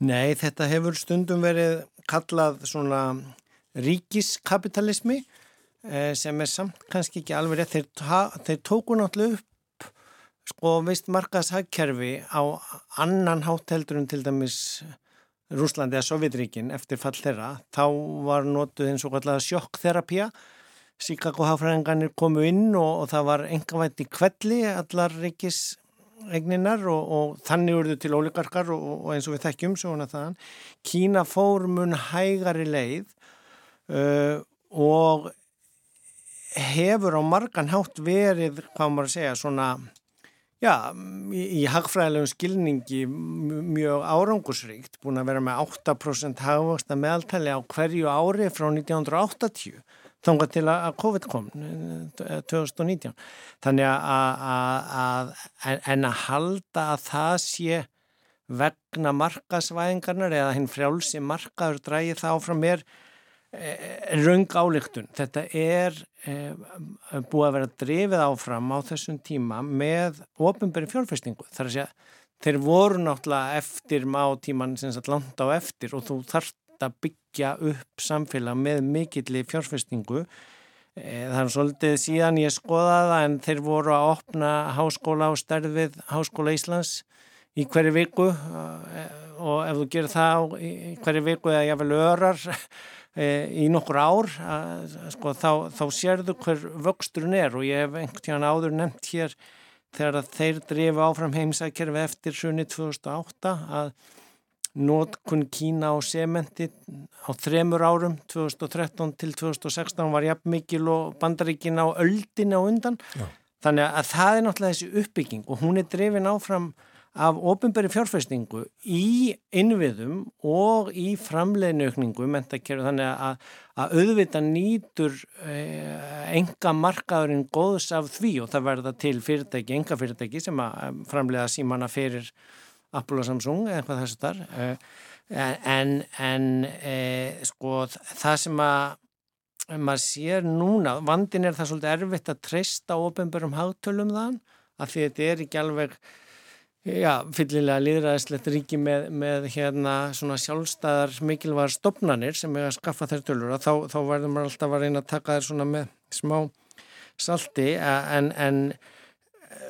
Nei, 0.00 0.32
þetta 0.40 0.70
hefur 0.70 0.96
stundum 0.96 1.44
verið 1.44 1.82
kallað 2.08 2.62
svona 2.70 3.02
ríkiskapitalismi 3.76 5.18
eh, 5.20 6.14
sem 6.16 6.40
er 6.40 6.50
samt 6.50 6.88
kannski 6.88 7.20
ekki 7.20 7.36
alveg 7.36 7.60
rétt. 7.60 7.76
Þeir, 7.76 8.38
þeir 8.46 8.62
tóku 8.64 8.96
náttúrulega 8.96 9.36
upp 9.36 9.44
sko 10.48 10.78
vist 10.86 11.10
markaðshagkerfi 11.12 12.14
á 12.32 12.40
annan 13.04 13.44
hátteldur 13.44 14.00
en 14.00 14.08
til 14.08 14.22
dæmis 14.24 14.80
Rúslandi 15.48 15.96
eða 15.96 16.04
Sovjetríkin 16.04 16.70
eftir 16.76 17.00
fall 17.00 17.16
þeirra, 17.16 17.56
þá 17.72 17.84
var 18.26 18.44
notuð 18.44 18.90
eins 18.92 19.04
og 19.08 19.14
kallega 19.14 19.40
sjokkþerapía 19.40 20.28
Chicago 20.98 21.46
hafræðingarnir 21.46 22.10
komu 22.18 22.42
inn 22.44 22.74
og, 22.76 23.04
og 23.04 23.10
það 23.12 23.28
var 23.28 23.44
engavænt 23.46 24.02
í 24.02 24.08
kvelli 24.10 24.62
allar 24.68 25.14
ríkis 25.22 25.60
egninar 26.34 26.82
og, 26.90 27.12
og 27.14 27.36
þannig 27.46 27.78
urðu 27.78 27.96
til 28.02 28.16
óligarkar 28.18 28.72
og, 28.74 28.86
og 29.06 29.12
eins 29.14 29.28
og 29.30 29.36
við 29.36 29.44
þekkjum 29.46 29.76
svona 29.78 30.08
þann. 30.10 30.34
Kína 30.82 31.22
fór 31.28 31.68
mun 31.70 31.94
hægari 32.10 32.66
leið 32.66 33.06
uh, 33.94 34.42
og 34.74 35.30
hefur 36.58 37.14
á 37.14 37.22
margan 37.22 37.70
hátt 37.70 38.02
verið, 38.02 38.64
hvað 38.74 38.92
maður 38.94 39.10
að 39.10 39.14
segja, 39.14 39.38
svona 39.38 39.68
já, 40.64 40.74
í, 41.34 41.42
í 41.60 41.62
hagfræðilegum 41.70 42.30
skilningi 42.32 43.04
mjög 43.08 44.04
árangusríkt, 44.08 44.98
búin 45.02 45.20
að 45.20 45.30
vera 45.30 45.44
með 45.44 45.62
8% 45.66 46.44
hagvöxt 46.46 46.92
að 46.92 47.02
meðaltali 47.04 47.54
á 47.54 47.60
hverju 47.62 48.10
ári 48.10 48.50
frá 48.52 48.68
1980 48.70 49.82
þángar 50.24 50.50
til 50.50 50.64
að 50.66 50.96
COVID 50.98 51.28
kom 51.30 51.46
2019 51.54 53.12
eh, 53.12 53.28
þannig 53.64 53.86
að, 53.86 55.30
en 55.78 56.08
að 56.08 56.24
halda 56.24 56.86
að 56.94 57.04
það 57.06 57.36
sé 57.44 57.82
vegna 58.48 59.12
markasvæðingarnar 59.12 60.34
eða 60.34 60.56
hinn 60.56 60.70
frjálsi 60.70 61.20
markaður 61.22 61.82
drægi 61.84 62.16
þá 62.18 62.30
frá 62.42 62.56
mér 62.56 62.84
raung 63.48 64.44
álíktun 64.52 65.06
þetta 65.16 65.46
er 65.56 65.94
e, 66.28 66.34
búið 67.30 67.46
að 67.46 67.54
vera 67.54 67.70
drefið 67.80 68.24
áfram 68.26 68.74
á 68.76 68.78
þessum 68.84 69.16
tíma 69.24 69.62
með 69.64 70.20
ofinberi 70.36 70.90
fjárfestingu. 70.90 71.46
Þar 71.56 71.70
að 71.70 71.76
segja 71.78 71.86
þeir 72.44 72.58
voru 72.62 73.00
náttúrulega 73.02 73.62
eftir 73.62 74.04
má 74.06 74.22
tíman 74.42 74.76
sem 74.78 74.92
sagt 74.94 75.08
landa 75.10 75.48
á 75.48 75.56
eftir 75.56 75.96
og 75.96 76.04
þú 76.06 76.20
þarft 76.28 76.84
að 76.84 76.98
byggja 77.02 77.54
upp 77.72 78.02
samfélag 78.02 78.58
með 78.58 78.84
mikilli 78.86 79.42
fjárfestingu. 79.48 80.26
Eh, 80.98 81.26
það 81.30 81.40
er 81.40 81.52
svolítið 81.54 81.96
síðan 82.02 82.40
ég 82.42 82.54
skoðaði 82.54 83.08
það 83.12 83.24
en 83.24 83.38
þeir 83.46 83.62
voru 83.66 83.94
að 83.94 84.10
opna 84.12 84.52
háskóla 84.76 85.30
á 85.30 85.32
stærðið 85.38 85.98
Háskóla 86.10 86.54
Íslands 86.54 86.92
í 87.58 87.66
hverju 87.66 87.94
viku. 87.96 88.28
Eh, 88.28 89.10
og 89.38 89.66
ef 89.66 89.76
þú 89.78 89.88
gerir 89.94 90.10
það 90.10 90.54
í 90.58 90.70
hverju 91.02 91.24
viku 91.26 91.52
eða 91.52 91.66
jáfnvel 91.68 91.98
örar 91.98 92.46
eh, 92.50 92.64
í 93.16 93.68
nokkur 93.72 93.98
ár 93.98 94.28
sko, 95.14 95.32
þá, 95.34 95.70
þá 95.74 95.84
sérðu 95.94 96.36
hver 96.44 96.60
vöxturinn 96.86 97.34
er 97.38 97.56
og 97.56 97.64
ég 97.66 97.86
hef 97.86 97.96
einhvern 97.98 98.24
tíðan 98.24 98.46
áður 98.46 98.76
nefnt 98.78 99.10
hér 99.14 99.34
þegar 99.96 100.28
þeir 100.28 100.60
drifu 100.68 101.02
áfram 101.02 101.34
heimsækjörfi 101.34 102.02
eftir 102.04 102.36
sunni 102.36 102.66
2008 102.68 103.54
að 103.80 103.92
Nótkun 104.78 105.48
Kína 105.50 105.90
á 105.90 105.98
sementi 106.04 106.68
á 106.70 107.30
þremur 107.34 107.82
árum 107.82 108.14
2013 108.30 109.14
til 109.18 109.32
2016 109.34 110.12
var 110.12 110.26
jafn 110.26 110.52
mikil 110.52 110.84
og 110.92 111.16
bandaríkin 111.18 111.80
á 111.82 111.90
öldin 111.98 112.54
á 112.54 112.60
undan. 112.60 112.98
Já. 113.16 113.26
Þannig 113.64 113.88
að 113.88 114.10
það 114.12 114.36
er 114.36 114.44
náttúrulega 114.46 114.76
þessi 114.76 115.02
uppbygging 115.02 115.48
og 115.48 115.64
hún 115.64 115.80
er 115.80 115.88
drefin 115.90 116.30
áfram 116.30 116.68
af 117.16 117.38
ofinberi 117.50 117.88
fjárfæstingu 117.90 118.64
í 118.84 119.34
innviðum 119.56 120.20
og 120.44 120.90
í 120.92 121.16
mentakerfi 121.16 122.84
þannig 122.84 123.08
að, 123.08 123.48
að 123.74 123.96
auðvita 123.98 124.40
nýtur 124.44 125.16
eh, 125.46 126.36
enga 126.36 126.72
markaðurinn 126.72 127.48
góðs 127.50 127.90
af 127.96 128.10
því 128.12 128.32
og 128.44 128.52
það 128.52 128.68
verða 128.70 128.92
til 128.92 129.20
fyrirtæki, 129.20 129.74
enga 129.74 129.96
fyrirtæki 129.96 130.40
sem 130.40 130.60
að 130.60 131.02
framleiða 131.08 131.48
símanna 131.48 131.88
fyrir 131.88 132.30
Apple 132.92 133.20
og 133.20 133.28
Samsung 133.28 133.68
eða 133.68 133.80
eitthvað 133.80 134.02
þessu 134.04 134.20
þar 134.22 134.42
eh, 134.58 134.76
en, 135.28 135.98
en 136.18 136.64
e, 136.64 136.94
sko 137.44 137.82
það 137.90 138.38
sem 138.44 138.62
að 138.64 138.96
maður 139.76 140.00
sér 140.00 140.46
núna, 140.46 140.94
vandin 141.04 141.44
er 141.44 141.56
það 141.56 141.68
svolítið 141.72 141.90
erfitt 142.06 142.30
að 142.32 142.40
treysta 142.46 142.96
ofinbörum 142.96 143.52
hátölum 143.52 144.14
þann 144.14 144.38
að 144.80 144.94
því 144.94 145.04
þetta 145.04 145.26
er 145.26 145.42
ekki 145.44 145.60
alveg 145.60 145.98
já, 146.86 147.12
fyllilega 147.34 147.82
líðræðislegt 147.82 148.48
ríki 148.52 148.78
með, 148.80 149.08
með 149.10 149.48
hérna 149.54 149.96
svona 150.16 150.38
sjálfstæðar 150.40 151.18
mikilvægar 151.26 151.74
stopnanir 151.74 152.38
sem 152.38 152.54
er 152.56 152.68
að 152.68 152.78
skaffa 152.78 153.08
þær 153.10 153.24
tölur. 153.26 153.54
Og 153.56 153.64
þá, 153.64 153.72
þá 153.90 153.98
verður 154.12 154.34
maður 154.34 154.50
alltaf 154.52 154.76
að 154.76 154.84
reyna 154.84 155.02
að 155.02 155.10
taka 155.12 155.36
þær 155.38 155.48
svona 155.48 155.68
með 155.68 155.92
smá 156.14 156.38
salti. 157.18 157.68
En, 157.78 158.32
en 158.38 158.62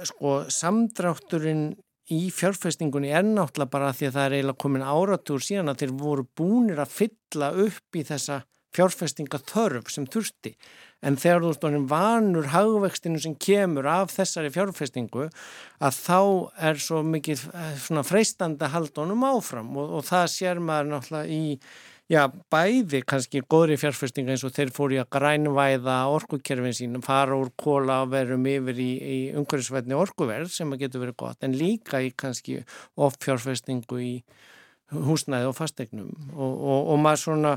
sko 0.09 0.43
samdrátturinn 0.53 1.71
í 2.15 2.29
fjárfestingunni 2.33 3.11
er 3.13 3.27
náttúrulega 3.27 3.73
bara 3.73 3.93
því 3.97 4.09
að 4.09 4.15
það 4.15 4.27
er 4.27 4.37
eiginlega 4.37 4.63
komin 4.65 4.87
áratúr 4.87 5.45
síðan 5.45 5.73
að 5.73 5.83
þeir 5.83 5.97
voru 6.01 6.25
búinir 6.39 6.81
að 6.81 6.95
fylla 6.95 7.51
upp 7.67 7.99
í 7.99 8.05
þessa 8.09 8.39
fjárfestingathörf 8.77 9.91
sem 9.93 10.07
þurfti. 10.11 10.55
En 11.05 11.15
þegar 11.21 11.45
þú 11.45 11.53
stóðum 11.55 11.85
vanur 11.91 12.49
hagvextinu 12.53 13.21
sem 13.23 13.37
kemur 13.39 13.87
af 13.87 14.11
þessari 14.17 14.51
fjárfestingu 14.55 15.29
að 15.79 16.01
þá 16.01 16.23
er 16.71 16.81
svo 16.83 17.05
mikið 17.07 17.45
eh, 17.53 17.77
svona 17.79 18.03
freistandi 18.07 18.73
haldunum 18.73 19.23
áfram. 19.29 19.71
Og, 19.79 20.01
og 20.01 20.09
það 20.09 20.27
sér 20.35 20.63
maður 20.65 20.91
náttúrulega 20.97 21.39
í 21.39 21.59
já, 22.09 22.25
bæði 22.53 23.03
kannski 23.09 23.43
góðri 23.45 23.79
fjárfestinga 23.81 24.35
eins 24.35 24.45
og 24.47 24.55
þeir 24.57 24.73
fóru 24.75 24.97
í 24.97 25.01
að 25.03 25.11
grænvæða 25.15 25.99
orkukerfin 26.17 26.77
sínum, 26.77 27.05
fara 27.05 27.37
úr 27.37 27.53
kóla 27.61 28.03
og 28.05 28.13
verum 28.15 28.47
yfir 28.49 28.81
í, 28.81 28.91
í 28.99 29.19
umhverfisvætni 29.37 29.97
orkuverð 29.99 30.53
sem 30.55 30.73
getur 30.81 31.05
verið 31.05 31.19
gott, 31.21 31.41
en 31.45 31.57
líka 31.59 32.01
í 32.05 32.11
kannski 32.17 32.63
of 32.97 33.19
fjárfestingu 33.23 34.01
í 34.03 34.13
húsnæði 34.89 35.51
og 35.51 35.57
fastegnum 35.59 36.13
og, 36.33 36.53
og, 36.53 36.93
og 36.95 37.03
maður 37.05 37.25
svona 37.27 37.57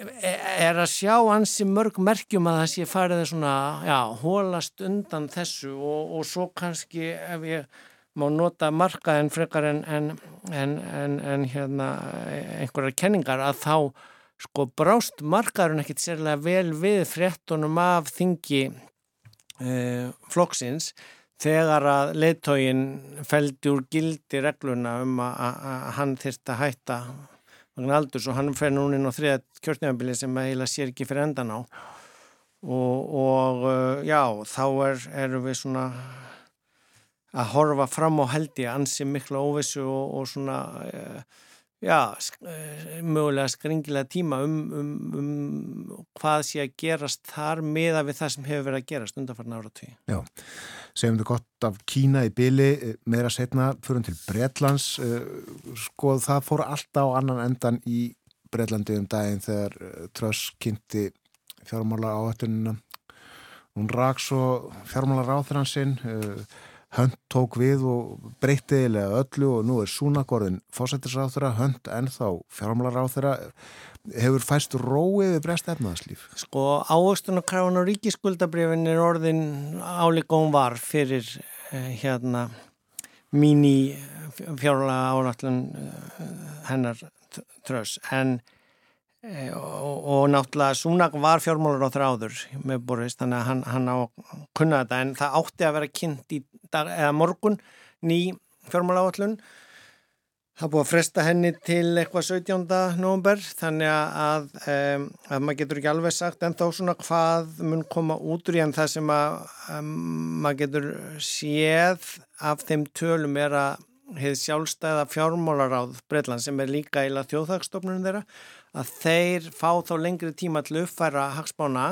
er 0.00 0.78
að 0.80 0.88
sjá 0.88 1.14
ansi 1.32 1.66
mörg 1.68 1.98
merkjum 2.00 2.48
að 2.48 2.60
það 2.60 2.70
sé 2.72 2.86
farið 2.88 3.22
svona, 3.28 3.54
já, 3.84 3.98
hólast 4.22 4.84
undan 4.86 5.28
þessu 5.32 5.74
og, 5.76 6.14
og 6.16 6.26
svo 6.28 6.46
kannski 6.56 7.12
ef 7.12 7.44
ég 7.44 7.82
má 8.18 8.26
nota 8.32 8.70
markaðin 8.74 9.30
frekar 9.32 9.66
en, 9.68 9.82
en, 9.84 10.08
en, 10.52 11.18
en 11.20 11.44
hérna, 11.52 11.90
einhverjar 12.60 12.96
kenningar 13.04 13.42
að 13.44 13.60
þá 13.62 13.76
sko 14.40 14.66
brást 14.76 15.20
markaðurinn 15.20 15.84
ekkit 15.84 16.02
sérlega 16.02 16.40
vel 16.42 16.72
við 16.80 17.02
fréttunum 17.10 17.76
af 17.80 18.08
þingi 18.14 18.62
uh, 18.70 20.08
flokksins 20.32 20.94
þegar 21.40 21.86
að 21.88 22.14
leittógin 22.20 22.86
feldi 23.28 23.72
úr 23.72 23.84
gildi 23.92 24.40
regluna 24.44 24.98
um 25.04 25.20
að 25.24 25.92
hann 25.96 26.16
þurfti 26.20 26.54
að 26.54 26.62
hætta 26.64 26.98
vegna 27.80 27.98
aldurs 28.00 28.28
og 28.28 28.36
hann 28.36 28.52
fer 28.56 28.72
núna 28.74 28.98
inn 28.98 29.08
á 29.08 29.12
þriða 29.14 29.40
kjörnjafabili 29.64 30.16
sem 30.18 30.40
eiginlega 30.42 30.72
sér 30.74 30.92
ekki 30.92 31.06
fyrir 31.08 31.24
endan 31.26 31.54
á. 31.56 31.58
Og, 32.60 33.14
og 33.16 33.62
uh, 33.64 34.02
já, 34.04 34.20
þá 34.44 34.64
er, 34.90 35.04
erum 35.24 35.46
við 35.46 35.62
svona 35.62 35.84
að 37.30 37.52
horfa 37.54 37.86
fram 37.88 38.20
á 38.20 38.26
heldi 38.34 38.66
ansi 38.68 39.06
mikla 39.08 39.40
óvissu 39.40 39.86
og, 39.86 40.18
og 40.20 40.28
svona 40.28 40.58
uh, 40.84 41.22
já, 41.84 42.12
uh, 42.12 43.00
mögulega 43.02 43.48
skringilega 43.52 44.08
tíma 44.12 44.40
um, 44.44 44.56
um, 44.76 44.90
um 45.20 46.04
hvað 46.18 46.44
sé 46.48 46.62
að 46.64 46.74
gerast 46.82 47.22
þar 47.30 47.62
meða 47.64 48.04
við 48.08 48.20
það 48.20 48.32
sem 48.34 48.48
hefur 48.48 48.66
verið 48.68 48.82
að 48.82 48.90
gerast 48.92 49.20
undanfarnar 49.20 49.62
ára 49.62 49.72
tíu. 49.80 49.92
Já, 50.10 50.18
segjum 50.94 51.20
við 51.20 51.30
gott 51.32 51.68
af 51.68 51.80
Kína 51.88 52.24
í 52.28 52.34
byli, 52.36 52.70
eh, 52.74 52.98
meira 53.10 53.32
setna 53.32 53.72
fyrir 53.84 54.06
til 54.08 54.16
Bretlands 54.26 54.88
sko 55.86 56.16
það 56.20 56.46
fór 56.46 56.66
alltaf 56.66 57.12
á 57.12 57.16
annan 57.20 57.44
endan 57.44 57.80
í 57.88 58.10
Bretlandi 58.50 58.96
um 58.98 59.06
daginn 59.10 59.42
þegar 59.44 59.76
Tröss 60.16 60.50
kynnti 60.60 61.08
fjármála 61.68 62.16
áhættunina 62.18 62.74
hún 63.78 63.88
rak 63.92 64.18
svo 64.18 64.72
fjármála 64.90 65.22
ráþransinn 65.28 65.94
Hönd 66.90 67.14
tók 67.30 67.54
við 67.60 67.84
og 67.86 68.30
breytti 68.42 68.80
eða 68.88 69.20
öllu 69.20 69.50
og 69.60 69.66
nú 69.68 69.76
er 69.82 69.90
Súnagorðin 69.90 70.58
fósættisráþurra, 70.74 71.52
Hönd 71.54 71.86
ennþá 71.86 72.30
fjármálaráþurra. 72.50 73.36
Hefur 74.10 74.42
fæst 74.42 74.74
róið 74.74 75.36
við 75.36 75.44
breyst 75.44 75.70
efnaðslíf? 75.70 76.24
Sko 76.40 76.64
áhustunarkráin 76.90 77.78
og 77.78 77.86
ríkiskuldabrifin 77.86 78.90
er 78.90 78.98
orðin 79.04 79.44
álíkóm 79.78 80.50
var 80.50 80.80
fyrir 80.82 81.26
eh, 81.70 81.92
hérna 82.00 82.48
míní 83.30 83.94
fjármála 84.34 84.98
árætlun 85.14 85.60
eh, 85.70 86.32
hennar 86.72 86.98
trös 87.62 87.98
en 88.10 88.40
og, 89.22 89.96
og 90.08 90.28
náttúrulega 90.32 90.78
Súnak 90.78 91.16
var 91.20 91.42
fjármálur 91.44 91.84
á 91.84 91.90
þráður 91.92 92.36
með 92.64 92.84
Boris 92.88 93.18
þannig 93.20 93.40
að 93.40 93.48
hann, 93.50 93.62
hann 93.68 93.88
á 93.92 93.96
kunna 94.56 94.82
þetta 94.82 95.00
en 95.04 95.16
það 95.18 95.38
átti 95.40 95.66
að 95.68 95.74
vera 95.76 95.94
kynnt 96.00 96.36
í 96.36 96.42
dag, 96.72 96.92
morgun 97.12 97.58
ný 98.00 98.20
fjármála 98.70 99.04
áallun 99.04 99.40
Það 100.60 100.68
búið 100.74 100.82
að 100.82 100.88
fresta 100.90 101.22
henni 101.24 101.50
til 101.64 101.96
eitthvað 101.96 102.24
17. 102.26 102.64
november 103.00 103.38
þannig 103.40 103.88
að, 103.88 104.48
um, 104.68 105.06
að 105.32 105.46
maður 105.46 105.58
getur 105.62 105.78
ekki 105.80 105.88
alveg 105.88 106.12
sagt 106.12 106.44
en 106.44 106.56
þá 106.58 106.64
svona 106.76 106.94
hvað 107.00 107.62
mun 107.64 107.84
koma 107.88 108.18
út 108.20 108.50
úr 108.52 108.58
en 108.60 108.74
það 108.76 108.90
sem 108.92 109.12
að 109.14 109.38
um, 109.78 109.94
maður 110.44 110.58
getur 110.60 110.90
séð 111.24 112.10
af 112.44 112.66
þeim 112.68 112.84
tölum 112.92 113.40
er 113.40 113.56
að 113.56 113.86
hefði 114.20 114.42
sjálfstæða 114.42 115.08
fjármálaráð 115.14 115.96
Breitland 116.12 116.44
sem 116.44 116.60
er 116.60 116.74
líka 116.76 117.06
eila 117.06 117.24
þjóðhagstofnunum 117.30 118.04
þeirra 118.04 118.22
að 118.76 118.92
þeir 119.00 119.48
fá 119.54 119.70
þá 119.86 119.94
lengri 119.98 120.30
tíma 120.36 120.62
til 120.66 120.78
að 120.78 120.86
uppfæra 120.86 121.30
hagspána 121.38 121.86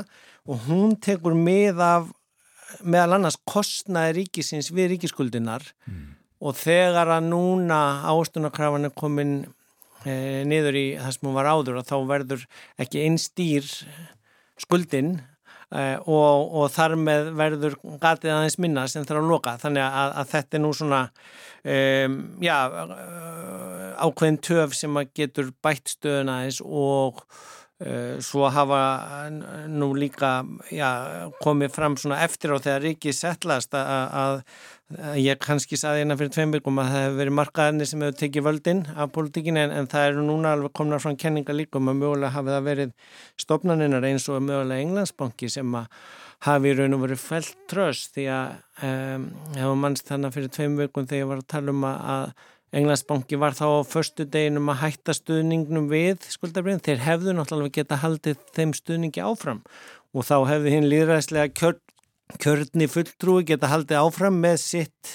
og 0.49 0.69
hún 0.69 0.95
tekur 1.03 1.35
með 1.37 1.83
af 1.83 2.13
meðal 2.85 3.17
annars 3.17 3.39
kostnaði 3.49 4.23
ríkisins 4.23 4.71
við 4.75 4.95
ríkiskuldinar 4.95 5.65
mm. 5.89 6.07
Og 6.39 6.55
þegar 6.55 7.09
að 7.17 7.25
núna 7.33 7.79
ástunarkrafan 8.07 8.87
er 8.87 8.93
komin 8.95 9.33
e, 10.07 10.45
niður 10.47 10.77
í 10.79 10.85
það 10.95 11.15
sem 11.17 11.27
hún 11.27 11.35
var 11.35 11.49
áður 11.51 11.81
og 11.81 11.89
þá 11.89 11.97
verður 12.07 12.45
ekki 12.79 13.03
einn 13.03 13.19
stýr 13.19 13.67
skuldin 14.63 15.17
og, 15.69 16.55
og 16.57 16.71
þar 16.73 16.97
með 16.97 17.31
verður 17.37 17.77
gatið 18.01 18.33
aðeins 18.33 18.59
minna 18.63 18.87
sem 18.89 19.05
þarf 19.09 19.23
að 19.23 19.33
loka. 19.33 19.57
Þannig 19.61 19.85
að, 19.85 20.15
að 20.23 20.33
þetta 20.33 20.59
er 20.59 20.65
nú 20.65 20.73
svona 20.77 21.03
e, 21.63 21.77
já, 22.45 22.57
ákveðin 24.07 24.41
töf 24.49 24.77
sem 24.79 25.01
að 25.01 25.13
getur 25.21 25.53
bætt 25.65 25.95
stöðun 25.97 26.33
aðeins 26.33 26.63
og 26.65 27.25
svo 28.25 28.49
hafa 28.51 28.79
nú 29.71 29.93
líka 29.95 30.41
já, 30.75 30.89
komið 31.39 31.71
fram 31.71 31.95
svona 31.95 32.25
eftir 32.25 32.51
á 32.51 32.59
þegar 32.59 32.83
Ríkið 32.83 33.15
settlast 33.15 33.77
að, 33.79 34.17
að 34.19 34.41
Ég 35.21 35.37
kannski 35.37 35.77
saði 35.77 36.01
hérna 36.01 36.15
fyrir 36.17 36.31
tveim 36.33 36.53
byrgum 36.55 36.79
að 36.81 36.87
það 36.89 37.03
hefur 37.03 37.17
verið 37.19 37.35
markaðinni 37.37 37.87
sem 37.91 38.01
hefur 38.01 38.15
tekið 38.23 38.45
völdin 38.47 38.79
af 38.97 39.11
politíkinu 39.13 39.61
en, 39.61 39.75
en 39.77 39.89
það 39.93 40.07
eru 40.07 40.23
núna 40.25 40.53
alveg 40.57 40.73
komna 40.81 40.97
frá 41.03 41.13
kenninga 41.21 41.53
líkum 41.53 41.91
að 41.93 41.99
mögulega 41.99 42.31
hafi 42.33 42.55
það 42.55 42.69
verið 42.71 42.95
stopnaninnar 43.45 44.07
eins 44.09 44.29
og 44.33 44.41
mögulega 44.47 44.87
Englandsbanki 44.87 45.51
sem 45.53 45.77
að 45.77 45.91
hafi 46.47 46.73
raun 46.79 46.97
og 46.97 47.05
verið 47.05 47.21
fælt 47.21 47.53
tröst 47.69 48.17
því 48.17 48.25
að 48.33 48.89
um, 48.89 49.29
hefur 49.59 49.79
mannst 49.83 50.09
þannig 50.09 50.37
fyrir 50.39 50.55
tveim 50.57 50.81
byrgum 50.81 51.11
þegar 51.11 51.21
ég 51.21 51.31
var 51.35 51.45
að 51.45 51.51
tala 51.53 51.77
um 51.77 51.87
að 51.91 52.33
Englandsbanki 52.77 53.39
var 53.41 53.57
þá 53.57 53.81
á 53.81 53.89
förstu 53.89 54.27
deginum 54.29 54.69
að 54.73 54.83
hætta 54.83 55.15
stuðningnum 55.17 55.89
við 55.89 56.27
skuldabriðin. 56.35 56.85
Þeir 56.85 57.05
hefðu 57.07 57.37
náttúrulega 57.37 57.79
geta 57.81 58.01
haldið 58.03 58.43
þeim 58.57 58.75
stuðningi 58.77 59.25
áfram 59.25 59.63
og 60.13 60.27
þá 60.29 60.37
hefðu 60.51 60.75
hinn 60.75 60.91
líðræðslega 60.91 61.55
kjörn 61.57 61.85
kjörni 62.37 62.89
fulltrúi 62.93 63.47
geta 63.49 63.71
haldið 63.73 64.03
áfram 64.03 64.37
með 64.43 64.59
sitt 64.61 65.15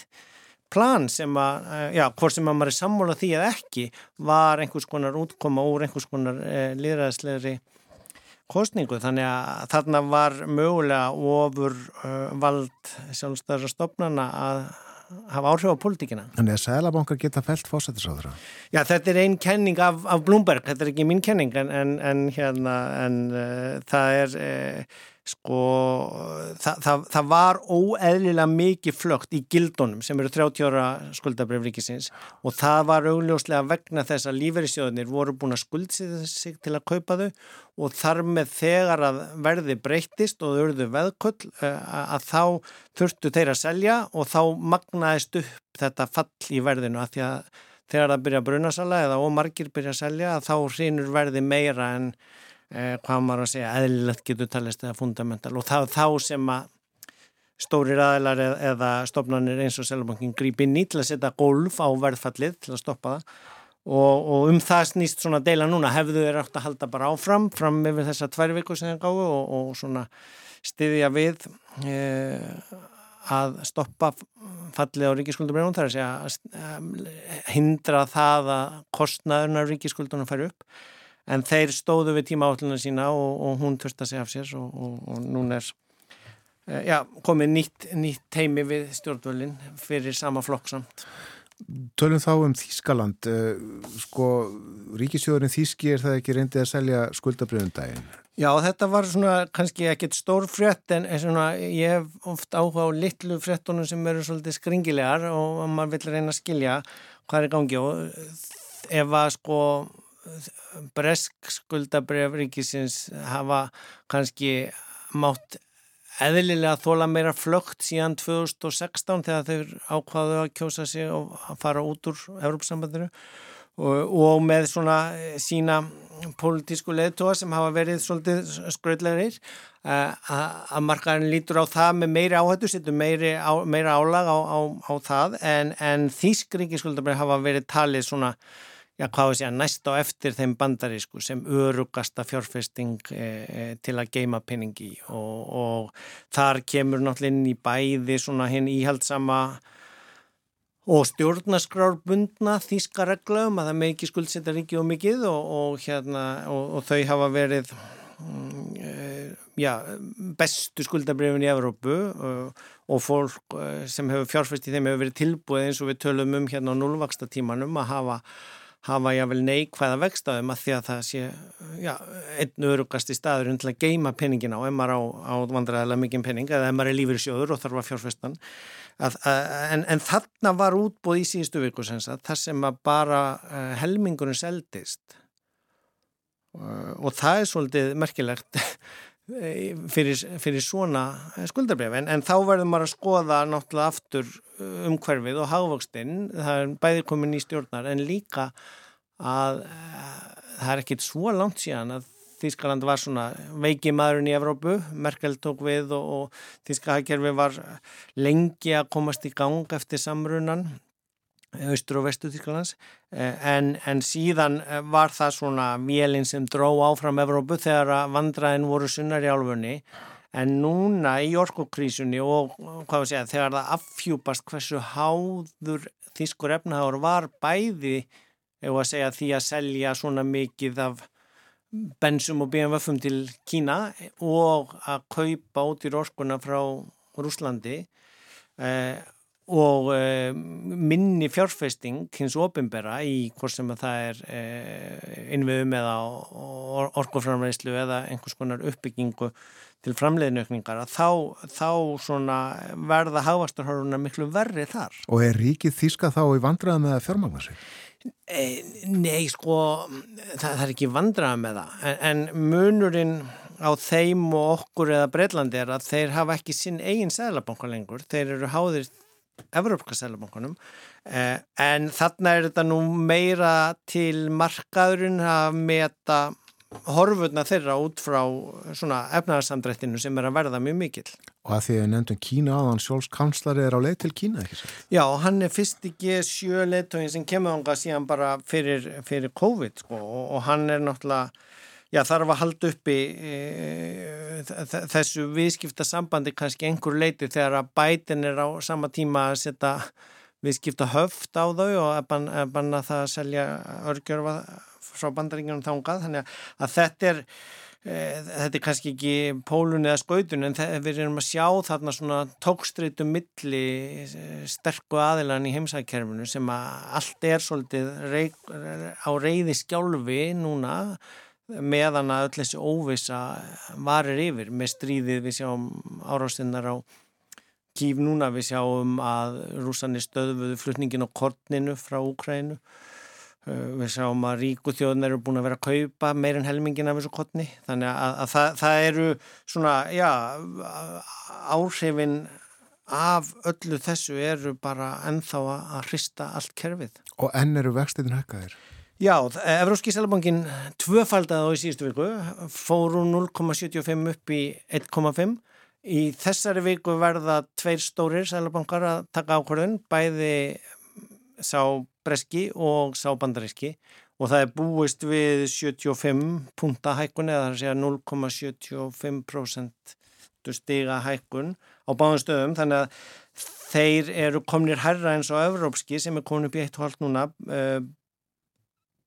plan 0.73 1.05
sem 1.11 1.29
að, 1.37 1.67
eh, 1.69 1.89
já, 1.99 2.07
hvort 2.09 2.33
sem 2.33 2.47
að 2.49 2.57
maður 2.57 2.71
er 2.71 2.77
sammála 2.79 3.15
því 3.19 3.29
að 3.37 3.43
ekki 3.51 3.83
var 4.17 4.57
einhvers 4.57 4.89
konar 4.89 5.13
útkoma 5.13 5.61
úr 5.61 5.85
einhvers 5.85 6.09
konar 6.09 6.41
eh, 6.41 6.73
liðræðslegri 6.73 7.59
kostningu 8.49 8.99
þannig 9.01 9.27
að 9.27 9.69
þarna 9.73 10.01
var 10.09 10.33
mögulega 10.45 11.11
ofur 11.13 11.75
uh, 12.03 12.33
vald 12.37 12.91
sjálfstæðara 13.15 13.71
stopnana 13.71 14.25
að 14.37 14.59
hafa 15.33 15.53
áhrif 15.53 15.71
á 15.71 15.77
politíkina. 15.79 16.25
Þannig 16.37 16.57
að 16.57 16.61
Sælabankar 16.63 17.19
geta 17.21 17.43
fælt 17.45 17.69
fósættisáðra? 17.69 18.33
Já, 18.73 18.81
þetta 18.89 19.13
er 19.13 19.21
einn 19.23 19.39
kenning 19.41 19.79
af, 19.81 20.03
af 20.09 20.25
Bloomberg, 20.27 20.65
þetta 20.67 20.85
er 20.85 20.93
ekki 20.93 21.07
mín 21.09 21.23
kenning 21.23 21.55
en, 21.59 21.71
en, 21.71 21.95
en 22.03 22.27
hérna, 22.33 22.77
en 23.05 23.19
uh, 23.33 23.81
það 23.89 24.19
er 24.21 24.37
uh, 24.37 25.01
sko 25.23 25.57
það, 26.59 26.79
það, 26.83 27.03
það 27.13 27.27
var 27.31 27.59
óeðlilega 27.71 28.47
mikið 28.51 28.95
flögt 28.97 29.35
í 29.37 29.39
gildunum 29.51 30.01
sem 30.03 30.19
eru 30.19 30.31
30 30.33 30.67
ára 30.67 30.87
skuldabref 31.15 31.63
ríkisins 31.63 32.09
og 32.43 32.57
það 32.57 32.81
var 32.89 33.07
augljóslega 33.07 33.63
vegna 33.69 34.03
þess 34.09 34.27
að 34.27 34.41
lífeyrissjóðunir 34.41 35.07
voru 35.07 35.35
búin 35.39 35.55
að 35.55 35.63
skuldsýða 35.63 36.21
sig 36.27 36.59
til 36.59 36.75
að 36.75 36.85
kaupa 36.91 37.19
þau 37.21 37.29
og 37.79 37.95
þar 37.95 38.23
með 38.35 38.51
þegar 38.57 39.07
að 39.07 39.21
verði 39.47 39.79
breytist 39.87 40.43
og 40.43 40.57
þau 40.57 40.63
eruðu 40.65 40.89
veðkull 40.97 41.51
eh, 41.63 41.93
að 42.03 42.27
þá 42.27 42.43
þurftu 42.99 43.33
þeir 43.37 43.53
að 43.55 43.61
selja 43.63 43.99
og 44.11 44.27
þá 44.33 44.41
magnaðist 44.75 45.39
upp 45.39 45.79
þetta 45.79 46.11
fall 46.11 46.51
í 46.51 46.59
verðinu 46.67 46.99
að 46.99 47.15
því 47.15 47.27
að 47.29 47.53
þegar 47.93 48.11
það 48.11 48.23
byrja 48.25 48.41
að 48.41 48.47
brunasala 48.49 49.03
eða 49.05 49.21
ómargir 49.23 49.71
byrja 49.73 49.93
að 49.93 50.01
selja 50.01 50.39
þá 50.43 50.55
hrýnur 50.67 51.13
verði 51.15 51.43
meira 51.45 51.93
en 51.97 52.11
eh, 52.73 52.95
hvað 53.05 53.25
maður 53.25 53.45
að 53.45 53.51
segja, 53.53 53.73
eðlilegt 53.79 54.23
getur 54.27 54.49
talist 54.51 54.83
eða 54.83 54.97
fundamental. 54.97 55.53
Og 55.57 55.67
það 55.67 55.89
þá 55.93 56.05
sem 56.27 56.53
að 56.53 56.69
stórir 57.63 58.01
aðlar 58.01 58.41
eða, 58.43 58.59
eða 58.73 58.91
stopnarnir 59.07 59.61
eins 59.63 59.79
og 59.79 59.87
Sælubankin 59.87 60.35
grípi 60.37 60.67
inn 60.67 60.77
í 60.81 60.85
til 60.89 61.01
að 61.01 61.11
setja 61.13 61.33
golf 61.39 61.79
á 61.79 61.87
verðfallið 62.01 62.57
til 62.65 62.73
að 62.75 62.81
stoppa 62.81 63.17
það. 63.17 63.35
Og, 63.83 64.29
og 64.31 64.49
um 64.51 64.61
það 64.63 64.85
snýst 64.93 65.23
svona 65.23 65.41
deila 65.43 65.67
núna. 65.67 65.91
Hefðu 65.91 66.23
þeir 66.23 66.39
átt 66.39 66.55
að 66.59 66.69
halda 66.69 66.89
bara 66.91 67.11
áfram 67.11 67.49
fram 67.53 67.81
með 67.83 68.05
þessa 68.07 68.29
tvær 68.31 68.55
viku 68.57 68.77
sem 68.79 68.93
þeir 68.93 69.01
gáðu 69.03 69.27
og, 69.27 69.53
og 69.57 69.75
svona 69.79 70.05
styðja 70.63 71.09
við 71.11 71.47
eh, 71.83 72.71
að 73.33 73.59
stoppa 73.67 74.13
fallið 74.75 75.11
á 75.11 75.17
ríkiskuldubrjónum 75.19 75.75
þar 75.75 75.89
að 75.89 75.95
segja 75.95 76.69
að 76.71 77.51
hindra 77.53 78.05
það 78.09 78.51
að 78.55 78.77
kostnaðurna 78.95 79.65
ríkiskuldunum 79.67 80.29
fær 80.29 80.47
upp 80.47 80.67
en 81.27 81.45
þeir 81.47 81.71
stóðu 81.75 82.15
við 82.17 82.33
tíma 82.33 82.49
átluna 82.51 82.79
sína 82.81 83.09
og, 83.15 83.37
og 83.47 83.61
hún 83.63 83.77
törsta 83.81 84.07
sig 84.09 84.19
af 84.19 84.31
sér 84.31 84.49
og, 84.59 84.73
og, 84.73 84.97
og 85.07 85.21
núna 85.23 85.59
er 85.59 85.69
uh, 85.69 86.81
já, 86.83 86.97
komið 87.25 87.53
nýtt, 87.57 87.91
nýtt 87.95 88.25
teimi 88.33 88.65
við 88.67 88.89
stjórnvölinn 88.97 89.55
fyrir 89.79 90.15
sama 90.17 90.43
flokksamt. 90.43 91.07
Tölum 91.99 92.19
þá 92.19 92.33
um 92.33 92.57
Þískaland, 92.57 93.29
uh, 93.29 93.87
sko 94.03 94.33
ríkisjóðurinn 94.99 95.53
Þíski 95.53 95.93
er 95.93 96.03
það 96.03 96.19
ekki 96.19 96.35
reyndið 96.39 96.65
að 96.65 96.69
selja 96.73 97.07
skuldabriðundaginn? 97.15 98.03
Já, 98.33 98.49
þetta 98.65 98.87
var 98.89 99.05
svona 99.05 99.33
kannski 99.53 99.85
ekkert 99.91 100.15
stór 100.17 100.47
frétt 100.49 100.89
en 100.95 101.05
svona, 101.21 101.51
ég 101.53 101.99
hef 101.99 102.29
oft 102.31 102.55
áhuga 102.57 102.87
á 102.89 102.97
litlu 102.97 103.37
fréttunum 103.37 103.85
sem 103.85 104.01
eru 104.09 104.23
svolítið 104.25 104.55
skringilegar 104.57 105.27
og 105.29 105.61
maður 105.69 105.99
vil 105.99 106.15
reyna 106.15 106.33
að 106.33 106.39
skilja 106.39 106.79
hvað 107.29 107.45
er 107.45 107.51
gangi 107.53 107.77
og 107.77 107.99
ef 108.89 109.13
að 109.19 109.29
sko 109.35 109.59
bresk 110.95 111.51
skuldabref 111.51 112.37
ríkisins 112.39 112.97
hafa 113.27 113.67
kannski 114.11 114.71
mátt 115.13 115.59
eðlilega 116.21 116.77
þóla 116.81 117.07
meira 117.09 117.33
flögt 117.33 117.81
síðan 117.85 118.15
2016 118.21 119.25
þegar 119.25 119.47
þeir 119.47 119.73
ákvaðu 119.89 120.37
að 120.43 120.53
kjósa 120.59 120.85
sig 120.89 121.09
og 121.09 121.33
fara 121.61 121.83
út 121.85 122.11
úr 122.11 122.19
Európsambandinu 122.37 123.09
og, 123.81 124.13
og 124.13 124.41
með 124.45 124.69
svona 124.69 124.97
eh, 125.17 125.37
sína 125.41 125.81
pólitísku 126.39 126.93
leðtóa 126.95 127.33
sem 127.35 127.53
hafa 127.53 127.71
verið 127.75 128.01
svolítið 128.03 128.51
skröðlegarir 128.75 129.39
eh, 129.39 130.35
að 130.37 130.85
markaðin 130.85 131.31
lítur 131.33 131.63
á 131.63 131.65
það 131.67 132.03
með 132.03 132.13
meiri 132.17 132.37
áhættu, 132.37 132.69
setur 132.71 132.95
meiri 132.95 133.33
á, 133.35 133.51
meira 133.65 133.97
álag 133.97 134.29
á, 134.29 134.37
á, 134.37 134.59
á 134.87 134.93
það. 135.03 135.39
En, 135.41 135.73
en 135.81 136.07
þýskringi 136.13 136.79
skuldabref 136.79 137.19
hafa 137.19 137.41
verið 137.43 137.67
talið 137.73 138.07
svona 138.07 138.35
já, 138.99 139.07
hvað 139.09 139.31
við 139.31 139.39
segja, 139.39 139.51
næst 139.57 139.89
á 139.89 139.93
eftir 139.97 140.35
þeim 140.37 140.55
bandarísku 140.59 141.21
sem 141.23 141.41
örugasta 141.49 142.25
fjárfesting 142.27 142.99
e, 143.11 143.23
e, 143.25 143.65
til 143.81 143.97
að 143.97 144.11
geima 144.13 144.41
peningi 144.45 144.91
og, 145.09 145.39
og 145.49 146.03
þar 146.33 146.61
kemur 146.69 147.01
náttúrulega 147.01 147.33
inn 147.33 147.47
í 147.49 147.55
bæði 147.57 148.19
svona 148.21 148.49
hinn 148.51 148.69
íhaldsama 148.71 149.41
og 150.93 151.05
stjórnaskrárbundna 151.07 152.59
þýska 152.61 153.07
reglum 153.07 153.59
að 153.61 153.71
það 153.71 153.81
með 153.81 153.93
ekki 153.95 154.11
skuldsetja 154.11 154.55
ríki 154.55 154.79
og 154.79 154.87
mikið 154.91 155.27
og, 155.31 155.51
og, 155.57 155.83
hérna, 155.85 156.23
og 156.51 156.81
þau 156.85 156.99
hafa 157.09 157.29
verið 157.33 157.71
mm, 158.19 158.65
e, 158.77 158.95
já, 159.63 159.77
bestu 160.37 160.85
skuldabrifin 160.85 161.45
í 161.45 161.49
Evrópu 161.49 161.95
og 162.13 162.99
fólk 163.01 163.55
sem 163.89 164.11
hefur 164.11 164.29
fjárfæst 164.29 164.67
í 164.67 164.73
þeim 164.75 164.91
hefur 164.91 165.07
verið 165.07 165.21
tilbúið 165.23 165.69
eins 165.69 165.79
og 165.81 165.89
við 165.89 166.03
tölum 166.05 166.35
um 166.37 166.51
hérna 166.51 166.75
á 166.75 166.81
núlvaksta 166.81 167.31
tímanum 167.31 167.79
að 167.79 167.89
hafa 167.95 168.25
hafa 168.83 169.13
jável 169.15 169.39
neikvæða 169.47 169.99
vextaðum 170.01 170.51
að 170.51 170.61
því 170.63 170.73
að 170.75 170.87
það 170.89 171.01
sé 171.07 171.21
já, 171.79 171.93
einn 172.43 172.67
örugast 172.67 173.11
í 173.13 173.15
staður 173.15 173.51
til 173.61 173.71
að 173.71 173.79
geima 173.79 174.11
peningina 174.19 174.59
og 174.59 174.67
ef 174.67 174.75
maður 174.75 174.95
á, 174.99 175.01
á 175.23 175.35
vandræðilega 175.53 176.01
mikið 176.01 176.25
pening 176.27 176.51
eða 176.51 176.67
ef 176.67 176.75
maður 176.75 176.91
er 176.91 176.97
lífur 176.97 177.21
sjóður 177.23 177.55
og 177.55 177.61
þarf 177.63 177.79
að 177.79 177.89
fjárfestan. 177.91 178.37
En, 178.99 179.85
en 179.89 180.03
þarna 180.03 180.53
var 180.59 180.75
útbúð 180.77 181.21
í 181.21 181.25
síðustu 181.25 181.63
viku 181.63 181.85
það 181.87 182.37
sem 182.43 182.67
að 182.67 182.81
bara 182.85 183.21
uh, 183.39 183.71
helmingurinn 183.79 184.37
seldist. 184.37 185.17
Og 186.53 187.09
það 187.17 187.39
er 187.39 187.49
svolítið 187.49 187.95
merkilegt 187.97 188.59
fyrir, 189.23 190.19
fyrir 190.43 190.63
svona 190.63 191.03
skuldarbref 191.47 191.95
en, 191.95 192.09
en 192.11 192.23
þá 192.25 192.33
verður 192.43 192.67
maður 192.67 192.87
að 192.87 192.93
skoða 192.93 193.41
náttúrulega 193.47 193.91
aftur 193.93 194.31
umhverfið 194.89 195.39
og 195.39 195.51
hagvokstinn, 195.51 196.15
það 196.35 196.63
er 196.63 196.73
bæðir 196.83 197.05
komin 197.07 197.37
í 197.37 197.43
stjórnar 197.43 197.87
en 197.91 198.03
líka 198.03 198.49
að 199.23 199.63
það 200.59 200.73
er 200.73 200.83
ekkit 200.83 201.05
svo 201.05 201.31
langt 201.35 201.63
síðan 201.63 201.99
að 201.99 202.09
Þískaland 202.43 202.83
var 202.83 202.99
svona 202.99 203.29
veiki 203.63 203.93
maðurinn 203.95 204.27
í 204.27 204.33
Evrópu, 204.35 204.73
Merkel 204.91 205.37
tók 205.39 205.61
við 205.63 205.93
og, 205.95 206.09
og 206.27 206.41
Þíska 206.67 206.97
hagkerfi 206.97 207.31
var 207.37 207.55
lengi 208.19 208.73
að 208.75 208.89
komast 208.91 209.23
í 209.23 209.31
gang 209.31 209.71
eftir 209.77 210.01
samrunan 210.01 210.65
austur 211.69 211.99
og 212.01 212.07
vestu 212.07 212.31
Þýskalands 212.33 212.73
en, 213.11 213.75
en 213.85 214.01
síðan 214.05 214.61
var 214.89 215.13
það 215.13 215.35
svona 215.37 215.67
vélinn 215.81 216.25
sem 216.25 216.47
dró 216.49 216.71
áfram 216.87 217.21
Evrópu 217.21 217.59
þegar 217.61 218.09
vandraðin 218.13 218.67
voru 218.69 218.89
sunnar 218.89 219.25
í 219.25 219.29
álfunni. 219.29 219.75
En 220.33 220.55
núna 220.63 221.19
í 221.21 221.35
orkokrísunni 221.37 222.17
og 222.23 222.55
hvað 222.57 223.03
við 223.03 223.09
segja 223.11 223.29
þegar 223.29 223.53
það 223.53 223.73
affjúpast 223.77 224.45
hversu 224.49 224.81
háður 224.93 225.89
Þýskur 226.13 226.51
efnaháður 226.59 226.99
var 227.01 227.27
bæði 227.41 228.03
eða 228.61 228.81
að 228.81 228.89
segja 228.89 229.13
því 229.15 229.29
að 229.33 229.45
selja 229.47 229.93
svona 229.97 230.23
mikið 230.27 230.81
af 230.83 231.07
bensum 232.01 232.43
og 232.45 232.51
BMW-fum 232.53 232.99
til 233.01 233.23
Kína 233.49 233.77
og 234.21 234.75
að 234.85 235.07
kaupa 235.15 235.65
út 235.71 235.87
í 235.87 235.93
orkuna 235.97 236.37
frá 236.41 236.59
Rúslandi 237.17 237.79
eh, 238.61 239.01
og 239.51 239.89
uh, 239.91 240.31
minni 240.33 241.27
fjárfesting 241.31 242.07
hins 242.15 242.37
ofinbera 242.39 243.01
í 243.03 243.27
hvort 243.35 243.51
sem 243.51 243.71
að 243.73 243.83
það 243.83 244.05
er 244.07 244.21
uh, 244.23 245.19
innviðum 245.35 245.75
eða 245.79 245.97
or 246.31 246.89
orkoframleyslu 247.03 247.75
eða 247.83 248.05
einhvers 248.07 248.37
konar 248.39 248.63
uppbyggingu 248.63 249.33
til 249.83 249.95
framleiðinökningar 249.99 250.85
þá, 250.87 251.35
þá 251.51 251.71
verða 252.87 253.23
hafastarhöruna 253.25 253.99
miklu 253.99 254.29
verri 254.31 254.63
þar. 254.69 254.95
Og 255.11 255.25
er 255.25 255.35
ríkið 255.35 255.75
þýska 255.75 256.13
þá 256.15 256.23
í 256.37 256.43
vandraða 256.43 256.83
með 256.85 256.95
að 256.95 257.05
fjármagna 257.09 257.43
sig? 257.43 257.65
E, 258.27 258.43
nei, 258.91 259.27
sko, 259.31 259.57
það, 260.37 260.47
það 260.47 260.63
er 260.65 260.71
ekki 260.73 260.91
vandraða 260.91 261.39
með 261.39 261.59
það 261.59 261.87
en, 261.89 261.99
en 262.09 262.47
munurinn 262.51 263.15
á 263.63 263.71
þeim 263.79 264.25
og 264.35 264.49
okkur 264.57 264.91
eða 264.95 265.11
Breitlandi 265.11 265.59
er 265.61 265.71
að 265.71 265.85
þeir 265.87 266.15
hafa 266.15 266.35
ekki 266.39 266.55
sinn 266.55 266.81
eigin 266.83 267.13
sæðlabanka 267.13 267.69
lengur, 267.71 268.03
þeir 268.11 268.35
eru 268.37 268.49
háðir 268.51 268.89
Evrópska 269.53 269.95
selabankunum 269.97 270.53
eh, 271.05 271.39
en 271.61 271.89
þarna 271.93 272.37
er 272.37 272.47
þetta 272.47 272.65
nú 272.67 272.79
meira 272.93 273.53
til 273.89 274.29
markaðurinn 274.33 275.21
að 275.21 275.59
meta 275.59 276.19
horfurna 276.89 277.43
þeirra 277.45 277.75
út 277.81 278.01
frá 278.01 278.21
svona 278.73 279.03
efnaðarsamdrættinu 279.19 280.01
sem 280.01 280.17
er 280.17 280.29
að 280.29 280.37
verða 280.39 280.61
mjög 280.63 280.77
mikil. 280.79 281.05
Og 281.43 281.55
að 281.57 281.65
því 281.67 281.77
að 281.81 281.89
nefndum 281.91 282.19
Kína 282.23 282.57
aðan 282.57 282.81
sjálfskanslari 282.81 283.65
er 283.67 283.75
á 283.75 283.79
leið 283.83 283.97
til 284.03 284.13
Kína, 284.15 284.43
ekki 284.45 284.59
svo? 284.61 284.69
Já, 284.95 285.03
hann 285.25 285.41
er 285.43 285.53
fyrst 285.53 285.87
ekki 285.89 286.19
sjö 286.25 286.65
leittóin 286.69 287.11
sem 287.13 287.25
kemur 287.27 287.57
ánga 287.57 287.75
síðan 287.79 288.07
bara 288.09 288.35
fyrir, 288.47 288.87
fyrir 289.07 289.33
COVID 289.37 289.83
sko 289.83 289.99
og, 289.99 290.23
og 290.37 290.45
hann 290.47 290.69
er 290.71 290.83
náttúrulega 290.83 291.51
já, 291.93 292.01
þarf 292.07 292.33
að 292.33 292.41
halda 292.41 292.71
uppi 292.73 292.97
e, 293.13 293.37
þessu 294.91 295.27
viðskipta 295.33 295.85
sambandi 295.87 296.33
kannski 296.35 296.67
einhver 296.69 296.97
leiti 296.99 297.29
þegar 297.29 297.59
að 297.61 297.71
bætin 297.77 298.27
er 298.27 298.41
á 298.41 298.47
sama 298.65 298.89
tíma 298.93 299.29
að 299.31 299.41
setja 299.45 299.73
viðskipta 300.43 300.89
höft 300.91 301.37
á 301.37 301.45
þau 301.55 301.73
og 301.79 302.07
banna 302.09 302.83
það 302.83 303.01
að 303.01 303.11
selja 303.13 303.49
örgjörfa 303.91 304.37
frá 304.83 305.11
bandaringunum 305.15 305.63
þángað 305.65 306.07
þannig 306.07 306.33
að 306.59 306.73
þetta 306.73 307.09
er 307.11 307.19
e, 307.21 307.93
þetta 308.27 308.59
er 308.59 308.63
kannski 308.65 308.93
ekki 308.93 309.15
pólun 309.47 309.87
eða 309.87 310.01
skautun 310.01 310.49
en 310.49 310.57
við 310.83 311.03
erum 311.05 311.21
að 311.21 311.29
sjá 311.29 311.45
þarna 311.69 311.93
svona 311.95 312.19
tókstreitu 312.43 313.07
milli 313.07 313.65
sterku 314.49 314.99
aðilan 314.99 315.47
í 315.47 315.53
heimsækkerfinu 315.55 316.27
sem 316.29 316.49
að 316.51 316.89
allt 316.99 317.29
er 317.29 317.45
svolítið 317.45 317.93
rey, 318.11 318.33
á 318.43 319.09
reyði 319.13 319.55
skjálfi 319.61 320.25
núna 320.41 320.73
meðan 321.61 322.11
að 322.13 322.27
öll 322.27 322.35
þessi 322.39 322.59
óvisa 322.59 323.19
varir 323.85 324.21
yfir 324.29 324.51
með 324.53 324.73
stríðið 324.73 325.23
við 325.27 325.37
sjáum 325.39 325.67
árástinnar 326.05 326.69
á 326.69 326.75
kýf 327.77 328.01
núna 328.01 328.29
við 328.33 328.51
sjáum 328.51 328.97
að 329.01 329.39
rúsanir 329.65 330.03
stöðuðu 330.05 330.57
flutningin 330.61 331.05
á 331.05 331.09
kortninu 331.09 331.75
frá 331.79 331.97
Úkrænu 332.01 332.57
uh, 332.57 333.65
við 333.79 333.95
sjáum 333.95 334.25
að 334.29 334.45
ríku 334.45 334.75
þjóðin 334.75 335.09
eru 335.09 335.21
búin 335.21 335.41
að 335.41 335.49
vera 335.49 335.59
að 335.59 335.65
kaupa 335.69 336.13
meirinn 336.17 336.47
helmingin 336.47 336.91
af 336.91 337.01
þessu 337.01 337.13
kortni 337.17 337.47
þannig 337.65 337.89
að, 337.89 338.19
að 338.25 338.31
það, 338.35 338.61
það 338.61 338.87
eru 338.91 339.07
svona, 339.55 339.75
já 339.93 340.11
áhrifin 341.53 342.21
af 342.93 343.31
öllu 343.47 343.79
þessu 343.81 344.19
eru 344.19 344.53
bara 344.59 344.97
ennþá 345.07 345.41
að 345.55 345.87
hrista 345.87 346.29
allt 346.37 346.53
kerfið. 346.59 346.99
Og 347.17 347.31
enn 347.37 347.57
eru 347.57 347.73
vextiðin 347.75 348.17
hækkaðir? 348.17 348.57
Já, 349.01 349.25
Evróski 349.25 349.89
Sælabankin 349.89 350.45
tvöfaldaði 350.77 351.49
á 351.49 351.49
í 351.49 351.57
síðustu 351.57 351.89
viku, 351.89 352.13
fóru 352.53 353.01
0,75 353.09 354.05
upp 354.11 354.29
í 354.29 354.53
1,5. 354.69 355.41
Í 355.83 356.13
þessari 356.13 356.61
viku 356.63 356.95
verða 357.01 357.43
tveir 357.57 357.81
stórir 357.81 358.25
Sælabankar 358.29 358.83
að 358.85 359.09
taka 359.17 359.41
ákvörðun, 359.41 359.81
bæði 359.89 360.61
sá 361.41 361.81
breski 362.05 362.53
og 362.53 362.93
sá 362.99 363.15
bandaríski 363.17 363.77
og 364.21 364.29
það 364.29 364.45
er 364.45 364.53
búist 364.53 365.01
við 365.09 365.49
75 365.49 366.53
punta 366.59 366.93
hækkun 366.99 367.29
eða 367.33 367.41
það 367.41 367.49
er 367.49 367.53
að 367.55 367.61
segja 367.63 367.81
0,75% 367.81 369.73
stiga 370.53 371.01
hækkun 371.01 371.57
á 371.89 371.91
báðum 371.97 372.21
stöðum 372.21 372.53
þannig 372.59 372.77
að 372.83 372.89
þeir 373.73 374.05
eru 374.27 374.39
komnir 374.45 374.77
herra 374.83 375.15
eins 375.15 375.31
og 375.33 375.41
Evrópski 375.41 375.97
sem 375.99 376.17
er 376.19 376.25
komin 376.27 376.47
upp 376.47 376.55
í 376.59 376.65
1,5 376.67 377.01
núna 377.01 377.21
uh, 377.49 377.79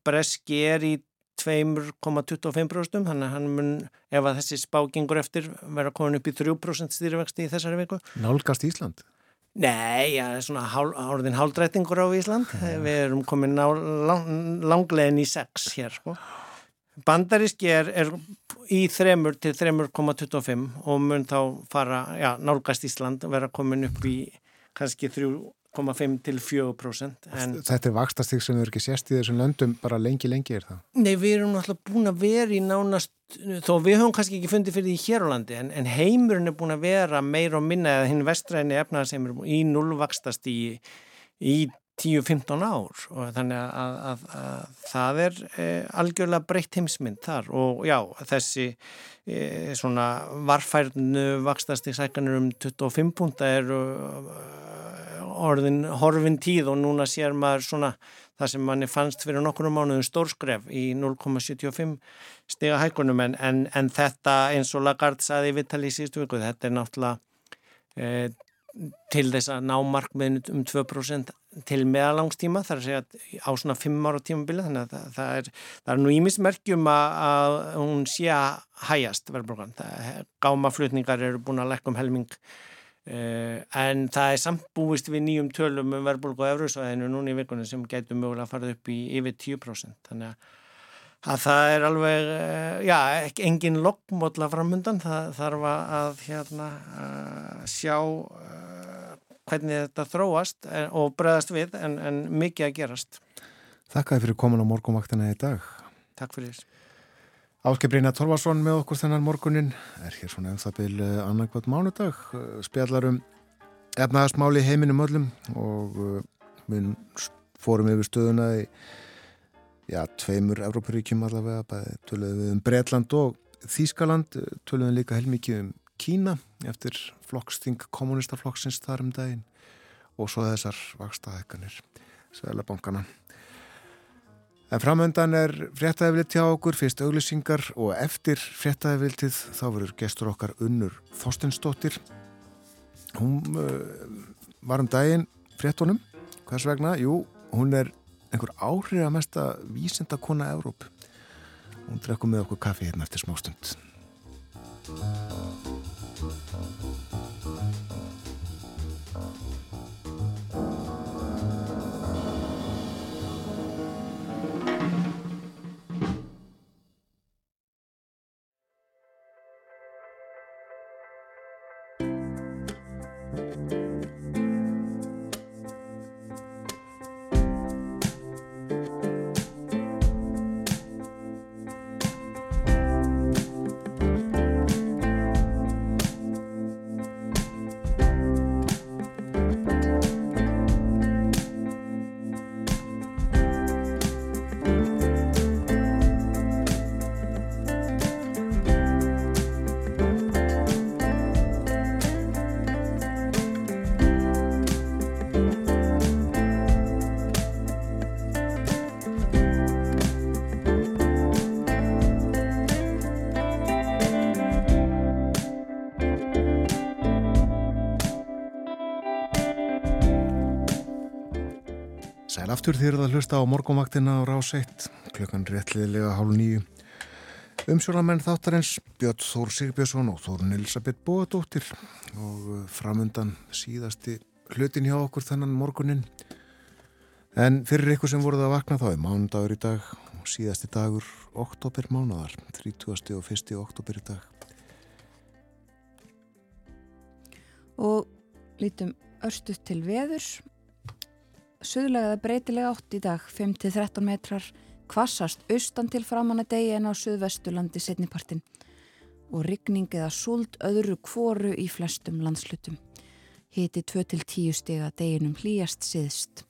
breski 0.07 0.63
er 0.71 0.87
í 0.87 0.95
2,25% 1.43 3.05
þannig 3.05 3.27
að 3.27 3.35
hann 3.35 3.51
mun, 3.53 3.75
ef 4.09 4.23
að 4.23 4.39
þessi 4.41 4.61
spákingur 4.63 5.21
eftir 5.21 5.51
vera 5.77 5.93
komin 5.95 6.19
upp 6.21 6.31
í 6.31 6.35
3% 6.37 6.97
stýrivexti 6.97 7.47
í 7.47 7.51
þessari 7.53 7.83
viku. 7.83 8.01
Nálgast 8.23 8.65
Ísland? 8.67 9.05
Nei, 9.57 10.17
já, 10.19 10.27
svona 10.45 10.67
hálfðin 10.69 11.37
hálfdrættingur 11.37 12.03
á 12.05 12.09
Ísland. 12.17 12.51
Við 12.85 12.99
erum 13.07 13.23
komin 13.29 13.57
lang, 13.57 14.27
langlegin 14.65 15.23
í 15.23 15.29
6 15.29 15.71
hér, 15.79 15.95
sko. 15.97 16.17
Bandaríski 17.07 17.69
er, 17.73 17.89
er 17.93 18.11
í 18.73 18.87
3 18.93 19.17
til 19.41 19.53
3,25 19.57 20.67
og 20.85 21.01
mun 21.05 21.25
þá 21.29 21.39
fara, 21.73 22.03
já, 22.21 22.31
nálgast 22.41 22.85
Ísland 22.89 23.25
vera 23.33 23.53
komin 23.53 23.89
upp 23.89 24.05
í 24.09 24.19
kannski 24.77 25.11
3 25.13 25.29
1,5 25.77 26.17
til 26.27 26.41
4%. 26.43 27.31
En... 27.33 27.55
Þetta 27.67 27.91
er 27.91 27.95
vakstastík 27.97 28.45
sem 28.45 28.57
erum 28.57 28.71
ekki 28.71 28.83
sérst 28.83 29.13
í 29.13 29.19
þessum 29.19 29.41
löndum 29.43 29.77
bara 29.83 30.01
lengi, 30.01 30.31
lengi 30.31 30.59
er 30.59 30.67
það? 30.69 30.83
Nei, 30.99 31.15
við 31.15 31.39
erum 31.39 31.57
náttúrulega 31.57 31.93
búin 31.93 32.11
að 32.13 32.21
vera 32.25 32.57
í 32.57 32.61
nánast, 32.65 33.13
þó 33.67 33.73
við 33.85 33.99
höfum 34.01 34.15
kannski 34.17 34.41
ekki 34.41 34.53
fundið 34.53 34.79
fyrir 34.79 34.93
því 34.93 34.99
hér 35.07 35.27
á 35.27 35.33
landi, 35.33 35.59
en, 35.61 35.73
en 35.77 35.91
heimurinn 35.91 36.53
er 36.53 36.59
búin 36.59 36.77
að 36.77 36.87
vera 36.87 37.25
meir 37.25 37.59
og 37.59 37.67
minna 37.67 37.99
eða 38.01 38.13
hinn 38.13 38.29
vestræni 38.29 38.79
efnaðarseimur 38.83 39.43
í 39.47 39.65
nullvakstast 39.69 40.49
í, 40.53 40.59
í 41.41 41.59
10-15 41.97 42.61
ár 42.61 43.05
og 43.15 43.31
þannig 43.33 43.57
að, 43.57 43.95
að, 44.11 44.25
að 44.37 44.81
það 44.85 45.21
er 45.25 45.39
e, 45.57 45.67
algjörlega 46.03 46.49
breytt 46.51 46.77
heimsmynd 46.77 47.23
þar 47.25 47.49
og 47.57 47.87
já, 47.89 47.97
þessi 48.29 48.67
e, 48.69 49.39
svona 49.79 50.09
varfærnu 50.49 51.25
vakstast 51.47 51.89
í 51.89 51.97
sækanur 51.97 52.37
um 52.43 52.51
25 52.53 53.15
punta 53.17 53.49
eru 53.49 53.81
orðin 55.37 55.85
horfin 56.01 56.39
tíð 56.43 56.73
og 56.73 56.81
núna 56.81 57.07
sér 57.11 57.37
maður 57.37 57.67
svona 57.67 57.93
það 58.37 58.53
sem 58.53 58.67
manni 58.69 58.89
fannst 58.91 59.25
fyrir 59.25 59.45
nokkru 59.45 59.71
mánuðum 59.73 60.05
stórskref 60.05 60.67
í 60.69 60.91
0,75 60.99 61.97
stiga 62.51 62.81
hækunum 62.83 63.23
en, 63.25 63.37
en, 63.41 63.63
en 63.77 63.89
þetta 63.93 64.37
eins 64.57 64.75
og 64.77 64.85
Lagarde 64.87 65.25
saði 65.25 65.53
í 65.53 65.57
Vittali 65.57 65.91
í 65.91 65.95
síðustu 65.95 66.25
viku, 66.25 66.41
þetta 66.43 66.69
er 66.69 66.77
náttúrulega 66.77 67.17
e, 67.97 68.11
til 69.13 69.27
þess 69.33 69.49
að 69.55 69.67
ná 69.71 69.77
markmiðin 69.89 70.43
um 70.53 70.65
2% 70.69 71.33
til 71.65 71.81
meðalangstíma, 71.89 72.61
það 72.67 72.75
er 72.75 72.81
að 72.83 72.87
segja 72.87 73.45
á 73.49 73.51
svona 73.57 73.77
5 73.81 74.09
ára 74.11 74.21
tímabili, 74.21 74.65
þannig 74.67 74.83
að 74.83 74.91
það, 74.93 75.07
það 75.17 75.37
er 75.39 75.51
það 75.57 75.93
er 75.95 76.03
nú 76.03 76.13
ímismerkjum 76.13 76.91
að, 76.93 77.17
að 77.31 77.57
hún 77.81 78.03
sé 78.13 78.27
að 78.37 78.59
hæjast 78.91 79.33
verðbrókan, 79.33 79.73
gámaflutningar 80.45 81.25
eru 81.25 81.41
búin 81.41 81.65
að 81.65 81.73
lekka 81.73 81.95
um 81.95 81.97
helming 81.97 82.29
en 83.07 84.07
það 84.11 84.33
er 84.35 84.41
samt 84.43 84.63
búist 84.75 85.07
við 85.07 85.23
nýjum 85.29 85.51
tölum 85.55 85.95
um 85.95 86.07
verðbólku 86.07 86.43
á 86.43 86.51
Eurósvæðinu 86.57 87.11
núna 87.13 87.31
í 87.31 87.37
vikunum 87.39 87.69
sem 87.69 87.85
getur 87.87 88.19
mögulega 88.19 88.47
að 88.47 88.55
fara 88.55 88.71
upp 88.75 88.91
í 88.91 88.97
yfir 89.21 89.37
10% 89.45 90.11
þannig 90.11 90.33
að, 90.33 90.49
að 91.31 91.45
það 91.45 91.75
er 91.75 91.87
alveg 91.87 92.31
uh, 92.33 92.81
já, 92.89 92.99
engin 93.47 93.79
lokkmódla 93.85 94.51
framhundan, 94.51 94.99
það 95.05 95.31
þarf 95.39 95.69
að 95.71 96.25
hérna 96.27 96.71
að 97.05 97.63
sjá 97.71 97.97
uh, 98.03 99.13
hvernig 99.47 99.85
þetta 99.85 100.09
þróast 100.11 100.71
og 100.91 101.15
bregðast 101.15 101.55
við 101.55 101.77
en, 101.79 102.01
en 102.03 102.25
mikið 102.35 102.67
að 102.67 102.75
gerast. 102.81 103.21
Þakkaði 103.95 104.25
fyrir 104.25 104.41
komin 104.43 104.67
á 104.67 104.67
morgumvaktina 104.67 105.31
í 105.31 105.39
dag. 105.39 105.63
Takk 106.19 106.35
fyrir 106.35 106.59
Áskei 107.67 107.89
Brynja 107.91 108.13
Torvarsson 108.15 108.61
með 108.63 108.85
okkur 108.85 108.99
þennan 109.01 109.25
morgunin 109.27 109.73
er 110.07 110.15
hér 110.15 110.31
svona 110.31 110.53
en 110.53 110.61
það 110.63 110.77
byrju 110.77 111.07
annarkvæmt 111.25 111.65
mánudag 111.67 112.21
eh, 112.39 112.45
spjallarum 112.63 113.17
efnaðasmáli 113.99 114.63
heiminum 114.63 115.03
öllum 115.03 115.25
og 115.59 115.97
við 116.71 116.93
fórum 117.59 117.91
yfir 117.91 118.07
stöðuna 118.07 118.47
í 118.61 118.63
já, 119.91 119.99
tveimur 120.15 120.63
Európaríkjum 120.69 121.27
allavega, 121.27 121.67
bæði 121.67 121.99
töluðum 122.07 122.39
við 122.45 122.55
um 122.55 122.63
Breitland 122.71 123.19
og 123.19 123.35
Þískaland, 123.67 124.39
töluðum 124.63 124.95
líka 125.01 125.19
heilmikið 125.19 125.65
um 125.65 125.75
Kína 125.99 126.37
eftir 126.71 126.95
flokksting 127.27 127.83
kommunistaflokksins 127.91 128.79
þar 128.87 129.09
um 129.09 129.11
daginn 129.17 129.43
og 130.15 130.31
svo 130.31 130.47
þessar 130.47 130.79
vakstaðækkanir. 131.01 131.81
Sælabankana. 132.31 133.03
En 134.67 134.83
framöndan 134.83 135.35
er 135.39 135.53
fréttaðiðvilt 135.79 136.35
hjá 136.35 136.43
okkur, 136.51 136.75
fyrst 136.75 136.99
auglýsingar 137.05 137.63
og 137.79 137.93
eftir 137.95 138.41
fréttaðiðviltið 138.41 139.37
þá 139.55 139.63
verður 139.69 139.93
gestur 140.01 140.31
okkar 140.33 140.57
unnur 140.59 140.97
Þorstensdóttir. 141.15 142.01
Hún 143.21 143.47
uh, 143.55 143.87
var 144.67 144.83
um 144.83 144.91
daginn 144.91 145.29
fréttonum, 145.61 146.01
hvers 146.51 146.67
vegna? 146.67 146.97
Jú, 146.99 147.21
hún 147.55 147.79
er 147.79 147.93
einhver 148.35 148.51
áhrif 148.59 149.07
að 149.07 149.15
mesta 149.15 149.49
vísendakona 149.71 150.51
Európ. 150.57 150.89
Hún 151.87 152.03
drekku 152.03 152.27
með 152.27 152.49
okkur 152.49 152.65
kaffi 152.67 152.91
hérna 152.91 153.07
eftir 153.07 153.23
smástund. 153.23 153.77
Aftur 222.77 222.93
þér 222.93 223.07
að 223.07 223.15
hlusta 223.17 223.39
á 223.41 223.49
morgumvaktina 223.49 224.15
á 224.21 224.29
rás 224.29 224.51
1, 224.53 224.91
klukkan 225.17 225.47
réttliðilega 225.49 226.11
hálf 226.13 226.33
nýju. 226.37 226.59
Umsjónamenn 227.73 228.19
þáttarins 228.21 228.75
Björn 229.01 229.23
Þór 229.25 229.53
Sigbjörnsson 229.57 230.11
og 230.13 230.19
Þórun 230.21 230.53
Elisabeth 230.53 231.01
Bóadóttir 231.01 231.65
og 232.21 232.43
uh, 232.53 232.59
framundan 232.69 233.31
síðasti 233.49 234.19
hlutin 234.53 234.85
hjá 234.91 234.99
okkur 234.99 235.25
þennan 235.25 235.55
morgunin. 235.57 236.03
En 237.33 237.63
fyrir 237.65 237.95
ykkur 237.95 238.13
sem 238.13 238.21
voruð 238.21 238.45
að 238.45 238.53
vakna 238.59 238.77
þá 238.83 238.91
er 238.91 239.01
mánudagur 239.07 239.55
í 239.55 239.59
dag 239.63 239.87
og 240.19 240.29
síðasti 240.29 240.69
dagur 240.69 241.09
oktober 241.33 241.89
mánadar, 241.89 242.35
30. 242.61 243.17
og 243.17 243.31
1. 243.33 243.55
oktober 243.57 244.03
í 244.03 244.05
dag. 244.11 244.21
Og 247.81 248.05
lítum 248.61 248.93
örstuð 249.25 249.63
til 249.65 249.81
veðurs. 249.89 250.35
Suðlegaða 251.65 252.19
breytilega 252.21 252.71
átt 252.75 252.95
í 252.97 253.01
dag, 253.01 253.23
5-13 253.33 254.05
metrar, 254.05 254.45
kvassast 254.93 255.45
austan 255.51 255.89
til 255.89 256.05
framanna 256.05 256.45
degi 256.45 256.75
en 256.77 256.89
á 256.89 256.93
suðvestulandi 256.93 257.81
setnipartin 257.83 258.43
og 259.33 259.47
rigning 259.47 259.89
eða 259.91 260.11
súld 260.13 260.59
öðru 260.63 260.99
kvoru 261.03 261.55
í 261.59 261.67
flestum 261.73 262.21
landslutum. 262.23 262.77
Hiti 263.51 263.83
2-10 263.83 264.53
stiga 264.55 264.91
deginum 264.99 265.35
hlýjast 265.41 265.87
siðst. 265.87 266.45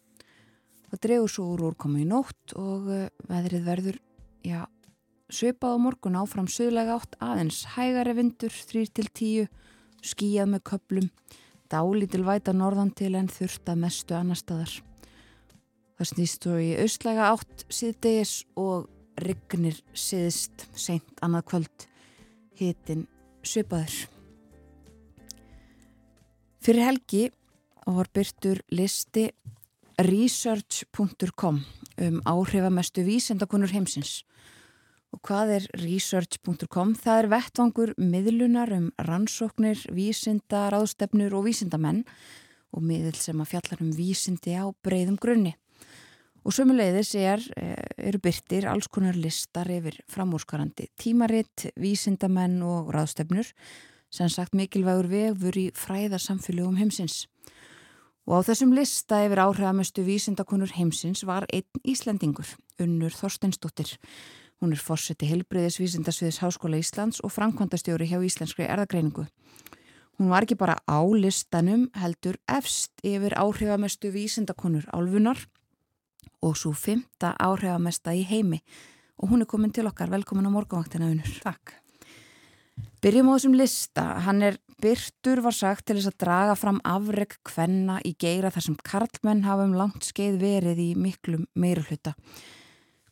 Það 0.91 1.03
dregur 1.07 1.33
svo 1.33 1.47
úr 1.55 1.65
úrkomu 1.71 2.03
í 2.03 2.09
nótt 2.09 2.55
og 2.59 2.91
uh, 2.91 3.07
veðrið 3.31 3.65
verður, 3.67 4.01
já, 4.45 4.67
svipað 5.31 5.79
á 5.79 5.83
morgun 5.87 6.19
áfram 6.19 6.51
suðlega 6.51 6.99
átt 6.99 7.17
aðeins 7.23 7.63
hægari 7.77 8.15
vindur 8.19 8.53
3-10, 8.71 9.49
skíjað 10.03 10.53
með 10.53 10.67
köplum, 10.71 11.09
dálítil 11.71 12.23
væta 12.27 12.55
norðan 12.55 12.93
til 12.95 13.15
en 13.19 13.31
þurft 13.31 13.71
að 13.71 13.83
mestu 13.87 14.19
annar 14.19 14.39
staðar. 14.39 14.77
Það 15.97 16.11
snýst 16.11 16.45
þú 16.45 16.59
í 16.61 16.71
austlæga 16.83 17.31
átt 17.33 17.65
síðdegis 17.73 18.35
og 18.61 18.91
rignir 19.25 19.79
síðist 19.97 20.67
seint 20.77 21.25
annað 21.25 21.47
kvöld 21.53 21.87
hitin 22.59 23.07
svipaður. 23.47 24.05
Fyrir 26.61 26.85
helgi 26.85 27.25
var 27.87 28.11
byrtur 28.13 28.61
listi 28.75 29.31
research.com 30.03 31.61
um 31.97 32.17
áhrifamestu 32.29 33.05
vísendakonur 33.07 33.73
heimsins. 33.73 34.25
Og 35.15 35.23
hvað 35.25 35.53
er 35.57 35.69
research.com? 35.81 36.97
Það 36.99 37.21
er 37.23 37.29
vettvangur 37.33 37.93
miðlunar 37.97 38.73
um 38.77 38.91
rannsóknir, 39.01 39.87
vísinda, 39.95 40.67
ráðstefnur 40.75 41.39
og 41.39 41.47
vísindamenn 41.47 42.03
og 42.75 42.85
miðl 42.85 43.15
sem 43.17 43.41
að 43.41 43.55
fjallar 43.55 43.85
um 43.87 43.95
vísindi 43.97 44.59
á 44.59 44.69
breyðum 44.85 45.17
grunni. 45.23 45.55
Og 46.47 46.55
sömuleiðis 46.55 47.09
er, 47.19 47.43
eru 47.99 48.21
byrtir 48.23 48.69
alls 48.71 48.87
konar 48.87 49.17
listar 49.19 49.67
yfir 49.67 49.97
framúrskarandi 50.07 50.87
tímaritt, 50.95 51.73
vísindamenn 51.75 52.61
og 52.63 52.93
ráðstefnur 52.95 53.49
sem 54.15 54.31
sagt 54.31 54.55
mikilvægur 54.55 55.09
vefur 55.11 55.59
í 55.59 55.65
fræðarsamfélögum 55.75 56.79
heimsins. 56.79 57.25
Og 58.31 58.39
á 58.39 58.47
þessum 58.47 58.77
lista 58.79 59.25
yfir 59.27 59.43
áhrifamestu 59.43 60.05
vísindakonur 60.07 60.71
heimsins 60.79 61.25
var 61.27 61.49
einn 61.51 61.83
Íslandingur, 61.83 62.55
Unnur 62.79 63.11
Þorsteinsdóttir. 63.11 63.97
Hún 64.63 64.71
er 64.71 64.79
fórseti 64.79 65.27
Hilbriðis 65.27 65.81
vísindasviðis 65.83 66.39
Háskóla 66.45 66.79
Íslands 66.79 67.19
og 67.27 67.35
framkvæmdastjóri 67.35 68.07
hjá 68.07 68.23
Íslenskri 68.23 68.71
erðagreiningu. 68.71 69.27
Hún 70.17 70.31
var 70.31 70.47
ekki 70.47 70.55
bara 70.57 70.79
á 70.87 71.03
listanum 71.11 71.91
heldur 71.99 72.39
efst 72.47 73.03
yfir 73.03 73.35
áhrifamestu 73.35 74.15
vísindakonur 74.15 74.87
álfunar 74.95 75.43
og 76.43 76.57
svo 76.59 76.75
fymta 76.77 77.35
áhrifamesta 77.41 78.15
í 78.17 78.25
heimi 78.29 78.61
og 79.17 79.33
hún 79.33 79.43
er 79.45 79.49
komin 79.49 79.73
til 79.73 79.89
okkar, 79.89 80.11
velkomin 80.13 80.49
á 80.49 80.53
morgunvaktina 80.53 81.09
Unur. 81.09 81.31
Takk. 81.45 81.73
Byrjum 83.01 83.31
á 83.33 83.37
þessum 83.37 83.57
lista, 83.57 84.05
hann 84.27 84.43
er 84.45 84.59
byrtur 84.83 85.41
var 85.45 85.55
sagt 85.57 85.87
til 85.89 85.97
þess 85.97 86.11
að 86.11 86.21
draga 86.21 86.57
fram 86.59 86.83
afreg 86.85 87.39
kvenna 87.47 87.97
í 88.05 88.13
geira 88.21 88.51
þar 88.53 88.67
sem 88.67 88.77
karlmenn 88.85 89.47
hafa 89.47 89.65
um 89.65 89.77
langt 89.79 90.05
skeið 90.05 90.39
verið 90.43 90.83
í 90.83 90.91
miklum 91.01 91.47
meirulhuta. 91.57 92.13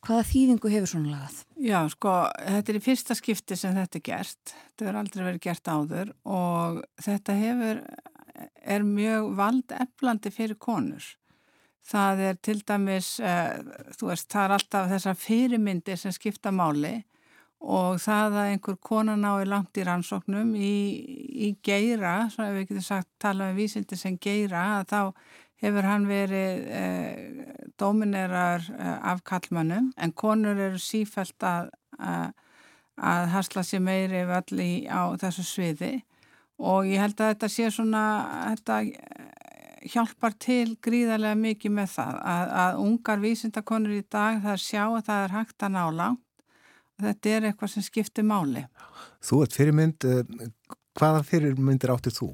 Hvaða 0.05 0.25
þýðingu 0.29 0.69
hefur 0.69 0.91
svona 0.91 1.15
lagað? 1.15 1.37
Já, 1.65 1.79
sko, 1.89 2.13
þetta 2.37 2.71
er 2.71 2.77
í 2.77 2.83
fyrsta 2.85 3.17
skipti 3.17 3.57
sem 3.57 3.73
þetta 3.73 3.97
er 3.97 4.03
gert. 4.05 4.53
Þetta 4.53 4.85
hefur 4.85 4.99
aldrei 4.99 5.23
verið 5.23 5.43
gert 5.47 5.71
áður 5.71 6.11
og 6.29 6.81
þetta 7.01 7.37
hefur, 7.39 7.79
er 8.75 8.85
mjög 8.85 9.31
valdeflandi 9.39 10.33
fyrir 10.35 10.59
konur. 10.61 11.07
Það 11.85 12.21
er 12.25 12.37
til 12.41 12.61
dæmis, 12.65 13.09
uh, 13.21 13.59
þú 13.93 14.09
veist, 14.09 14.29
það 14.31 14.45
er 14.45 14.53
alltaf 14.55 14.87
þessar 14.89 15.19
fyrirmyndir 15.21 15.99
sem 16.01 16.13
skipta 16.15 16.53
máli 16.55 16.95
og 17.65 17.99
það 18.01 18.37
að 18.39 18.51
einhver 18.51 18.77
konan 18.83 19.25
í 19.25 19.45
langt 19.49 19.77
í 19.77 19.85
rannsóknum 19.85 20.51
í, 20.57 20.75
í 21.47 21.51
geira, 21.65 22.27
svona 22.29 22.51
ef 22.51 22.57
við 22.59 22.67
getum 22.69 22.85
sagt 22.85 23.09
tala 23.21 23.49
um 23.51 23.57
vísildi 23.57 23.97
sem 23.97 24.17
geira, 24.21 24.79
að 24.79 24.89
þá 24.91 24.99
hefur 25.65 25.87
hann 25.87 26.09
verið 26.09 26.65
uh, 26.67 27.53
dominerar 27.79 28.65
uh, 28.73 28.97
af 29.13 29.23
kallmannum 29.25 29.93
en 29.97 30.13
konur 30.13 30.57
eru 30.57 30.81
sífælt 30.81 31.45
að, 31.45 31.71
að 32.97 33.31
hasla 33.33 33.63
sér 33.65 33.81
meiri 33.85 34.25
vall 34.29 34.61
í, 34.61 34.85
á 34.89 35.13
þessu 35.21 35.45
sviði. 35.45 35.95
Og 36.55 36.87
ég 36.87 37.01
held 37.01 37.19
að 37.19 37.33
þetta 37.33 37.49
sé 37.51 37.71
svona, 37.73 38.03
þetta 38.53 38.81
hjálpar 39.91 40.35
til 40.41 40.75
gríðarlega 40.83 41.37
mikið 41.39 41.75
með 41.77 41.91
það 41.95 42.21
að, 42.33 42.53
að 42.63 42.79
ungar 42.85 43.21
vísindakonur 43.23 43.97
í 43.97 44.03
dag 44.11 44.39
það 44.43 44.63
sjá 44.63 44.83
að 44.85 45.03
það 45.09 45.25
er 45.25 45.35
hægt 45.35 45.67
að 45.67 45.75
ná 45.75 45.83
langt 45.99 46.23
og 46.95 47.05
þetta 47.09 47.35
er 47.35 47.49
eitthvað 47.49 47.73
sem 47.73 47.85
skiptir 47.85 48.25
máli. 48.27 48.65
Þú 49.25 49.41
ert 49.43 49.57
fyrirmynd, 49.57 50.07
hvaða 50.95 51.23
fyrirmyndir 51.27 51.93
áttir 51.93 52.15
þú? 52.15 52.31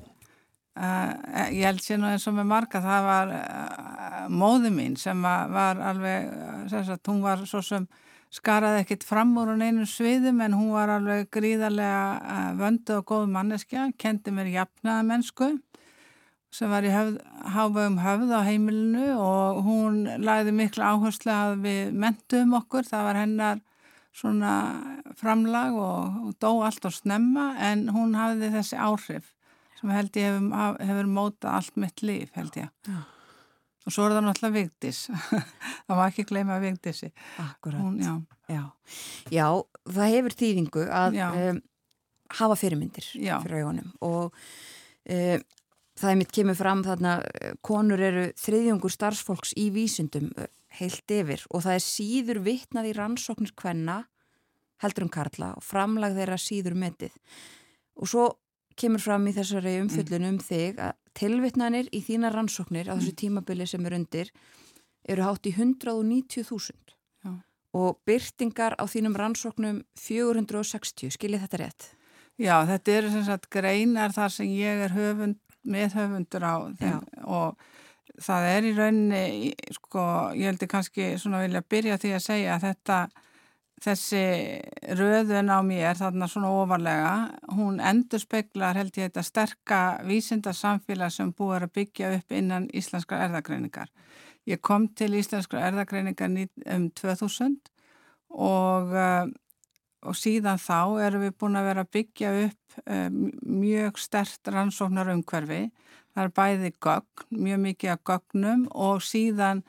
Uh, 0.71 1.11
ég 1.51 1.65
held 1.67 1.81
sér 1.83 1.99
nú 1.99 2.07
eins 2.07 2.23
og 2.29 2.37
með 2.37 2.47
marga 2.47 2.79
það 2.79 3.07
var 3.09 3.31
uh, 3.35 4.21
móði 4.31 4.69
mín 4.71 4.93
sem 4.95 5.19
var 5.19 5.81
alveg, 5.83 6.29
sagt, 6.71 7.09
hún 7.11 7.19
var 7.25 7.43
svo 7.43 7.59
sem 7.65 7.89
skaraði 8.31 8.85
ekkit 8.85 9.03
fram 9.03 9.33
úr 9.41 9.51
hún 9.51 9.65
einu 9.65 9.83
sviðum 9.89 10.39
en 10.45 10.55
hún 10.55 10.69
var 10.71 10.93
alveg 10.93 11.27
gríðarlega 11.35 12.05
uh, 12.15 12.47
vöndu 12.61 13.01
og 13.01 13.03
góð 13.11 13.27
manneskja, 13.33 13.89
kendi 13.99 14.31
mér 14.31 14.47
jafnaða 14.53 15.03
mennsku 15.09 15.49
sem 16.51 16.71
var 16.71 16.83
í 16.83 16.91
háfagum 16.91 17.99
höfð 18.03 18.31
á 18.35 18.41
heimilinu 18.43 19.11
og 19.15 19.61
hún 19.65 20.01
lagði 20.19 20.53
miklu 20.55 20.83
áherslu 20.83 21.31
að 21.31 21.53
við 21.63 21.93
mentum 22.03 22.55
okkur, 22.59 22.87
það 22.87 23.05
var 23.07 23.19
hennar 23.21 23.61
svona 24.11 24.55
framlag 25.15 25.77
og, 25.79 26.17
og 26.27 26.33
dó 26.43 26.49
allt 26.65 26.83
á 26.83 26.91
snemma 26.91 27.53
en 27.71 27.87
hún 27.95 28.17
hafði 28.19 28.51
þessi 28.57 28.79
áhrif 28.79 29.31
sem 29.79 29.93
held 29.95 30.19
ég 30.19 30.35
hefur, 30.35 30.77
hefur 30.83 31.09
mótað 31.09 31.55
allt 31.55 31.79
mitt 31.79 32.03
líf 32.05 32.35
held 32.35 32.59
ég. 32.59 32.69
Já. 32.85 32.99
Og 33.81 33.95
svo 33.95 34.05
er 34.05 34.13
það 34.13 34.27
náttúrulega 34.27 34.57
vigdis. 34.59 34.99
það 35.87 35.95
var 35.97 36.11
ekki 36.11 36.27
gleyma 36.29 36.59
vigdisi. 36.61 37.09
Akkurat. 37.41 37.81
Hún, 37.81 37.97
já. 38.03 38.13
Já. 38.51 38.61
já, 39.31 39.47
það 39.87 40.13
hefur 40.17 40.35
þýðingu 40.37 40.83
að 40.91 41.17
um, 41.23 41.61
hafa 42.41 42.57
fyrirmyndir 42.59 43.07
já. 43.15 43.37
fyrir 43.45 43.63
augunum 43.63 43.93
og 44.03 44.35
um, 44.35 45.45
það 46.01 46.11
er 46.11 46.19
mitt 46.19 46.33
kemur 46.35 46.57
fram 46.57 46.83
þarna 46.85 47.15
konur 47.65 48.01
eru 48.01 48.27
þriðjungur 48.39 48.93
starfsfólks 48.93 49.55
í 49.59 49.69
vísundum 49.73 50.31
heilt 50.79 51.13
yfir. 51.13 51.43
Og 51.51 51.65
það 51.65 51.77
er 51.77 51.85
síður 51.85 52.41
vittnað 52.45 52.91
í 52.91 52.95
rannsóknir 52.97 53.53
hvenna 53.61 54.01
heldur 54.81 55.05
um 55.05 55.13
karla 55.13 55.51
og 55.57 55.65
framlag 55.65 56.15
þeirra 56.17 56.39
síður 56.41 56.77
metið. 56.79 57.13
Og 58.01 58.09
svo 58.09 58.29
kemur 58.79 59.03
fram 59.03 59.27
í 59.29 59.35
þessari 59.35 59.77
umfjöllun 59.83 60.29
um 60.31 60.39
þig 60.41 60.79
að 60.81 60.97
tilvittnanir 61.17 61.91
í 61.93 62.01
þína 62.05 62.31
rannsóknir 62.33 62.89
á 62.89 62.95
þessu 62.95 63.13
tímabili 63.19 63.67
sem 63.67 63.85
er 63.85 63.97
undir 63.97 64.31
eru 65.09 65.25
hátt 65.25 65.47
í 65.49 65.53
190.000 65.53 66.97
og 67.77 68.01
byrtingar 68.07 68.75
á 68.75 68.83
þínum 68.89 69.15
rannsóknum 69.15 69.81
460, 69.99 71.13
skiljið 71.15 71.45
þetta 71.45 71.59
rétt? 71.61 71.87
Já, 72.41 72.55
þetta 72.67 72.95
eru 72.97 73.11
sem 73.13 73.23
sagt 73.27 73.47
greinar 73.53 74.11
þar 74.15 74.33
sem 74.33 74.49
ég 74.51 74.83
er 74.87 74.95
höfund, 74.95 75.39
meðhöfundur 75.63 76.45
á 76.45 76.55
þeim 76.79 77.01
Já. 77.01 77.25
og 77.25 78.21
það 78.21 78.47
er 78.51 78.67
í 78.67 78.71
rauninni, 78.77 79.25
sko, 79.75 80.05
ég 80.37 80.51
heldur 80.51 80.71
kannski 80.71 81.11
svona 81.21 81.43
vilja 81.45 81.61
byrja 81.61 81.99
því 82.01 82.15
að 82.15 82.25
segja 82.25 82.55
að 82.55 82.65
þetta 82.69 83.01
þessi 83.81 84.23
röðun 84.97 85.49
á 85.49 85.59
mér 85.65 85.97
þarna 85.97 86.27
svona 86.29 86.51
ofarlega, 86.53 87.13
hún 87.55 87.79
endur 87.81 88.21
speklar 88.21 88.77
held 88.77 88.93
ég 88.99 89.09
þetta 89.09 89.23
sterka 89.25 89.79
vísindarsamfélag 90.05 91.13
sem 91.13 91.31
búið 91.33 91.65
að 91.65 91.73
byggja 91.79 92.11
upp 92.19 92.35
innan 92.37 92.67
íslenskra 92.77 93.23
erðagreiningar. 93.25 93.89
Ég 94.49 94.61
kom 94.61 94.87
til 94.97 95.13
íslenskra 95.17 95.65
erðagreiningar 95.69 96.29
um 96.75 96.89
2000 96.97 97.57
og, 98.29 98.93
uh, 98.93 99.25
og 100.01 100.17
síðan 100.17 100.61
þá 100.61 101.01
erum 101.05 101.25
við 101.27 101.37
búin 101.39 101.59
að 101.59 101.69
vera 101.69 101.85
að 101.85 101.93
byggja 101.97 102.33
upp 102.45 102.79
uh, 102.85 103.09
mjög 103.41 104.01
stert 104.01 104.51
rannsóknar 104.51 105.11
umhverfi. 105.13 105.63
Það 106.11 106.23
er 106.25 106.33
bæði 106.39 106.73
gögn, 106.83 107.27
mjög 107.45 107.61
mikið 107.65 107.93
af 107.93 108.03
gögnum 108.09 108.65
og 108.71 109.03
síðan 109.05 109.61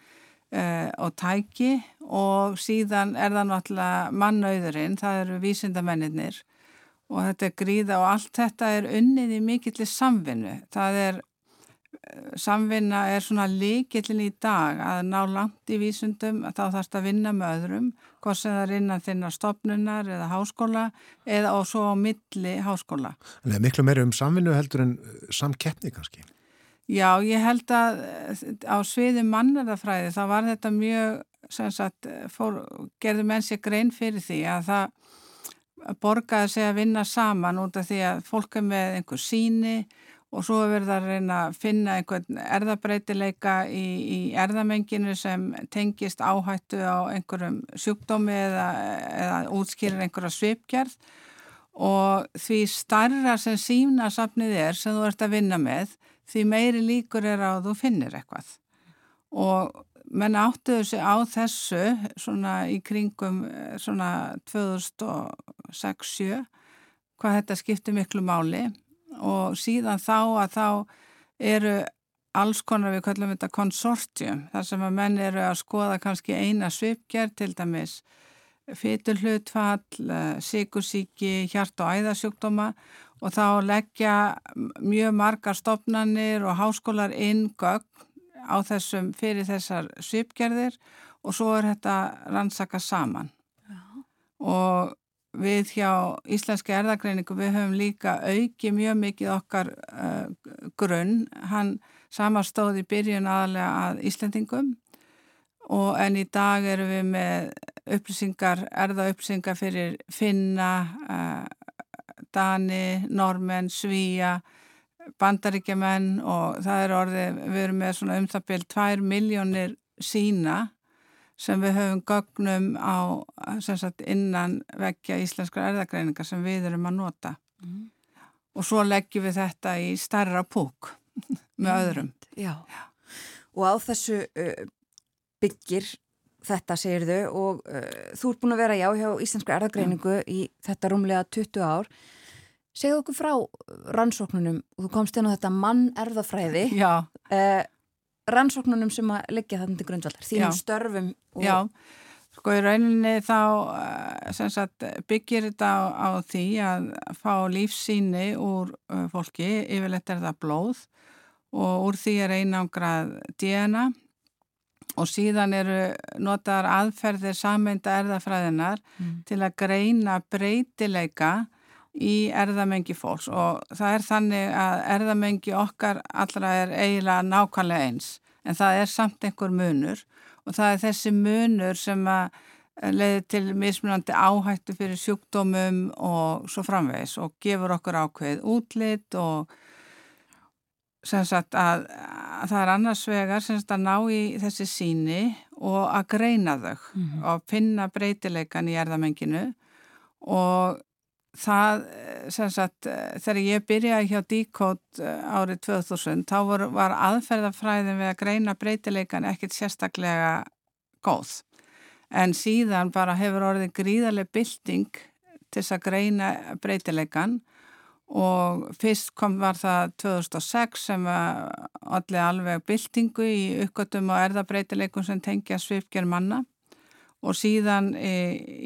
uh, 0.53 0.89
og 0.99 1.13
tæki 1.21 1.75
og 2.03 2.57
síðan 2.61 3.15
er 3.17 3.35
það 3.35 3.51
náttúrulega 3.51 4.17
mannauðurinn, 4.23 4.99
það 5.01 5.21
eru 5.25 5.43
vísindamennir 5.45 6.43
og 7.13 7.27
þetta 7.29 7.49
er 7.49 7.59
gríða 7.61 7.99
og 8.01 8.09
allt 8.09 8.33
þetta 8.41 8.71
er 8.79 8.89
unnið 8.99 9.37
í 9.37 9.43
mikillir 9.45 9.89
samvinnu. 9.89 10.55
Það 10.73 10.99
er, 11.03 11.21
eh, 12.01 12.31
samvinna 12.41 13.05
er 13.13 13.21
svona 13.21 13.47
líkillin 13.51 14.25
í 14.25 14.31
dag 14.41 14.81
að 14.81 15.03
ná 15.11 15.21
langt 15.29 15.69
í 15.69 15.79
vísundum 15.83 16.43
að 16.45 16.57
þá 16.57 16.65
þarfst 16.77 16.97
að 16.97 17.07
vinna 17.11 17.33
með 17.37 17.57
öðrum, 17.59 17.93
hvort 18.23 18.39
sem 18.39 18.55
það 18.55 18.63
er 18.65 18.75
innan 18.79 19.03
þinnar 19.03 19.35
stopnunar 19.35 20.09
eða 20.09 20.29
háskóla 20.31 20.85
eða 21.27 21.57
og 21.59 21.67
svo 21.69 21.89
á 21.91 21.95
milli 21.99 22.55
háskóla. 22.63 23.15
En 23.43 23.51
það 23.51 23.59
er 23.59 23.67
miklu 23.67 23.87
meira 23.87 24.07
um 24.07 24.15
samvinnu 24.17 24.55
heldur 24.57 24.87
en 24.87 24.95
eh, 24.99 25.27
samkeppni 25.35 25.93
kannski? 25.95 26.25
Já, 26.91 27.23
ég 27.25 27.43
held 27.43 27.71
að 27.73 28.01
á 28.67 28.77
sviði 28.85 29.23
mannarðafræði 29.25 30.11
þá 30.13 30.23
var 30.29 30.49
þetta 30.51 30.73
mjög, 30.75 31.21
sem 31.53 31.71
sagt, 31.73 32.09
fór, 32.33 32.59
gerði 33.01 33.27
menn 33.29 33.45
sér 33.45 33.63
grein 33.63 33.93
fyrir 33.95 34.23
því 34.23 34.41
að 34.51 34.67
það 34.71 35.97
borgaði 36.03 36.51
sig 36.53 36.67
að 36.69 36.79
vinna 36.79 37.05
saman 37.09 37.61
út 37.63 37.79
af 37.79 37.89
því 37.89 38.01
að 38.07 38.25
fólk 38.27 38.59
er 38.59 38.67
með 38.67 38.99
einhver 38.99 39.23
síni 39.23 39.77
og 39.83 40.03
svo 40.41 40.63
verður 40.65 40.89
það 40.89 40.95
að 40.97 41.09
reyna 41.11 41.39
að 41.47 41.57
finna 41.61 41.97
einhvern 42.01 42.39
erðabreitileika 42.41 43.57
í, 43.69 43.85
í 44.01 44.21
erðamenginu 44.41 45.13
sem 45.19 45.51
tengist 45.75 46.25
áhættu 46.25 46.81
á 46.81 47.13
einhverjum 47.13 47.59
sjúkdómi 47.77 48.33
eða, 48.33 48.69
eða 49.13 49.43
útskýrir 49.53 50.01
einhverja 50.01 50.33
svipgerð. 50.33 50.95
Og 51.73 52.25
því 52.37 52.63
starra 52.69 53.37
sem 53.41 53.61
sína 53.61 54.09
safnið 54.13 54.57
er 54.61 54.77
sem 54.77 54.97
þú 54.97 55.07
ert 55.09 55.25
að 55.25 55.35
vinna 55.37 55.59
með 55.61 55.97
því 56.33 56.45
meiri 56.49 56.81
líkur 56.85 57.29
er 57.29 57.41
að 57.45 57.69
þú 57.69 57.73
finnir 57.83 58.17
eitthvað. 58.17 58.49
Og 59.37 59.73
menn 60.13 60.37
áttuðu 60.37 60.85
sig 60.87 61.01
á 61.01 61.15
þessu 61.29 61.83
svona 62.21 62.69
í 62.73 62.81
kringum 62.85 63.45
eh, 63.49 63.77
svona 63.81 64.37
2006-07 64.49 66.45
hvað 67.21 67.37
þetta 67.39 67.57
skiptir 67.61 67.97
miklu 67.97 68.25
máli 68.25 68.67
og 69.19 69.59
síðan 69.59 70.01
þá 70.03 70.19
að 70.45 70.55
þá 70.57 70.69
eru 71.53 71.77
alls 72.33 72.63
konar 72.65 72.95
við 72.95 73.05
kallum 73.05 73.35
þetta 73.35 73.51
konsortium 73.53 74.47
þar 74.53 74.67
sem 74.67 74.83
að 74.87 74.97
menn 74.97 75.19
eru 75.21 75.43
að 75.45 75.61
skoða 75.61 75.99
kannski 76.01 76.37
eina 76.37 76.71
svipgerð 76.73 77.35
til 77.37 77.53
dæmis 77.55 78.01
fyturhlutfall, 78.79 79.83
eh, 80.09 80.39
sikursíki, 80.41 81.49
hjart- 81.51 81.81
og 81.81 81.91
æðasjúkdóma 81.93 82.73
og 83.21 83.33
þá 83.33 83.63
leggja 83.63 84.17
mjög 84.81 85.15
margar 85.15 85.55
stopnannir 85.55 86.45
og 86.47 86.57
háskólar 86.57 87.13
inn 87.13 87.51
gögn 87.59 87.85
á 88.49 88.59
þessum 88.63 89.13
fyrir 89.15 89.47
þessar 89.47 89.91
svipgerðir 90.03 90.79
og 91.23 91.35
svo 91.35 91.55
er 91.59 91.75
þetta 91.75 91.97
rannsaka 92.31 92.81
saman 92.83 93.31
Já. 93.69 93.79
og 94.41 94.97
við 95.33 95.73
hjá 95.77 95.91
Íslenski 96.29 96.75
erðagreiningu 96.77 97.37
við 97.37 97.55
höfum 97.57 97.75
líka 97.79 98.19
auki 98.21 98.73
mjög 98.75 98.99
mikið 99.01 99.33
okkar 99.33 99.73
uh, 99.89 100.29
grunn, 100.77 101.27
hann 101.49 101.79
samastóði 102.13 102.85
byrjun 102.89 103.29
aðalega 103.31 103.71
að 103.87 104.03
Íslendingum 104.11 104.75
og 105.73 105.97
en 106.03 106.19
í 106.21 106.27
dag 106.29 106.65
erum 106.69 106.91
við 106.91 107.07
með 107.15 107.53
upplýsingar, 107.97 108.67
erða 108.71 109.09
upplýsingar 109.13 109.59
fyrir 109.59 109.97
finna, 110.13 110.73
uh, 111.09 111.79
Dani, 112.33 113.03
Normen, 113.09 113.69
Svíja, 113.73 114.39
bandaríkjaman 115.19 116.21
og 116.21 116.61
það 116.65 116.85
er 116.85 116.95
orðið, 116.97 117.41
við 117.49 117.65
erum 117.65 117.83
með 117.83 117.97
svona 117.99 118.21
um 118.21 118.29
það 118.31 118.47
byrjum 118.51 118.71
2 118.77 119.09
miljónir 119.15 119.75
sína 120.03 120.59
sem 121.43 121.63
við 121.63 121.75
höfum 121.79 122.03
gögnum 122.07 122.69
á 122.79 123.23
sagt, 123.65 124.05
innan 124.07 124.61
vekkja 124.79 125.19
íslenskra 125.23 125.71
erðagreiningar 125.73 126.27
sem 126.27 126.43
við 126.45 126.69
erum 126.71 126.87
að 126.91 126.99
nota. 127.01 127.35
Mm. 127.65 127.89
Og 128.59 128.67
svo 128.69 128.85
leggjum 128.85 129.27
við 129.27 129.41
þetta 129.41 129.75
í 129.81 129.93
starra 129.99 130.45
púk 130.45 130.93
með 131.63 131.89
öðrum. 131.89 132.13
Já, 132.39 132.55
og 133.57 133.67
á 133.69 133.75
þessu 133.83 134.23
uh, 134.23 134.65
byggir 135.43 135.91
þetta 136.43 136.77
segir 136.79 137.07
þau 137.07 137.21
og 137.39 137.61
uh, 137.71 137.91
þú 138.19 138.33
ert 138.33 138.43
búin 138.43 138.57
að 138.57 138.63
vera 138.65 138.79
já 138.79 138.89
hjá 138.99 139.09
íslenskra 139.27 139.59
erðagreiningu 139.59 140.17
ja. 140.21 140.25
í 140.27 140.47
þetta 140.65 140.93
rúmlega 140.93 141.27
20 141.39 141.67
ár. 141.67 141.91
Segðu 142.73 143.03
okkur 143.03 143.19
frá 143.19 143.33
rannsóknunum 143.99 144.63
og 144.79 144.87
þú 144.87 144.93
komst 144.95 145.19
inn 145.19 145.29
á 145.29 145.35
þetta 145.35 145.53
mann 145.53 145.89
erðafræði 146.01 146.69
uh, 146.79 147.63
rannsóknunum 148.31 148.93
sem 148.93 149.11
að 149.11 149.35
leggja 149.35 149.63
þetta 149.63 149.79
til 149.81 149.89
grundvaldar, 149.89 150.29
þínum 150.29 150.57
störfum 150.57 151.11
og... 151.11 151.43
Já, 151.45 151.57
sko 152.39 152.55
í 152.57 152.63
rauninni 152.65 153.17
þá 153.27 153.39
uh, 153.73 154.49
sagt, 154.53 154.87
byggir 155.11 155.51
þetta 155.51 155.69
á, 155.69 155.81
á 155.91 156.09
því 156.27 156.47
að 156.65 156.89
fá 157.19 157.35
lífsíni 157.53 158.33
úr 158.39 158.73
uh, 158.73 159.07
fólki, 159.13 159.51
yfirleitt 159.67 160.15
er 160.15 160.23
það 160.23 160.39
blóð 160.45 160.87
og 161.53 161.89
úr 161.89 161.99
því 162.01 162.15
er 162.25 162.37
einangrað 162.41 163.19
DNA 163.41 163.91
og 165.01 165.09
síðan 165.09 165.55
eru 165.57 165.79
notaðar 166.21 166.69
aðferðir 166.79 167.37
sammeinda 167.37 167.99
erðafræðinar 168.03 168.81
mm. 168.99 169.13
til 169.29 169.41
að 169.41 169.57
greina 169.63 170.19
breytileika 170.33 171.33
í 171.93 172.31
erðamengi 172.33 172.95
fólks 172.97 173.29
og 173.29 173.61
það 173.77 173.97
er 173.97 174.07
þannig 174.07 174.55
að 174.63 174.85
erðamengi 174.95 175.53
okkar 175.57 176.01
allra 176.09 176.55
er 176.63 176.73
eiginlega 176.73 177.27
nákvæmlega 177.29 177.89
eins 177.91 178.09
en 178.45 178.57
það 178.59 178.81
er 178.81 178.89
samt 178.91 179.27
einhver 179.27 179.53
munur 179.53 180.01
og 180.47 180.57
það 180.57 180.73
er 180.73 180.83
þessi 180.87 181.13
munur 181.15 181.79
sem 181.79 182.07
að 182.09 182.41
leiði 182.97 183.25
til 183.29 183.43
mismunandi 183.59 184.15
áhættu 184.17 184.75
fyrir 184.75 184.97
sjúkdómum 184.99 185.83
og 186.01 186.49
svo 186.51 186.65
framvegs 186.67 187.19
og 187.21 187.35
gefur 187.43 187.77
okkur 187.77 187.99
ákveð 188.07 188.47
útlitt 188.49 189.19
og 189.21 189.53
sem 191.05 191.25
sagt 191.27 191.57
að, 191.59 191.85
að 191.91 192.53
það 192.53 192.61
er 192.63 192.73
annars 192.73 193.03
vegar 193.11 193.45
sem 193.45 193.59
sagt 193.59 193.75
að 193.75 193.85
ná 193.85 193.97
í 194.15 194.23
þessi 194.41 194.67
síni 194.71 195.21
og 195.59 195.83
að 195.91 196.09
greina 196.15 196.57
þau 196.57 196.73
mm 196.73 197.05
-hmm. 197.05 197.25
og 197.29 197.43
finna 197.51 197.89
breytileikan 197.89 198.69
í 198.69 198.79
erðamenginu 198.79 199.45
og 200.21 200.81
það, 201.39 201.85
sagt, 202.31 202.89
þegar 203.25 203.41
ég 203.41 203.65
byrjaði 203.69 204.11
hjá 204.11 204.21
Decode 204.29 205.15
árið 205.33 205.63
2000, 205.69 206.27
þá 206.29 206.37
var, 206.49 206.67
var 206.75 206.97
aðferðafræðin 207.11 208.01
við 208.01 208.11
að 208.11 208.19
greina 208.21 208.57
breytileikan 208.59 209.29
ekkit 209.31 209.57
sérstaklega 209.57 210.35
góð. 211.05 211.41
En 212.13 212.35
síðan 212.37 212.93
bara 212.93 213.17
hefur 213.17 213.49
orðið 213.53 213.73
gríðarlega 213.79 214.33
bylting 214.37 214.91
til 214.93 215.63
þess 215.63 215.75
að 215.77 215.85
greina 215.87 216.29
breytileikan 216.61 217.41
og 218.13 218.67
fyrst 218.77 219.15
kom 219.17 219.39
var 219.41 219.57
það 219.57 219.95
2006 220.05 220.89
sem 220.91 221.07
allir 221.09 222.21
alveg 222.21 222.65
byltingu 222.69 223.25
í 223.25 223.43
uppgötum 223.65 224.13
og 224.13 224.21
erðabreitileikum 224.21 225.07
sem 225.07 225.21
tengja 225.25 225.57
svipger 225.61 226.05
manna 226.05 226.43
og 227.23 227.37
síðan 227.39 227.93
í, 227.95 228.15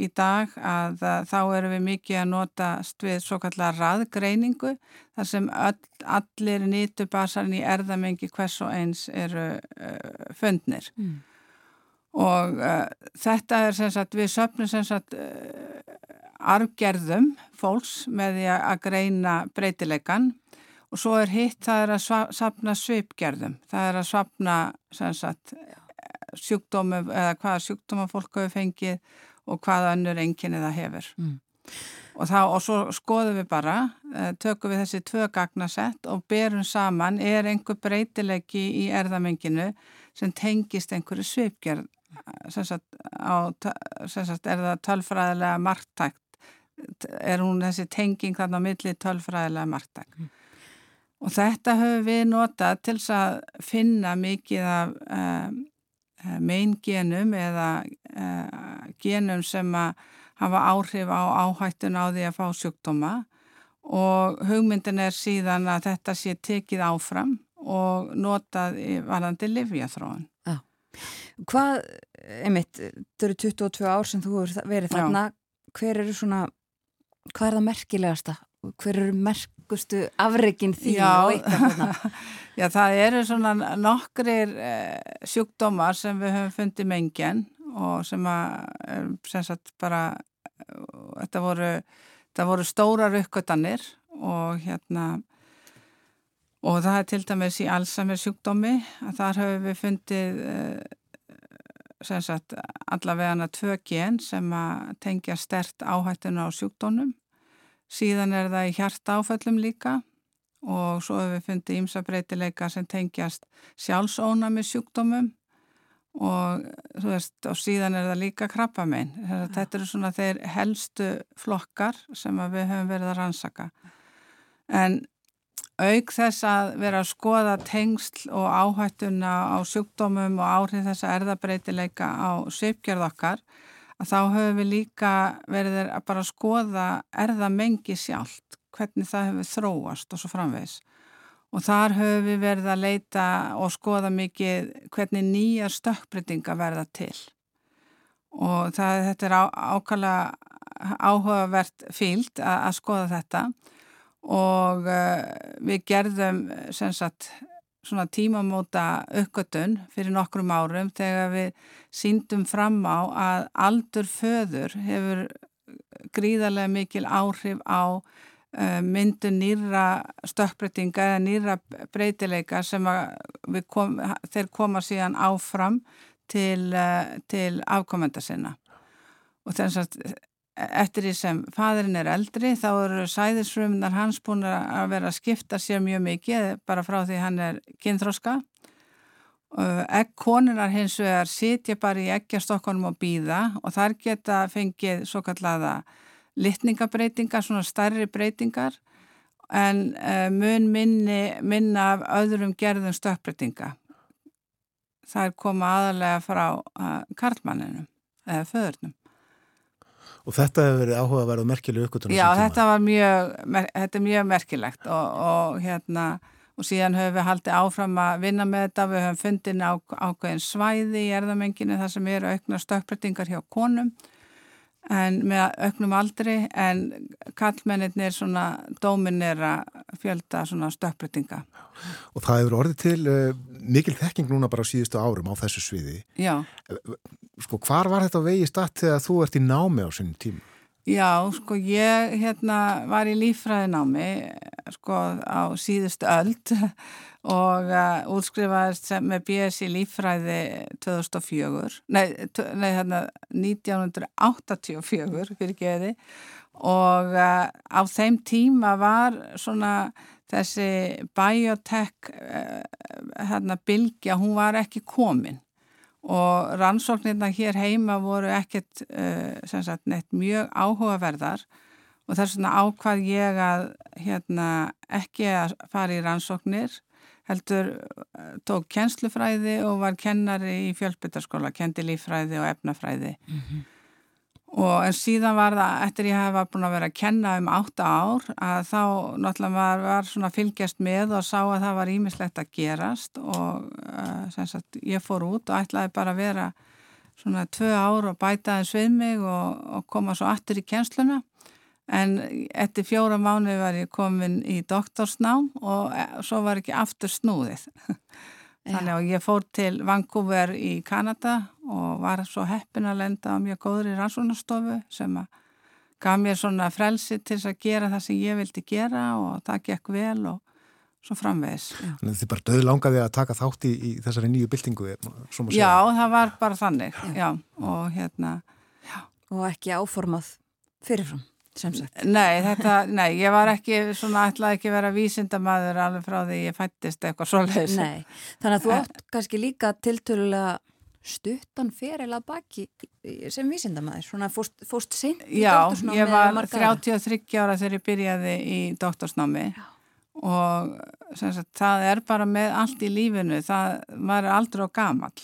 í 0.05 0.09
dag 0.17 0.53
að, 0.57 1.03
þá 1.29 1.39
erum 1.59 1.75
við 1.77 1.83
mikið 1.91 2.21
að 2.23 2.29
nota 2.31 2.71
við 3.05 3.19
svo 3.25 3.39
kallar 3.43 3.77
raðgreiningu 3.77 4.77
þar 5.17 5.29
sem 5.29 5.49
öll, 5.53 5.89
allir 6.19 6.65
nýtubasarinn 6.71 7.59
í 7.59 7.65
erðamengi 7.65 8.31
hvers 8.33 8.59
og 8.65 8.73
eins 8.73 9.07
eru 9.13 9.49
uh, 9.57 10.33
fundnir. 10.37 10.89
Mm. 10.97 11.19
og 12.17 12.57
uh, 12.63 12.87
þetta 13.21 13.67
er 13.67 13.77
sem 13.77 13.93
sagt 13.93 14.17
við 14.17 14.33
söpnum 14.33 14.71
sem 14.73 14.85
sagt 14.89 15.17
uh, 15.17 15.85
arfgerðum 16.41 17.35
fólks 17.57 18.07
með 18.09 18.41
því 18.41 18.51
að 18.57 18.83
greina 18.89 19.37
breytileikan 19.57 20.33
og 20.93 21.01
svo 21.01 21.17
er 21.21 21.33
hitt 21.33 21.61
það 21.67 21.83
er 21.83 21.95
að 21.97 22.35
sapna 22.39 22.77
svipgerðum, 22.79 23.57
það 23.69 23.89
er 23.91 24.01
að 24.01 24.09
sapna 24.09 24.57
sagt, 24.95 25.57
sjúkdómum 26.41 27.11
eða 27.11 27.35
hvaða 27.41 27.63
sjúkdóma 27.67 28.07
fólk 28.11 28.41
hefur 28.41 28.55
fengið 28.55 28.99
og 29.47 29.61
hvaða 29.63 29.95
önnur 29.97 30.21
enginni 30.23 30.63
það 30.63 30.79
hefur. 30.81 31.11
Mm. 31.21 31.37
Og, 32.17 32.29
þá, 32.31 32.39
og 32.47 32.61
svo 32.65 32.77
skoðum 32.97 33.37
við 33.41 33.49
bara, 33.51 33.77
eh, 34.15 34.31
tökum 34.41 34.73
við 34.73 34.85
þessi 34.85 35.03
tvö 35.11 35.27
gagnasett 35.35 36.09
og 36.09 36.25
berum 36.31 36.65
saman 36.65 37.19
er 37.21 37.49
einhver 37.51 37.77
breytileiki 37.77 38.63
í 38.85 38.87
erðamenginu 38.95 39.73
sem 40.17 40.33
tengist 40.33 40.95
einhverju 40.97 41.27
svipgerð, 41.27 41.85
sem 42.49 42.65
sagt, 42.65 42.87
á, 43.13 43.53
sem 44.09 44.25
sagt 44.25 44.47
er 44.49 44.63
það 44.63 44.81
tölfræðilega 44.89 45.59
margtækt 45.61 46.23
er 47.21 47.43
hún 47.43 47.63
þessi 47.65 47.87
tenging 47.93 48.37
þarna 48.37 48.61
á 48.61 48.67
milli 48.67 48.93
tölfræðilega 49.01 49.69
margtæk. 49.71 50.09
Mm. 50.17 50.33
Og 51.25 51.33
þetta 51.33 51.77
höfum 51.81 52.05
við 52.07 52.23
notað 52.29 52.83
til 52.85 52.97
að 53.17 53.39
finna 53.65 54.13
mikið 54.21 54.67
af 54.69 54.93
um, 55.17 55.63
meingenum 56.41 57.35
eða 57.37 57.71
uh, 58.17 58.85
genum 59.03 59.43
sem 59.47 59.73
að 59.77 59.95
hafa 60.41 60.63
áhrif 60.73 61.09
á 61.09 61.23
áhættun 61.47 61.97
á 61.97 62.13
því 62.13 62.27
að 62.29 62.37
fá 62.37 62.47
sjúkdóma 62.53 63.13
og 63.87 64.43
hugmyndin 64.49 65.01
er 65.01 65.15
síðan 65.15 65.69
að 65.71 65.87
þetta 65.91 66.15
sé 66.19 66.35
tekið 66.35 66.83
áfram 66.89 67.37
og 67.67 68.13
notað 68.19 68.77
varandi 69.07 69.49
livjathróun. 69.49 70.27
Ja. 70.47 70.59
Hvað, 71.49 71.81
einmitt, 72.43 72.83
þau 73.17 73.27
eru 73.29 73.39
22 73.47 73.89
ár 73.89 74.09
sem 74.11 74.23
þú 74.23 74.45
verið 74.67 74.93
þarna, 74.93 75.29
Já. 75.31 75.79
hver 75.79 76.03
eru 76.03 76.15
svona 76.15 76.45
hvað 77.35 77.49
er 77.49 77.57
það 77.59 77.67
merkilegasta? 77.71 78.37
Hver 78.83 78.99
eru 79.03 79.15
merkustu 79.29 80.03
afreikin 80.23 80.75
því 80.77 80.97
og 81.05 81.33
eitthvað 81.37 81.65
þarna? 81.67 82.13
Já, 82.57 82.71
það 82.73 82.99
eru 83.05 83.21
svona 83.29 83.53
nokkrir 83.77 84.53
eh, 84.57 85.17
sjúkdómar 85.29 85.97
sem 85.99 86.17
við 86.23 86.33
höfum 86.33 86.55
fundið 86.55 86.89
mengjan 86.89 87.43
og 87.77 88.07
sem 88.09 88.25
að, 88.25 89.11
sem 89.29 89.45
sagt 89.45 89.75
bara, 89.81 90.15
þetta 90.65 91.43
voru, 91.45 91.71
voru 92.49 92.65
stórar 92.65 93.17
uppgötanir 93.21 93.85
og 94.17 94.63
hérna, 94.65 95.19
og 96.65 96.81
það 96.81 96.99
er 97.03 97.09
til 97.13 97.21
dæmis 97.29 97.61
í 97.61 97.69
Alzheimer 97.69 98.23
sjúkdómi 98.23 98.73
að 99.05 99.21
þar 99.21 99.43
höfum 99.43 99.69
við 99.69 99.79
fundið 99.83 100.43
eh, 100.49 100.97
sem 102.09 102.25
sagt 102.25 102.57
allavegana 102.89 103.53
tvö 103.53 103.77
gen 103.85 104.17
sem 104.23 104.49
að 104.57 104.97
tengja 105.05 105.37
stert 105.37 105.85
áhættuna 105.85 106.49
á 106.49 106.51
sjúkdónum. 106.57 107.13
Síðan 107.87 108.33
er 108.33 108.49
það 108.49 108.69
í 108.71 108.77
hjarta 108.81 109.21
áföllum 109.21 109.61
líka 109.61 110.01
og 110.67 111.03
svo 111.05 111.21
hefur 111.21 111.35
við 111.37 111.49
fundið 111.49 111.81
ímsabreitileika 111.81 112.69
sem 112.73 112.87
tengjast 112.91 113.47
sjálfsónami 113.79 114.65
sjúkdómum 114.67 115.31
og, 116.17 116.65
veist, 117.05 117.37
og 117.47 117.59
síðan 117.61 117.97
er 117.99 118.09
það 118.11 118.23
líka 118.23 118.49
krabbamein. 118.51 119.13
Þetta 119.55 119.79
eru 119.79 119.89
svona 119.89 120.13
þeir 120.17 120.41
helstu 120.57 121.11
flokkar 121.39 121.99
sem 122.17 122.41
við 122.53 122.71
höfum 122.71 122.91
verið 122.91 123.13
að 123.13 123.19
rannsaka. 123.21 123.69
En 124.67 125.03
auk 125.77 126.13
þess 126.17 126.45
að 126.49 126.73
vera 126.81 127.03
að 127.03 127.11
skoða 127.11 127.57
tengsl 127.61 128.31
og 128.33 128.47
áhættuna 128.49 129.33
á 129.53 129.59
sjúkdómum 129.69 130.41
og 130.41 130.47
áhrif 130.49 130.87
þess 130.89 131.05
að 131.05 131.17
erðabreitileika 131.21 132.09
á 132.17 132.31
söpgjörð 132.49 133.09
okkar 133.11 133.43
að 134.01 134.11
þá 134.11 134.19
höfum 134.35 134.61
við 134.61 134.71
líka 134.73 135.13
verið 135.53 135.79
að 135.85 136.07
bara 136.09 136.25
skoða 136.27 136.87
erðamengi 137.13 137.97
sjálft, 137.97 138.59
hvernig 138.77 139.09
það 139.09 139.31
hefur 139.31 139.51
þróast 139.53 140.13
og 140.13 140.23
svo 140.23 140.31
framvegs. 140.33 140.81
Og 141.55 141.63
þar 141.65 141.95
höfum 141.97 142.27
við 142.27 142.43
verið 142.43 142.69
að 142.73 142.83
leita 142.83 143.27
og 143.57 143.73
skoða 143.73 144.11
mikið 144.13 144.73
hvernig 144.93 145.25
nýja 145.25 145.71
stökkbreytinga 145.73 146.57
verða 146.59 146.85
til. 146.97 147.15
Og 148.37 148.75
það, 148.77 149.05
þetta 149.11 149.29
er 149.29 149.37
á, 149.37 149.45
ákala 149.77 150.15
áhugavert 150.77 151.87
fíld 151.95 152.41
að, 152.41 152.59
að 152.69 152.77
skoða 152.77 153.07
þetta 153.15 153.43
og 154.27 154.89
uh, 154.91 155.23
við 155.63 155.85
gerðum 155.87 156.41
sagt, 156.75 157.31
svona 157.87 158.07
tímamóta 158.11 159.05
uppgötun 159.23 159.79
fyrir 159.95 160.15
nokkrum 160.15 160.51
árum 160.51 160.91
þegar 160.97 161.31
við 161.35 161.53
síndum 161.95 162.45
fram 162.49 162.81
á 162.83 162.99
að 163.07 163.49
aldur 163.69 164.09
föður 164.11 164.75
hefur 164.83 165.27
gríðarlega 166.17 166.73
mikil 166.73 167.07
áhrif 167.07 167.63
á 167.63 168.03
myndu 168.83 169.31
nýra 169.35 170.03
stökkbreytinga 170.25 171.09
eða 171.11 171.19
nýra 171.21 171.57
breytileika 171.93 172.63
sem 172.65 172.87
kom, 173.69 173.99
þeir 174.33 174.49
koma 174.49 174.81
síðan 174.81 175.17
áfram 175.19 175.81
til, 176.31 176.73
uh, 176.73 177.19
til 177.29 177.61
afkomenda 177.67 178.23
sinna. 178.25 178.57
Og 179.47 179.55
þess 179.55 179.83
að 179.83 180.17
eftir 180.57 181.05
því 181.05 181.13
sem 181.17 181.41
fadrin 181.53 181.99
er 182.01 182.09
eldri 182.09 182.55
þá 182.57 182.69
eru 182.71 183.07
sæðisfrumunar 183.11 183.93
hans 183.93 184.23
búin 184.25 184.45
að 184.49 184.89
vera 184.95 185.11
að 185.11 185.19
skipta 185.19 185.59
sér 185.61 185.83
mjög 185.85 186.05
mikið 186.07 186.47
bara 186.67 186.85
frá 186.87 187.03
því 187.05 187.19
hann 187.21 187.41
er 187.45 187.59
kynþróska 187.85 188.39
Eggkonunar 189.57 190.73
hins 190.73 190.99
vegar 191.01 191.29
sitja 191.31 191.77
bara 191.81 192.03
í 192.03 192.11
eggjastokkonum 192.13 192.91
og 192.91 192.99
býða 193.01 193.41
og 193.63 193.73
þar 193.73 193.95
geta 194.01 194.41
fengið 194.53 195.07
svo 195.09 195.23
kallaða 195.25 195.79
litningabreitingar, 196.37 197.45
svona 197.45 197.65
starri 197.67 198.07
breytingar 198.07 198.77
en 199.53 199.95
uh, 199.95 200.29
mun 200.35 200.71
minni, 200.73 201.21
minna 201.43 201.93
af 201.95 202.07
öðrum 202.21 202.55
gerðum 202.59 202.95
stökkbreytinga. 202.97 203.75
Það 205.07 205.29
er 205.29 205.35
koma 205.39 205.73
aðalega 205.79 206.23
frá 206.25 206.47
uh, 206.59 207.03
karlmanninu 207.19 207.87
eða 208.27 208.47
föðurnum. 208.51 208.95
Og 210.27 210.35
þetta 210.35 210.65
hefur 210.67 210.81
verið 210.81 210.99
áhuga 210.99 211.21
að 211.23 211.29
vera 211.31 211.45
merkileg 211.47 211.85
uppgötunum? 211.87 212.17
Já, 212.17 212.27
þetta 212.35 212.65
mjög, 212.83 213.37
þetta 213.71 213.99
er 213.99 214.03
mjög 214.07 214.25
merkilegt 214.33 214.89
og, 214.91 215.21
og 215.27 215.61
hérna, 215.63 216.07
og 216.59 216.67
síðan 216.67 216.99
höfum 216.99 217.15
við 217.15 217.27
haldið 217.29 217.59
áfram 217.61 218.01
að 218.03 218.25
vinna 218.27 218.47
með 218.51 218.67
þetta, 218.67 218.89
við 218.91 219.05
höfum 219.07 219.21
fundin 219.21 219.63
á, 219.63 219.73
ákveðin 219.79 220.43
svæði 220.43 221.05
í 221.05 221.15
erðamenginu 221.15 221.79
þar 221.79 221.95
sem 221.95 222.11
eru 222.11 222.33
aukna 222.33 222.61
stökkbreytingar 222.63 223.31
hjá 223.31 223.39
konum 223.55 223.93
en 224.93 225.21
með 225.27 225.55
auknum 225.67 225.95
aldri 225.97 226.37
en 226.55 226.83
kallmennir 227.39 228.15
svona 228.15 228.47
dóminera 228.83 229.59
fjölda 230.01 230.45
svona 230.47 230.71
stökkbreytinga. 230.75 231.43
Og 232.15 232.25
það 232.25 232.41
hefur 232.41 232.59
orðið 232.61 232.77
til 232.83 232.99
uh, 233.11 233.39
mikil 233.61 233.97
þekking 233.99 234.31
núna 234.31 234.51
bara 234.53 234.65
á 234.65 234.71
síðustu 234.71 235.01
árum 235.01 235.33
á 235.33 235.35
þessu 235.43 235.65
sviði. 235.65 235.99
Já. 236.21 236.39
Sko 237.43 237.61
hvar 237.67 237.91
var 237.93 238.07
þetta 238.07 238.23
vegi 238.25 238.47
statt 238.49 238.85
þegar 238.85 239.03
þú 239.05 239.19
ert 239.27 239.39
í 239.39 239.43
námi 239.45 239.85
á 239.85 239.91
sínum 239.93 240.15
tíma? 240.21 240.56
Já, 240.87 241.27
sko 241.35 241.57
ég 241.59 242.13
hérna 242.21 242.87
var 242.87 243.09
í 243.11 243.17
lífræði 243.19 243.73
námi 243.73 244.05
sko 244.71 244.95
á 245.19 245.51
síðustu 245.59 246.07
öld 246.07 246.53
og 247.43 247.73
uh, 247.75 248.07
útskrifaðist 248.15 248.93
með 249.03 249.25
BS 249.27 249.67
í 249.67 249.69
lífræði 249.75 250.71
2004, 250.87 251.83
nei, 251.91 252.15
nei 252.55 252.71
hérna 252.77 253.11
1984 253.35 255.35
fyrir 255.35 255.59
geði 255.59 255.91
og 256.55 257.11
uh, 257.19 257.51
á 257.51 257.83
þeim 257.91 258.23
tíma 258.23 258.79
var 258.79 259.19
svona 259.43 259.91
þessi 260.31 261.03
biotech 261.19 262.15
uh, 262.15 262.63
hérna 263.27 263.59
bilgja, 263.59 264.15
hún 264.23 264.39
var 264.39 264.55
ekki 264.63 264.87
komin 264.87 265.43
og 266.07 266.59
rannsóknirna 266.61 267.33
hér 267.35 267.59
heima 267.59 267.99
voru 267.99 268.31
ekkert 268.31 268.85
sagt, 269.51 269.87
neitt 269.91 270.07
mjög 270.15 270.53
áhugaverðar 270.55 271.43
og 272.07 272.15
þess 272.15 272.37
vegna 272.37 272.53
ákvað 272.63 273.07
ég 273.09 273.39
að 273.43 273.65
hérna, 273.99 274.49
ekki 274.87 275.27
að 275.27 275.57
fara 275.73 275.97
í 275.97 276.03
rannsóknir 276.05 276.77
heldur 277.27 277.73
eh, 277.75 278.35
tók 278.47 278.69
kjenslufræði 278.73 279.59
og 279.67 279.81
var 279.83 279.97
kennari 279.99 280.69
í 280.69 280.75
fjölbyttarskóla, 280.79 281.53
kendi 281.55 281.85
líffræði 281.87 282.39
og 282.41 282.51
efnafræði 282.53 283.17
mm 283.17 283.41
-hmm. 283.41 283.65
Og 284.55 284.87
en 284.87 284.95
síðan 284.95 285.37
var 285.37 285.57
það, 285.59 285.81
eftir 285.89 286.09
ég 286.11 286.21
hefa 286.21 286.45
búin 286.49 286.67
að 286.69 286.75
vera 286.77 286.89
að 286.89 286.97
kenna 287.01 287.35
um 287.41 287.49
átta 287.51 287.87
ár 287.87 288.29
að 288.37 288.61
þá 288.71 288.83
náttúrulega 289.25 289.57
var, 289.57 289.83
var 289.85 290.09
svona 290.09 290.31
fylgjast 290.33 290.79
með 290.87 291.17
og 291.19 291.27
sá 291.27 291.41
að 291.43 291.65
það 291.65 291.79
var 291.81 291.93
ímislegt 291.93 292.41
að 292.41 292.53
gerast 292.55 293.21
og 293.21 293.67
uh, 293.67 294.39
sagt, 294.39 294.79
ég 294.87 295.03
fór 295.05 295.27
út 295.27 295.51
og 295.51 295.59
ætlaði 295.59 295.93
bara 295.99 296.15
að 296.15 296.23
vera 296.23 296.47
svona 297.17 297.47
tvö 297.51 297.73
ár 297.75 298.11
og 298.13 298.19
bæta 298.21 298.61
þess 298.61 298.77
við 298.77 298.93
mig 298.95 299.25
og, 299.25 299.65
og 299.77 299.87
koma 299.91 300.15
svo 300.17 300.29
aftur 300.31 300.61
í 300.61 300.65
kjensluna 300.67 301.23
en 301.87 302.17
eftir 302.55 302.87
fjóra 302.87 303.19
mánu 303.19 303.59
var 303.61 303.77
ég 303.79 303.91
komin 303.93 304.41
í 304.43 304.61
doktorsnám 304.67 305.53
og 305.63 305.93
e, 305.95 306.07
svo 306.27 306.43
var 306.47 306.61
ekki 306.61 306.75
aftur 306.75 307.13
snúðið 307.13 307.69
þannig 308.67 308.93
að 308.95 309.11
ég 309.13 309.25
fór 309.25 309.45
til 309.55 309.73
Vancouver 309.87 310.53
í 310.57 310.73
Kanada 310.87 311.37
og 311.67 312.01
var 312.03 312.23
svo 312.27 312.47
heppin 312.49 312.89
að 312.89 313.03
lenda 313.03 313.37
á 313.37 313.43
mjög 313.43 313.61
góður 313.67 313.93
í 313.93 313.97
rannsónastofu 313.99 314.81
sem 314.93 315.17
að 315.21 315.29
gaf 316.03 316.19
mér 316.21 316.39
svona 316.39 316.69
frelsi 316.75 317.19
til 317.25 317.39
að 317.41 317.61
gera 317.63 317.91
það 317.93 318.05
sem 318.07 318.19
ég 318.21 318.41
vildi 318.41 318.65
gera 318.67 319.07
og 319.21 319.45
það 319.47 319.63
gekk 319.71 319.93
vel 319.95 320.27
og 320.33 320.43
svo 321.07 321.17
framvegis. 321.19 321.69
Þannig 321.79 322.13
að 322.13 322.19
þið 322.21 322.31
bara 322.33 322.47
döð 322.51 322.65
langaði 322.67 323.01
að 323.05 323.13
taka 323.15 323.37
þátt 323.39 323.69
í, 323.69 323.73
í 323.77 323.93
þessari 324.03 324.31
nýju 324.33 324.51
byltingu? 324.51 324.91
Já, 325.55 325.71
það 325.87 326.11
var 326.17 326.35
bara 326.41 326.59
þannig, 326.59 326.99
já, 327.15 327.15
já 327.15 327.29
og 327.63 327.95
hérna, 327.95 328.33
já. 328.83 328.99
Og 329.31 329.47
ekki 329.47 329.75
áformað 329.77 330.35
fyrirfram? 330.87 331.23
Nei, 332.05 332.43
þetta, 332.45 332.77
nei, 332.91 333.09
ég 333.21 333.33
var 333.35 333.51
ekki 333.55 333.81
svona, 333.97 334.27
ætlaði 334.31 334.59
ekki 334.59 334.73
vera 334.75 334.93
vísindamæður 334.95 335.81
alveg 335.87 336.07
frá 336.07 336.19
því 336.29 336.39
ég 336.43 336.57
fættist 336.57 337.07
eitthvað 337.09 337.33
svoleiðis. 337.33 337.77
Nei, 337.81 338.23
þannig 338.43 338.59
að 338.59 338.67
þú 338.67 338.75
átt 338.77 339.05
kannski 339.15 339.41
líka 339.41 339.73
tiltölulega 339.81 340.57
stuttan 341.07 341.71
feril 341.75 342.11
að 342.17 342.25
baki 342.27 342.67
sem 343.33 343.49
vísindamæður, 343.51 344.07
svona 344.09 344.29
fóst, 344.33 344.57
fóst 344.67 344.97
sinn 344.97 345.19
í 345.27 345.45
doktorsnámi? 345.45 345.95
Já, 345.95 346.03
ég 346.03 346.13
var 346.13 346.51
33 346.51 347.41
ára 347.43 347.57
þegar 347.59 347.77
ég 347.79 347.85
byrjaði 347.87 348.35
í 348.43 348.59
doktorsnámi 348.81 349.45
Já. 349.53 349.67
og 350.27 350.75
sagt, 351.19 351.53
það 351.59 351.87
er 351.93 352.03
bara 352.09 352.27
með 352.29 352.59
allt 352.63 352.83
í 352.83 352.91
lífinu, 352.91 353.39
það 353.47 353.79
var 354.11 354.29
aldrei 354.35 354.67
á 354.67 354.71
gamal 354.81 355.15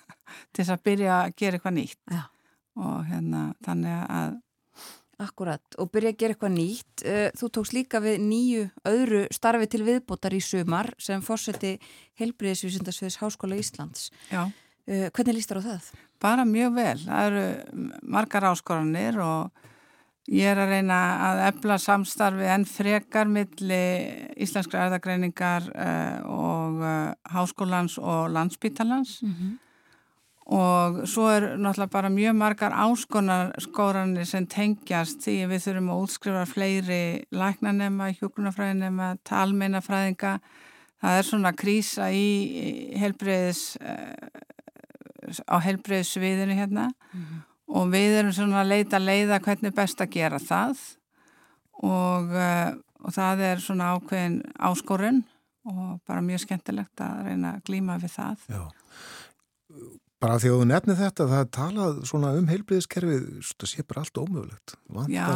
til 0.52 0.62
þess 0.62 0.74
að 0.74 0.84
byrja 0.88 1.20
að 1.20 1.36
gera 1.36 1.60
eitthvað 1.60 1.78
nýtt 1.82 2.16
Já. 2.16 2.24
og 2.80 2.98
hérna 3.10 3.46
þannig 3.66 4.02
að 4.06 4.40
Akkurat, 5.16 5.62
og 5.80 5.88
byrja 5.94 6.10
að 6.12 6.18
gera 6.20 6.34
eitthvað 6.34 6.52
nýtt. 6.52 7.02
Eh, 7.08 7.30
þú 7.32 7.48
tókst 7.56 7.72
líka 7.72 8.02
við 8.04 8.18
nýju 8.20 8.64
öðru 8.84 9.22
starfi 9.32 9.68
til 9.72 9.80
viðbótar 9.86 10.36
í 10.36 10.42
sumar 10.44 10.90
sem 11.00 11.22
fórseti 11.24 11.78
helbriðisvísindasviðs 12.20 13.16
Háskóla 13.22 13.56
Íslands. 13.56 14.10
Já. 14.28 14.44
Eh, 14.84 15.08
hvernig 15.08 15.38
líst 15.38 15.48
þér 15.48 15.62
á 15.64 15.68
það? 15.70 15.88
Bara 16.20 16.44
mjög 16.44 16.76
vel. 16.76 16.98
Það 17.06 17.30
eru 17.30 17.88
margar 18.02 18.48
áskoranir 18.52 19.16
og 19.24 19.50
ég 20.28 20.52
er 20.52 20.60
að 20.60 20.74
reyna 20.76 21.00
að 21.30 21.44
efla 21.48 21.78
samstarfi 21.80 22.52
en 22.52 22.68
frekar 22.68 23.24
milli 23.24 23.82
Íslenskra 24.36 24.84
erðagreiningar 24.84 25.70
eh, 25.72 26.18
og 26.28 26.84
Háskólans 27.32 27.96
og 27.96 28.28
Landsbítalans. 28.36 29.22
Mm 29.24 29.56
og 30.46 31.00
svo 31.10 31.26
er 31.26 31.44
náttúrulega 31.58 31.90
bara 31.90 32.10
mjög 32.10 32.36
margar 32.38 32.74
áskoranir 32.78 34.26
sem 34.28 34.46
tengjast 34.46 35.24
því 35.24 35.34
við 35.50 35.64
þurfum 35.64 35.90
að 35.90 36.02
útskrifa 36.04 36.44
fleiri 36.46 37.00
læknanema, 37.34 38.12
hjókunarfræðinema, 38.20 39.16
talmeinafræðinga. 39.26 40.36
Það 41.02 41.18
er 41.18 41.26
svona 41.26 41.52
krísa 41.52 42.12
í 42.14 42.94
helbreyðis 43.00 43.64
eh, 43.82 45.34
á 45.50 45.56
helbreyðsviðinu 45.66 46.54
hérna. 46.54 46.92
Mm 47.10 47.20
-hmm. 47.24 47.42
og 47.66 47.90
við 47.90 48.18
erum 48.20 48.32
svona 48.32 48.62
að 48.62 48.70
leita 48.70 48.98
leiða 48.98 49.40
hvernig 49.40 49.74
best 49.74 50.00
að 50.00 50.12
gera 50.14 50.38
það. 50.38 50.78
Og, 51.82 52.30
eh, 52.30 52.72
og 53.02 53.12
það 53.12 53.40
er 53.40 53.58
svona 53.58 53.96
ákveðin 53.98 54.42
áskorun 54.58 55.24
og 55.64 56.00
bara 56.06 56.20
mjög 56.20 56.38
skemmtilegt 56.46 57.00
að 57.00 57.24
reyna 57.24 57.54
að 57.54 57.62
glíma 57.64 57.98
við 57.98 58.10
það. 58.14 58.38
Já 58.48 58.85
Bara 60.16 60.38
því 60.40 60.48
að 60.48 60.60
þú 60.60 60.66
nefnir 60.70 60.96
þetta, 60.96 61.24
það 61.28 61.40
er 61.42 61.48
talað 61.52 61.96
svona 62.08 62.28
um 62.38 62.46
heilbriðiskerfið, 62.48 63.24
það 63.52 63.68
sé 63.68 63.82
bara 63.84 64.02
allt 64.02 64.20
ómögulegt. 64.22 64.76
Já, 65.12 65.26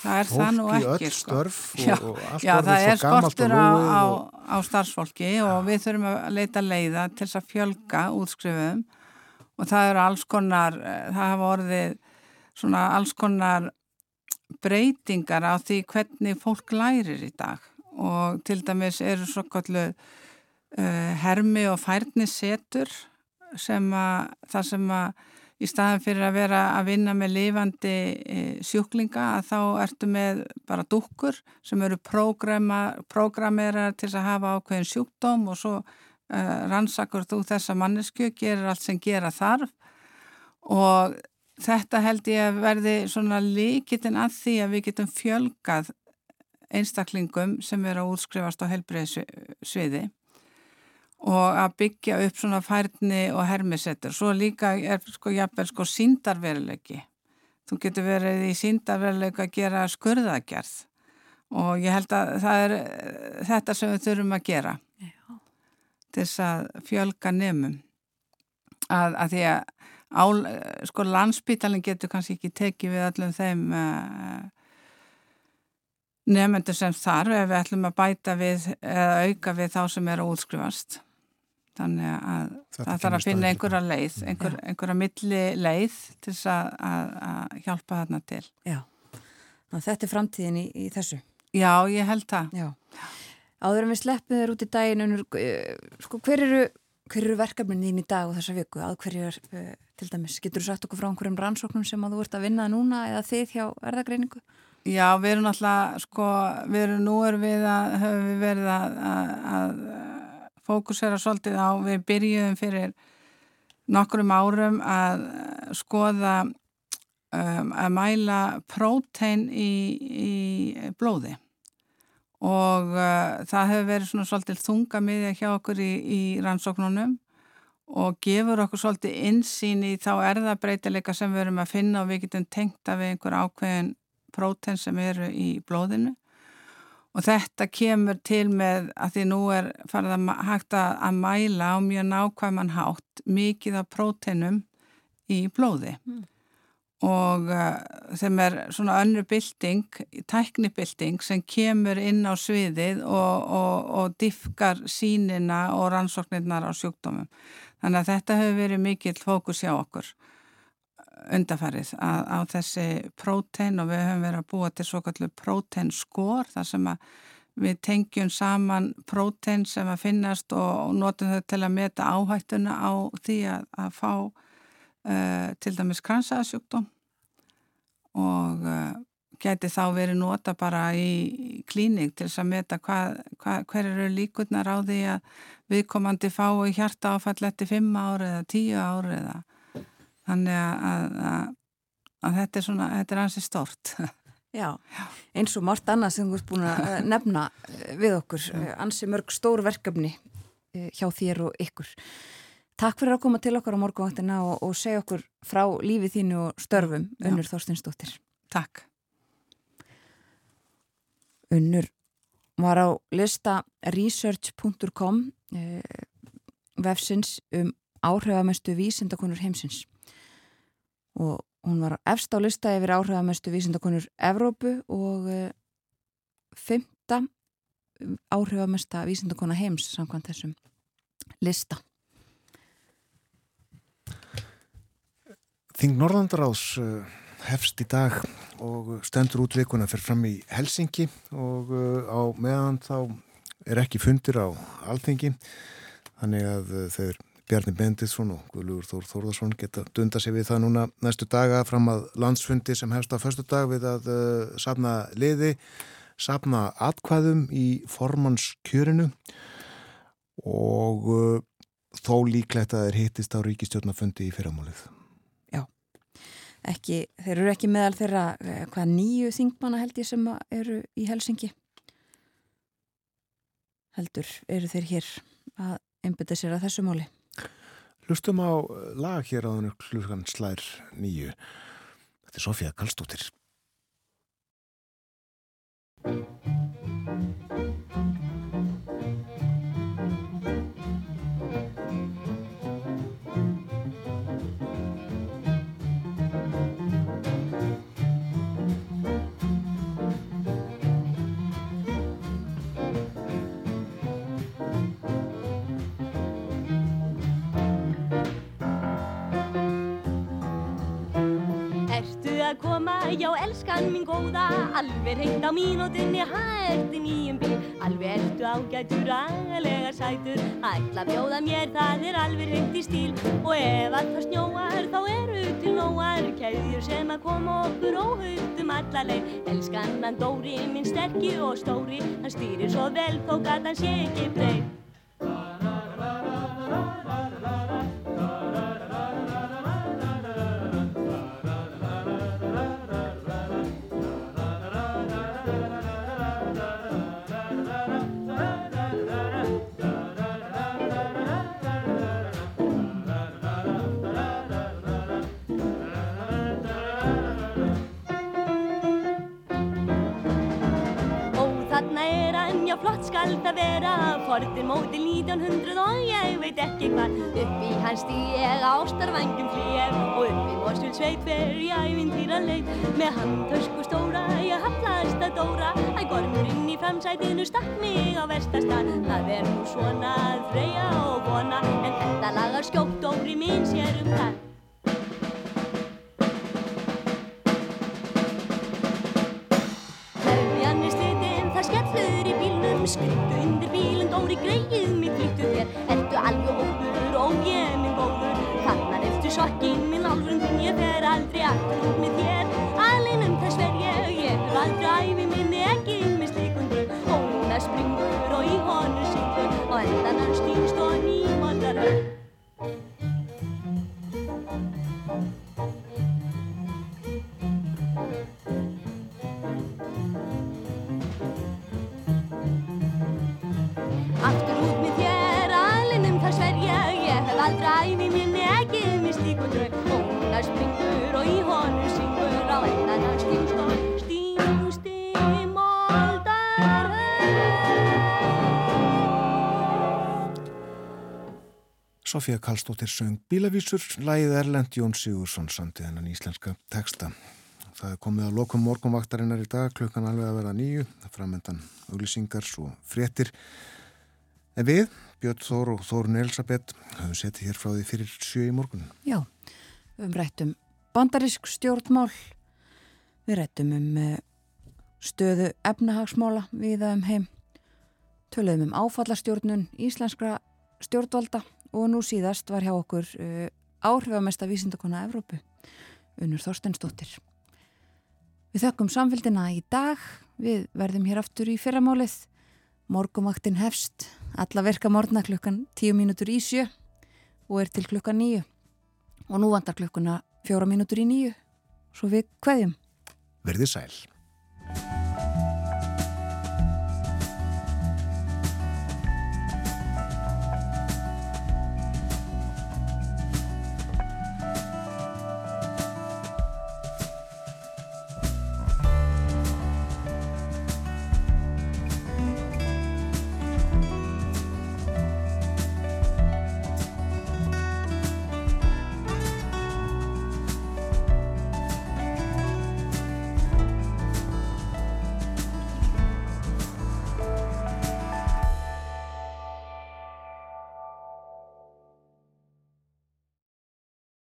það 0.00 0.16
er 0.16 0.30
það 0.32 0.56
nú 0.56 0.64
ekki. 0.74 0.88
Fólk 0.88 1.04
í 1.04 1.06
öll 1.06 1.12
sko. 1.12 1.20
störf 1.20 1.60
og, 1.76 1.84
já, 1.84 1.94
og 1.94 2.24
allt 2.32 2.46
já, 2.46 2.54
orðið 2.56 2.86
svo 2.88 2.96
gammalt 3.04 3.44
og 3.44 3.52
lúið. 3.52 3.60
Já, 3.60 3.60
það 3.62 3.68
er 3.68 3.76
skortur 3.78 3.92
á, 3.94 4.02
á 4.42 4.56
starfsfólki 4.66 5.28
já. 5.36 5.44
og 5.52 5.68
við 5.68 5.84
þurfum 5.84 6.08
að 6.10 6.34
leita 6.40 6.64
leiða 6.66 7.04
til 7.12 7.28
þess 7.28 7.38
að 7.38 7.46
fjölga 7.54 8.02
útskrifum 8.18 8.82
og 9.62 9.70
það 9.70 9.92
eru 9.92 10.02
alls 10.02 10.26
konar, 10.34 10.80
það 10.82 11.22
hafa 11.22 11.52
orðið 11.52 11.94
svona 12.58 12.82
alls 12.96 13.14
konar 13.14 13.70
breytingar 14.62 15.46
á 15.46 15.54
því 15.62 15.78
hvernig 15.92 16.42
fólk 16.42 16.74
lærir 16.74 17.22
í 17.22 17.30
dag 17.38 17.62
og 17.92 18.42
til 18.46 18.60
dæmis 18.66 19.00
eru 19.04 19.26
svo 19.28 19.44
kallu 19.52 19.92
uh, 19.92 21.12
hermi 21.22 21.66
og 21.70 21.80
færnisetur 21.80 22.90
sem 23.60 23.88
að 23.94 24.32
það 24.52 24.68
sem 24.70 24.90
að 24.96 25.28
í 25.62 25.68
staðan 25.70 26.02
fyrir 26.02 26.26
að 26.26 26.36
vera 26.40 26.60
að 26.76 26.88
vinna 26.90 27.12
með 27.14 27.34
lifandi 27.36 27.96
e, 28.18 28.38
sjúklinga 28.66 29.26
að 29.36 29.50
þá 29.50 29.58
ertu 29.84 30.08
með 30.10 30.40
bara 30.66 30.86
dúkkur 30.90 31.38
sem 31.62 31.82
eru 31.86 31.98
prógramerar 32.02 33.94
til 33.94 34.10
að 34.10 34.26
hafa 34.26 34.56
ákveðin 34.58 34.88
sjúkdóm 34.90 35.46
og 35.52 35.60
svo 35.60 35.76
uh, 36.32 36.62
rannsakur 36.70 37.26
þú 37.28 37.42
þessa 37.46 37.76
mannesku, 37.78 38.32
gerir 38.34 38.66
allt 38.72 38.82
sem 38.82 38.98
gera 39.02 39.30
þarf. 39.34 39.70
Og 40.72 41.16
þetta 41.62 42.00
held 42.04 42.30
ég 42.30 42.48
að 42.48 42.62
verði 42.62 42.96
svona 43.10 43.38
líkitinn 43.42 44.18
að 44.18 44.34
því 44.40 44.56
að 44.64 44.74
við 44.74 44.84
getum 44.88 45.12
fjölgað 45.12 45.92
einstaklingum 46.72 47.58
sem 47.62 47.84
eru 47.86 48.02
að 48.02 48.16
útskrifast 48.16 48.64
á 48.64 48.72
helbreyðsviði 48.72 50.06
og 51.22 51.58
að 51.58 51.74
byggja 51.78 52.18
upp 52.26 52.38
svona 52.38 52.60
færni 52.64 53.24
og 53.30 53.44
hermisettur. 53.46 54.14
Svo 54.14 54.32
líka 54.34 54.74
er 54.74 55.02
sko 55.06 55.30
jafnvel 55.30 55.68
sko 55.70 55.86
síndarveruleiki. 55.86 56.98
Þú 57.70 57.78
getur 57.84 58.06
verið 58.06 58.48
í 58.48 58.54
síndarveruleika 58.58 59.46
að 59.46 59.54
gera 59.54 59.84
skurðagerð 59.90 60.72
og 61.52 61.84
ég 61.84 61.92
held 61.92 62.14
að 62.16 62.32
það 62.42 62.64
er 62.64 62.74
þetta 63.46 63.74
sem 63.76 63.92
við 63.92 64.04
þurfum 64.06 64.34
að 64.34 64.46
gera 64.48 64.72
Já. 65.04 65.12
til 66.10 66.24
þess 66.24 66.42
að 66.46 66.66
fjölga 66.88 67.32
nefnum. 67.36 67.76
Að, 68.88 69.14
að 69.14 69.34
því 69.34 69.44
að 69.52 69.60
á, 70.12 70.24
sko 70.90 71.06
landsbítalinn 71.06 71.84
getur 71.84 72.10
kannski 72.10 72.36
ekki 72.38 72.50
tekið 72.50 72.96
við 72.96 73.06
öllum 73.10 73.36
þeim 73.36 73.62
uh, 73.78 74.42
nefnendur 76.32 76.76
sem 76.76 76.96
þarf 76.96 77.36
ef 77.36 77.48
við 77.48 77.56
ætlum 77.60 77.88
að 77.88 77.96
bæta 78.02 78.36
við 78.40 78.68
eða 78.80 79.22
auka 79.28 79.56
við 79.60 79.72
þá 79.76 79.80
sem 79.94 80.12
eru 80.16 80.28
útskrifast 80.32 81.00
þannig 81.78 82.12
að 82.12 82.54
það 82.76 83.02
þarf 83.04 83.16
að 83.18 83.26
finna 83.26 83.50
einhverja 83.50 83.80
leið, 83.86 84.16
einhver, 84.28 84.56
einhverja 84.68 84.96
milli 84.98 85.42
leið 85.56 85.98
til 86.20 86.34
þess 86.34 86.50
að, 86.52 86.70
að, 86.90 87.12
að 87.28 87.58
hjálpa 87.66 88.00
þarna 88.02 88.22
til. 88.32 88.42
Já, 88.68 88.78
þetta 89.78 90.06
er 90.08 90.12
framtíðin 90.12 90.60
í, 90.60 90.66
í 90.76 90.88
þessu. 90.92 91.20
Já, 91.52 91.72
ég 91.92 92.08
held 92.08 92.28
það. 92.28 92.54
Já. 92.56 92.68
Áður 93.62 93.86
en 93.86 93.92
við 93.92 94.00
sleppum 94.00 94.38
þér 94.40 94.52
út 94.54 94.64
í 94.64 94.70
daginn, 94.74 95.04
unur, 95.04 95.24
eh, 95.38 95.76
sko 96.02 96.18
hver 96.24 96.42
eru, 96.48 96.62
hver 97.12 97.26
eru 97.28 97.36
verkefnin 97.38 97.84
þín 97.84 98.00
í 98.02 98.06
dag 98.08 98.30
og 98.30 98.36
þessa 98.38 98.56
viku? 98.56 98.80
Að 98.82 98.96
hverju 99.04 99.28
er, 99.28 99.38
uh, 99.52 99.68
til 100.00 100.08
dæmis, 100.10 100.40
getur 100.42 100.64
þú 100.64 100.66
sagt 100.70 100.88
okkur 100.88 100.98
frá 100.98 101.08
einhverjum 101.10 101.38
rannsóknum 101.38 101.86
sem 101.86 102.02
að 102.02 102.16
þú 102.16 102.24
ert 102.24 102.36
að 102.38 102.46
vinna 102.48 102.68
núna 102.72 103.04
eða 103.12 103.22
þið 103.28 103.54
hjá 103.54 103.64
erðagreiningu? 103.92 104.42
Já, 104.82 105.14
við 105.22 105.36
erum 105.36 105.46
alltaf, 105.46 106.00
sko, 106.02 106.28
við 106.66 106.84
erum 106.88 107.04
nú 107.06 107.20
er 107.22 107.38
við 107.38 107.68
að, 107.70 107.92
höfum 108.02 108.24
við 108.26 108.40
verið 108.42 108.70
að, 108.72 108.96
að 109.52 109.76
fókusera 110.66 111.18
svolítið 111.20 111.58
á, 111.58 111.70
við 111.82 112.04
byrjuðum 112.08 112.58
fyrir 112.60 112.92
nokkrum 113.92 114.32
árum 114.32 114.80
að 114.84 115.24
skoða 115.76 116.34
um, 116.44 117.72
að 117.72 117.88
mæla 117.96 118.40
prótein 118.70 119.48
í, 119.50 119.72
í 119.98 120.92
blóði. 120.98 121.34
Og 122.42 122.94
uh, 122.96 123.42
það 123.46 123.72
hefur 123.72 123.90
verið 123.90 124.08
svona 124.10 124.28
svolítið 124.30 124.62
þunga 124.62 125.02
miðja 125.04 125.34
hjá 125.38 125.48
okkur 125.52 125.82
í, 125.82 125.92
í 126.02 126.22
rannsóknunum 126.42 127.18
og 127.92 128.16
gefur 128.24 128.62
okkur 128.64 128.80
svolítið 128.80 129.18
insýn 129.28 129.82
í 129.84 129.96
þá 130.00 130.14
erðabreitileika 130.30 131.14
sem 131.14 131.32
við 131.34 131.46
erum 131.46 131.60
að 131.62 131.74
finna 131.74 132.02
og 132.02 132.10
við 132.10 132.24
getum 132.24 132.46
tengt 132.48 132.88
af 132.88 133.02
einhver 133.04 133.36
ákveðin 133.36 133.92
prótein 134.32 134.80
sem 134.80 134.98
eru 135.02 135.28
í 135.28 135.58
blóðinu 135.68 136.14
Og 137.12 137.24
þetta 137.26 137.68
kemur 137.68 138.16
til 138.24 138.46
með 138.48 138.88
að 138.96 139.16
því 139.16 139.24
nú 139.28 139.40
er 139.52 139.70
farið 139.90 140.14
að 140.16 140.44
hægt 140.48 140.76
að 140.80 141.16
mæla 141.20 141.72
á 141.76 141.78
mjög 141.84 142.06
nákvæman 142.08 142.74
hátt 142.76 143.24
mikið 143.28 143.80
af 143.82 143.90
prótenum 143.92 144.62
í 145.28 145.46
blóði. 145.52 145.96
Mm. 146.08 146.22
og 147.02 147.48
uh, 147.50 147.80
þeim 148.14 148.36
er 148.38 148.56
svona 148.70 149.00
önru 149.02 149.24
bylting, 149.26 149.88
tæknibylting 150.30 151.18
sem 151.26 151.40
kemur 151.42 151.98
inn 151.98 152.20
á 152.22 152.38
sviðið 152.38 153.00
og, 153.02 153.48
og, 153.58 153.88
og 153.98 154.14
diffkar 154.22 154.84
sínina 154.86 155.72
og 155.74 155.88
rannsóknirnar 155.90 156.62
á 156.62 156.70
sjúkdómum. 156.70 157.26
Þannig 157.82 157.98
að 158.04 158.10
þetta 158.12 158.36
hefur 158.38 158.60
verið 158.60 158.84
mikill 158.84 159.18
fókus 159.18 159.64
hjá 159.64 159.72
okkur 159.74 160.12
undafarið 161.30 161.92
á 161.98 162.42
þessi 162.50 162.86
prótein 163.18 163.82
og 163.82 163.90
við 163.90 164.02
höfum 164.06 164.24
verið 164.26 164.40
að 164.40 164.48
búa 164.52 164.70
til 164.70 164.86
svo 164.88 165.02
kallu 165.04 165.28
próteinskór 165.42 166.50
þar 166.54 166.68
sem 166.68 166.88
að 166.92 167.12
við 167.62 167.78
tengjum 167.84 168.30
saman 168.32 168.92
prótein 169.08 169.66
sem 169.68 169.88
að 169.88 170.00
finnast 170.06 170.52
og 170.56 170.94
notum 170.96 171.34
þau 171.34 171.42
til 171.52 171.60
að 171.60 171.74
meta 171.74 172.08
áhættuna 172.08 172.78
á 172.80 172.92
því 173.20 173.38
að, 173.52 173.66
að 173.76 173.94
fá 173.98 174.12
uh, 174.24 175.48
til 175.60 175.74
dæmis 175.76 176.00
kransaðsjúkdóm 176.04 176.86
og 178.22 178.64
uh, 178.64 178.92
geti 179.42 179.68
þá 179.72 179.84
verið 179.96 180.20
nota 180.20 180.54
bara 180.58 180.90
í 180.96 181.62
klíning 181.68 182.12
til 182.14 182.28
þess 182.28 182.42
að 182.42 182.50
meta 182.52 182.78
hvað, 182.78 183.20
hvað, 183.42 183.64
hver 183.72 183.88
eru 183.90 184.08
líkurnar 184.14 184.70
á 184.70 184.76
því 184.80 185.00
að 185.16 185.32
viðkomandi 185.72 186.30
fái 186.32 186.72
hjarta 186.76 187.16
áfall 187.16 187.48
eftir 187.48 187.70
5 187.72 187.96
ári 187.98 188.28
eða 188.30 188.44
10 188.54 188.78
ári 188.80 189.16
eða 189.18 189.38
þannig 190.28 190.58
að, 190.58 191.20
að, 191.32 191.46
að 192.22 192.40
þetta 192.40 192.60
er 192.60 192.66
svona, 192.68 192.90
þetta 193.00 193.16
er 193.16 193.22
ansi 193.26 193.44
stort 193.44 193.94
Já, 194.52 194.74
eins 195.32 195.54
og 195.56 195.64
margt 195.64 195.88
annað 195.88 196.18
sem 196.18 196.28
þú 196.28 196.36
ert 196.36 196.50
búin 196.50 196.64
að 196.68 196.88
nefna 197.12 197.46
eh, 197.72 197.96
við 197.96 198.18
okkur, 198.18 198.46
eh, 198.58 198.70
ansi 198.84 199.08
mörg 199.08 199.32
stór 199.32 199.62
verkefni 199.64 200.12
eh, 200.76 200.90
hjá 200.92 201.06
þér 201.08 201.46
og 201.46 201.62
ykkur. 201.62 201.88
Takk 202.76 203.00
fyrir 203.00 203.16
að 203.16 203.22
koma 203.24 203.40
til 203.40 203.54
okkar 203.56 203.78
á 203.78 203.80
morgunvaktina 203.80 204.42
og, 204.44 204.58
og 204.66 204.74
segja 204.76 205.00
okkur 205.00 205.24
frá 205.46 205.62
lífið 205.80 206.16
þínu 206.18 206.40
og 206.42 206.60
störfum, 206.60 207.06
Unnur 207.24 207.48
Þorstinsdóttir. 207.48 208.12
Takk. 208.52 208.84
Unnur 211.52 211.88
var 212.60 212.80
á 212.80 212.88
lista 213.12 213.62
research.com 213.94 215.22
vefsins 216.82 217.38
um 217.56 217.72
áhrifamestu 218.04 218.76
vísindakonur 218.76 219.40
heimsins 219.40 219.84
og 221.20 221.40
Hún 221.62 221.78
var 221.78 222.00
efst 222.02 222.34
á 222.34 222.42
lista 222.42 222.74
yfir 222.74 222.90
áhrifamestu 222.90 223.52
vísindakonur 223.54 224.08
Evrópu 224.18 224.82
og 224.90 225.28
uh, 225.30 225.50
fymta 226.58 227.22
áhrifamesta 228.34 229.04
vísindakona 229.06 229.54
heims 229.54 229.86
samkvæmt 229.94 230.26
þessum 230.26 230.56
lista. 231.38 231.78
Þing 235.78 235.94
Norðandaráðs 236.02 236.64
uh, 236.82 237.06
hefst 237.46 237.78
í 237.78 237.86
dag 237.86 238.18
og 238.58 238.98
stendur 239.06 239.46
út 239.46 239.54
vikuna 239.54 239.86
fyrir 239.86 240.06
fram 240.08 240.26
í 240.26 240.40
Helsingi 240.50 241.06
og 241.30 241.70
uh, 241.70 242.10
á 242.10 242.20
meðan 242.42 242.82
þá 242.82 242.96
er 243.70 243.84
ekki 243.84 244.02
fundir 244.02 244.42
á 244.42 244.50
alþingi 244.90 245.30
þannig 246.18 246.50
að 246.56 246.74
þeir 246.90 247.22
Bjarni 247.50 247.74
Benditsson 247.76 248.30
og 248.34 248.42
Guðlugur 248.54 248.86
Þór 248.86 249.06
Þórðarsson 249.08 249.54
geta 249.58 249.82
dunda 249.96 250.20
sig 250.22 250.34
við 250.34 250.46
það 250.48 250.62
núna 250.64 250.84
næstu 251.04 251.26
daga 251.30 251.62
fram 251.68 251.90
að 251.90 252.04
landsfundi 252.22 252.76
sem 252.78 252.92
hefst 252.94 253.12
á 253.12 253.18
förstu 253.22 253.44
dag 253.48 253.68
við 253.70 253.86
að 253.88 254.08
uh, 254.12 254.52
sapna 254.62 254.94
liði, 255.18 255.56
sapna 256.20 256.68
atkvæðum 256.80 257.48
í 257.50 257.66
formannskjörinu 257.90 259.10
og 260.48 261.08
uh, 261.12 261.40
þó 262.00 262.14
líklegt 262.28 262.74
að 262.76 262.88
þeir 262.88 263.00
hittist 263.02 263.34
á 263.36 263.44
ríkistjórnafundi 263.44 264.28
í 264.28 264.34
fyrramálið. 264.34 264.84
Já, 265.52 265.64
ekki, 266.72 267.04
þeir 267.20 267.34
eru 267.36 267.50
ekki 267.52 267.70
meðal 267.70 267.96
þeirra 267.98 268.26
eh, 268.40 268.62
hvað 268.72 268.94
nýju 268.94 269.32
þingmanna 269.36 269.82
held 269.82 269.98
ég 270.00 270.08
sem 270.08 270.28
eru 270.48 270.78
í 270.96 271.08
Helsingi. 271.10 271.50
Heldur 273.98 274.30
eru 274.48 274.70
þeir 274.72 274.88
hér 274.88 275.10
að 275.60 275.74
einbita 276.06 276.38
sér 276.38 276.56
að 276.56 276.64
þessu 276.64 276.86
móli. 276.86 277.04
Hlustum 278.08 278.42
á 278.42 278.50
lag 278.98 279.22
hér 279.30 279.46
á 279.46 279.50
þannig 279.54 279.86
hluskan 279.90 280.24
slær 280.26 280.62
nýju. 280.98 281.30
Þetta 282.26 282.40
er 282.40 282.44
Sofía 282.48 282.72
Kallstóttir. 282.74 283.28
Að 312.52 312.58
koma, 312.60 312.94
já 313.16 313.30
elskan 313.40 313.86
mín 313.92 314.04
góða 314.04 314.44
Alveg 314.76 315.18
reynd 315.18 315.44
á 315.44 315.50
mínútinni 315.54 316.24
hætti 316.28 317.00
nýjum 317.00 317.38
bíl. 317.40 317.54
Alveg 317.84 318.18
ertu 318.18 318.44
ágætur, 318.44 319.08
aðlega 319.16 319.92
sætur. 319.96 320.42
Ætla 320.60 321.06
bjóða 321.08 321.40
mér, 321.44 321.72
það 321.72 322.04
er 322.10 322.18
alveg 322.24 322.52
reynd 322.52 322.76
í 322.76 322.84
stíl. 322.84 323.14
Og 323.42 323.54
ef 323.56 323.96
að 323.96 324.12
það 324.12 324.26
snjóar, 324.26 324.90
þá 324.92 325.00
eru 325.14 325.46
til 325.62 325.74
nóar. 325.78 326.28
Kæðjur 326.42 326.84
sem 326.84 327.14
að 327.14 327.24
koma 327.24 327.56
okkur 327.68 327.98
óhugtum 328.02 328.76
allarleið 328.76 329.50
Elskannan 329.52 330.20
Dóri, 330.20 330.58
minn 330.72 330.88
sterkir 330.88 331.42
og 331.46 331.58
stóri 331.60 332.02
Hann 332.02 332.30
stýrir 332.34 332.72
svo 332.72 332.90
vel, 332.92 333.18
þó 333.28 333.36
gæt 333.40 333.68
hann 333.70 333.78
sé 333.78 333.98
ekki 334.04 334.30
breyð 362.82 363.04
skal 363.06 363.32
það 363.44 363.58
vera. 363.58 363.92
Forðin 364.26 364.68
mótil 364.68 365.02
1900 365.02 365.80
og 365.82 366.02
ég 366.06 366.36
veit 366.42 366.60
ekki 366.62 366.90
hvað. 366.92 367.16
Upp 367.42 367.64
í 367.66 367.72
hans 367.82 368.04
stíg 368.04 368.36
ég 368.38 368.62
ástarvangjum 368.66 369.48
flýjar 369.52 369.96
Og 370.16 370.28
upp 370.28 370.50
í 370.52 370.58
Mosul 370.62 370.92
sveit 370.96 371.24
fer 371.26 371.56
ég 371.60 371.90
ævintýra 371.92 372.38
leið 372.44 372.70
Með 373.00 373.18
handtösku 373.18 373.86
stóra 373.86 374.22
ég 374.42 374.62
haflaðist 374.66 375.26
að 375.26 375.34
dóra. 375.40 375.72
Æ 375.98 376.02
gormurinn 376.12 376.70
í 376.70 376.78
framsætinu 376.80 377.46
stakk 377.48 377.74
mig 377.82 378.14
á 378.18 378.24
verstasta 378.30 378.80
Það 379.08 379.34
er 379.40 379.50
nú 379.50 379.66
svona 379.74 380.14
að 380.28 380.46
freyja 380.54 380.88
og 381.02 381.28
vona 381.28 381.60
En 381.82 382.00
þetta 382.00 382.32
lagar 382.38 382.70
skjótt 382.70 383.12
óri 383.12 383.36
mín 383.38 383.68
sér 383.68 384.02
um 384.04 384.16
það 384.16 384.51
Skryttu 392.92 393.36
undir 393.40 393.70
bílinn, 393.72 394.10
Dóri, 394.12 394.34
greið 394.36 394.90
mig, 395.00 395.14
flýttu 395.16 395.46
þér. 395.54 395.70
Ertu 395.94 396.18
alveg 396.20 396.58
óbúður 396.60 397.14
og 397.22 397.46
ég 397.48 397.78
minn 397.80 397.94
góður? 397.96 398.42
Þannig 398.66 399.06
eftir 399.08 399.32
sokkinn 399.38 399.86
minn 399.88 400.04
álfrun 400.10 400.42
þinn 400.42 400.60
Ég 400.60 400.76
fer 400.76 401.06
aldrei 401.08 401.46
aftur 401.48 401.71
Sofía 442.12 442.36
Kallstóttir 442.38 442.90
söng 442.92 443.22
Bílavísur, 443.32 443.80
lægið 444.04 444.34
Erlend 444.36 444.74
Jón 444.76 444.92
Sigursson 444.92 445.46
samtið 445.48 445.86
hennan 445.86 446.10
íslenska 446.10 446.50
texta. 446.68 447.06
Það 447.78 447.94
er 447.94 448.00
komið 448.04 448.26
að 448.26 448.34
lokum 448.36 448.60
morgunvaktarinnar 448.66 449.40
í 449.40 449.46
dag, 449.48 449.72
klukkan 449.72 450.04
alveg 450.10 450.28
að 450.28 450.36
vera 450.36 450.52
nýju, 450.52 450.84
framöndan 451.14 451.62
auglýsingar 451.88 452.44
svo 452.44 452.66
fréttir. 452.84 453.30
En 454.60 454.68
við, 454.68 454.92
Björn 455.24 455.40
Þór 455.40 455.70
og 455.72 455.86
Þórun 455.88 456.18
Elisabeth, 456.20 456.76
höfum 456.98 457.14
setið 457.16 457.48
hér 457.48 457.60
frá 457.62 457.70
því 457.70 457.86
fyrir 457.94 458.12
sjö 458.18 458.44
í 458.50 458.52
morgun. 458.58 458.84
Já, 459.08 459.22
við 459.96 460.20
rættum 460.20 460.52
bandarísk 460.92 461.48
stjórnmál, 461.48 462.10
við 463.24 463.40
rættum 463.40 463.72
um 463.78 463.88
eh, 464.02 464.20
stöðu 465.00 465.48
efnahagsmála 465.64 466.44
við 466.52 466.84
um 466.90 467.08
heim, 467.08 467.26
töluðum 468.36 468.68
um 468.68 468.78
áfallastjórnun 468.84 469.70
íslenskra 469.80 470.42
stjórnvalda 470.84 471.40
og 471.72 471.88
nú 471.90 472.02
síðast 472.04 472.50
var 472.52 472.64
hjá 472.64 472.72
okkur 472.76 473.08
uh, 473.18 473.48
áhrifamesta 473.82 474.46
vísindakona 474.46 475.06
Evrópu, 475.06 475.40
Unnur 476.22 476.42
Þorstensdóttir. 476.44 477.16
Við 478.52 478.66
þökkum 478.66 478.90
samfélgina 478.92 479.48
í 479.54 479.62
dag, 479.72 480.00
við 480.36 480.66
verðum 480.76 481.08
hér 481.08 481.22
aftur 481.22 481.48
í 481.48 481.56
fyrramálið, 481.60 482.14
morgumaktin 482.92 483.56
hefst, 483.56 484.10
alla 484.36 484.64
verka 484.64 484.92
morgna 484.92 485.24
klukkan 485.24 485.64
10 485.80 485.96
mínútur 485.96 486.30
í 486.32 486.38
sjö 486.44 486.66
og 487.48 487.62
er 487.64 487.72
til 487.72 487.86
klukkan 487.88 488.20
9 488.20 488.42
og 489.28 489.40
nú 489.40 489.52
vandar 489.52 489.76
klukkuna 489.78 490.20
4 490.48 490.68
mínútur 490.68 491.00
í 491.00 491.06
9, 491.08 491.36
svo 491.96 492.10
við 492.12 492.28
hveðjum. 492.44 492.76
Verðið 493.46 493.72
sæl. 493.72 495.01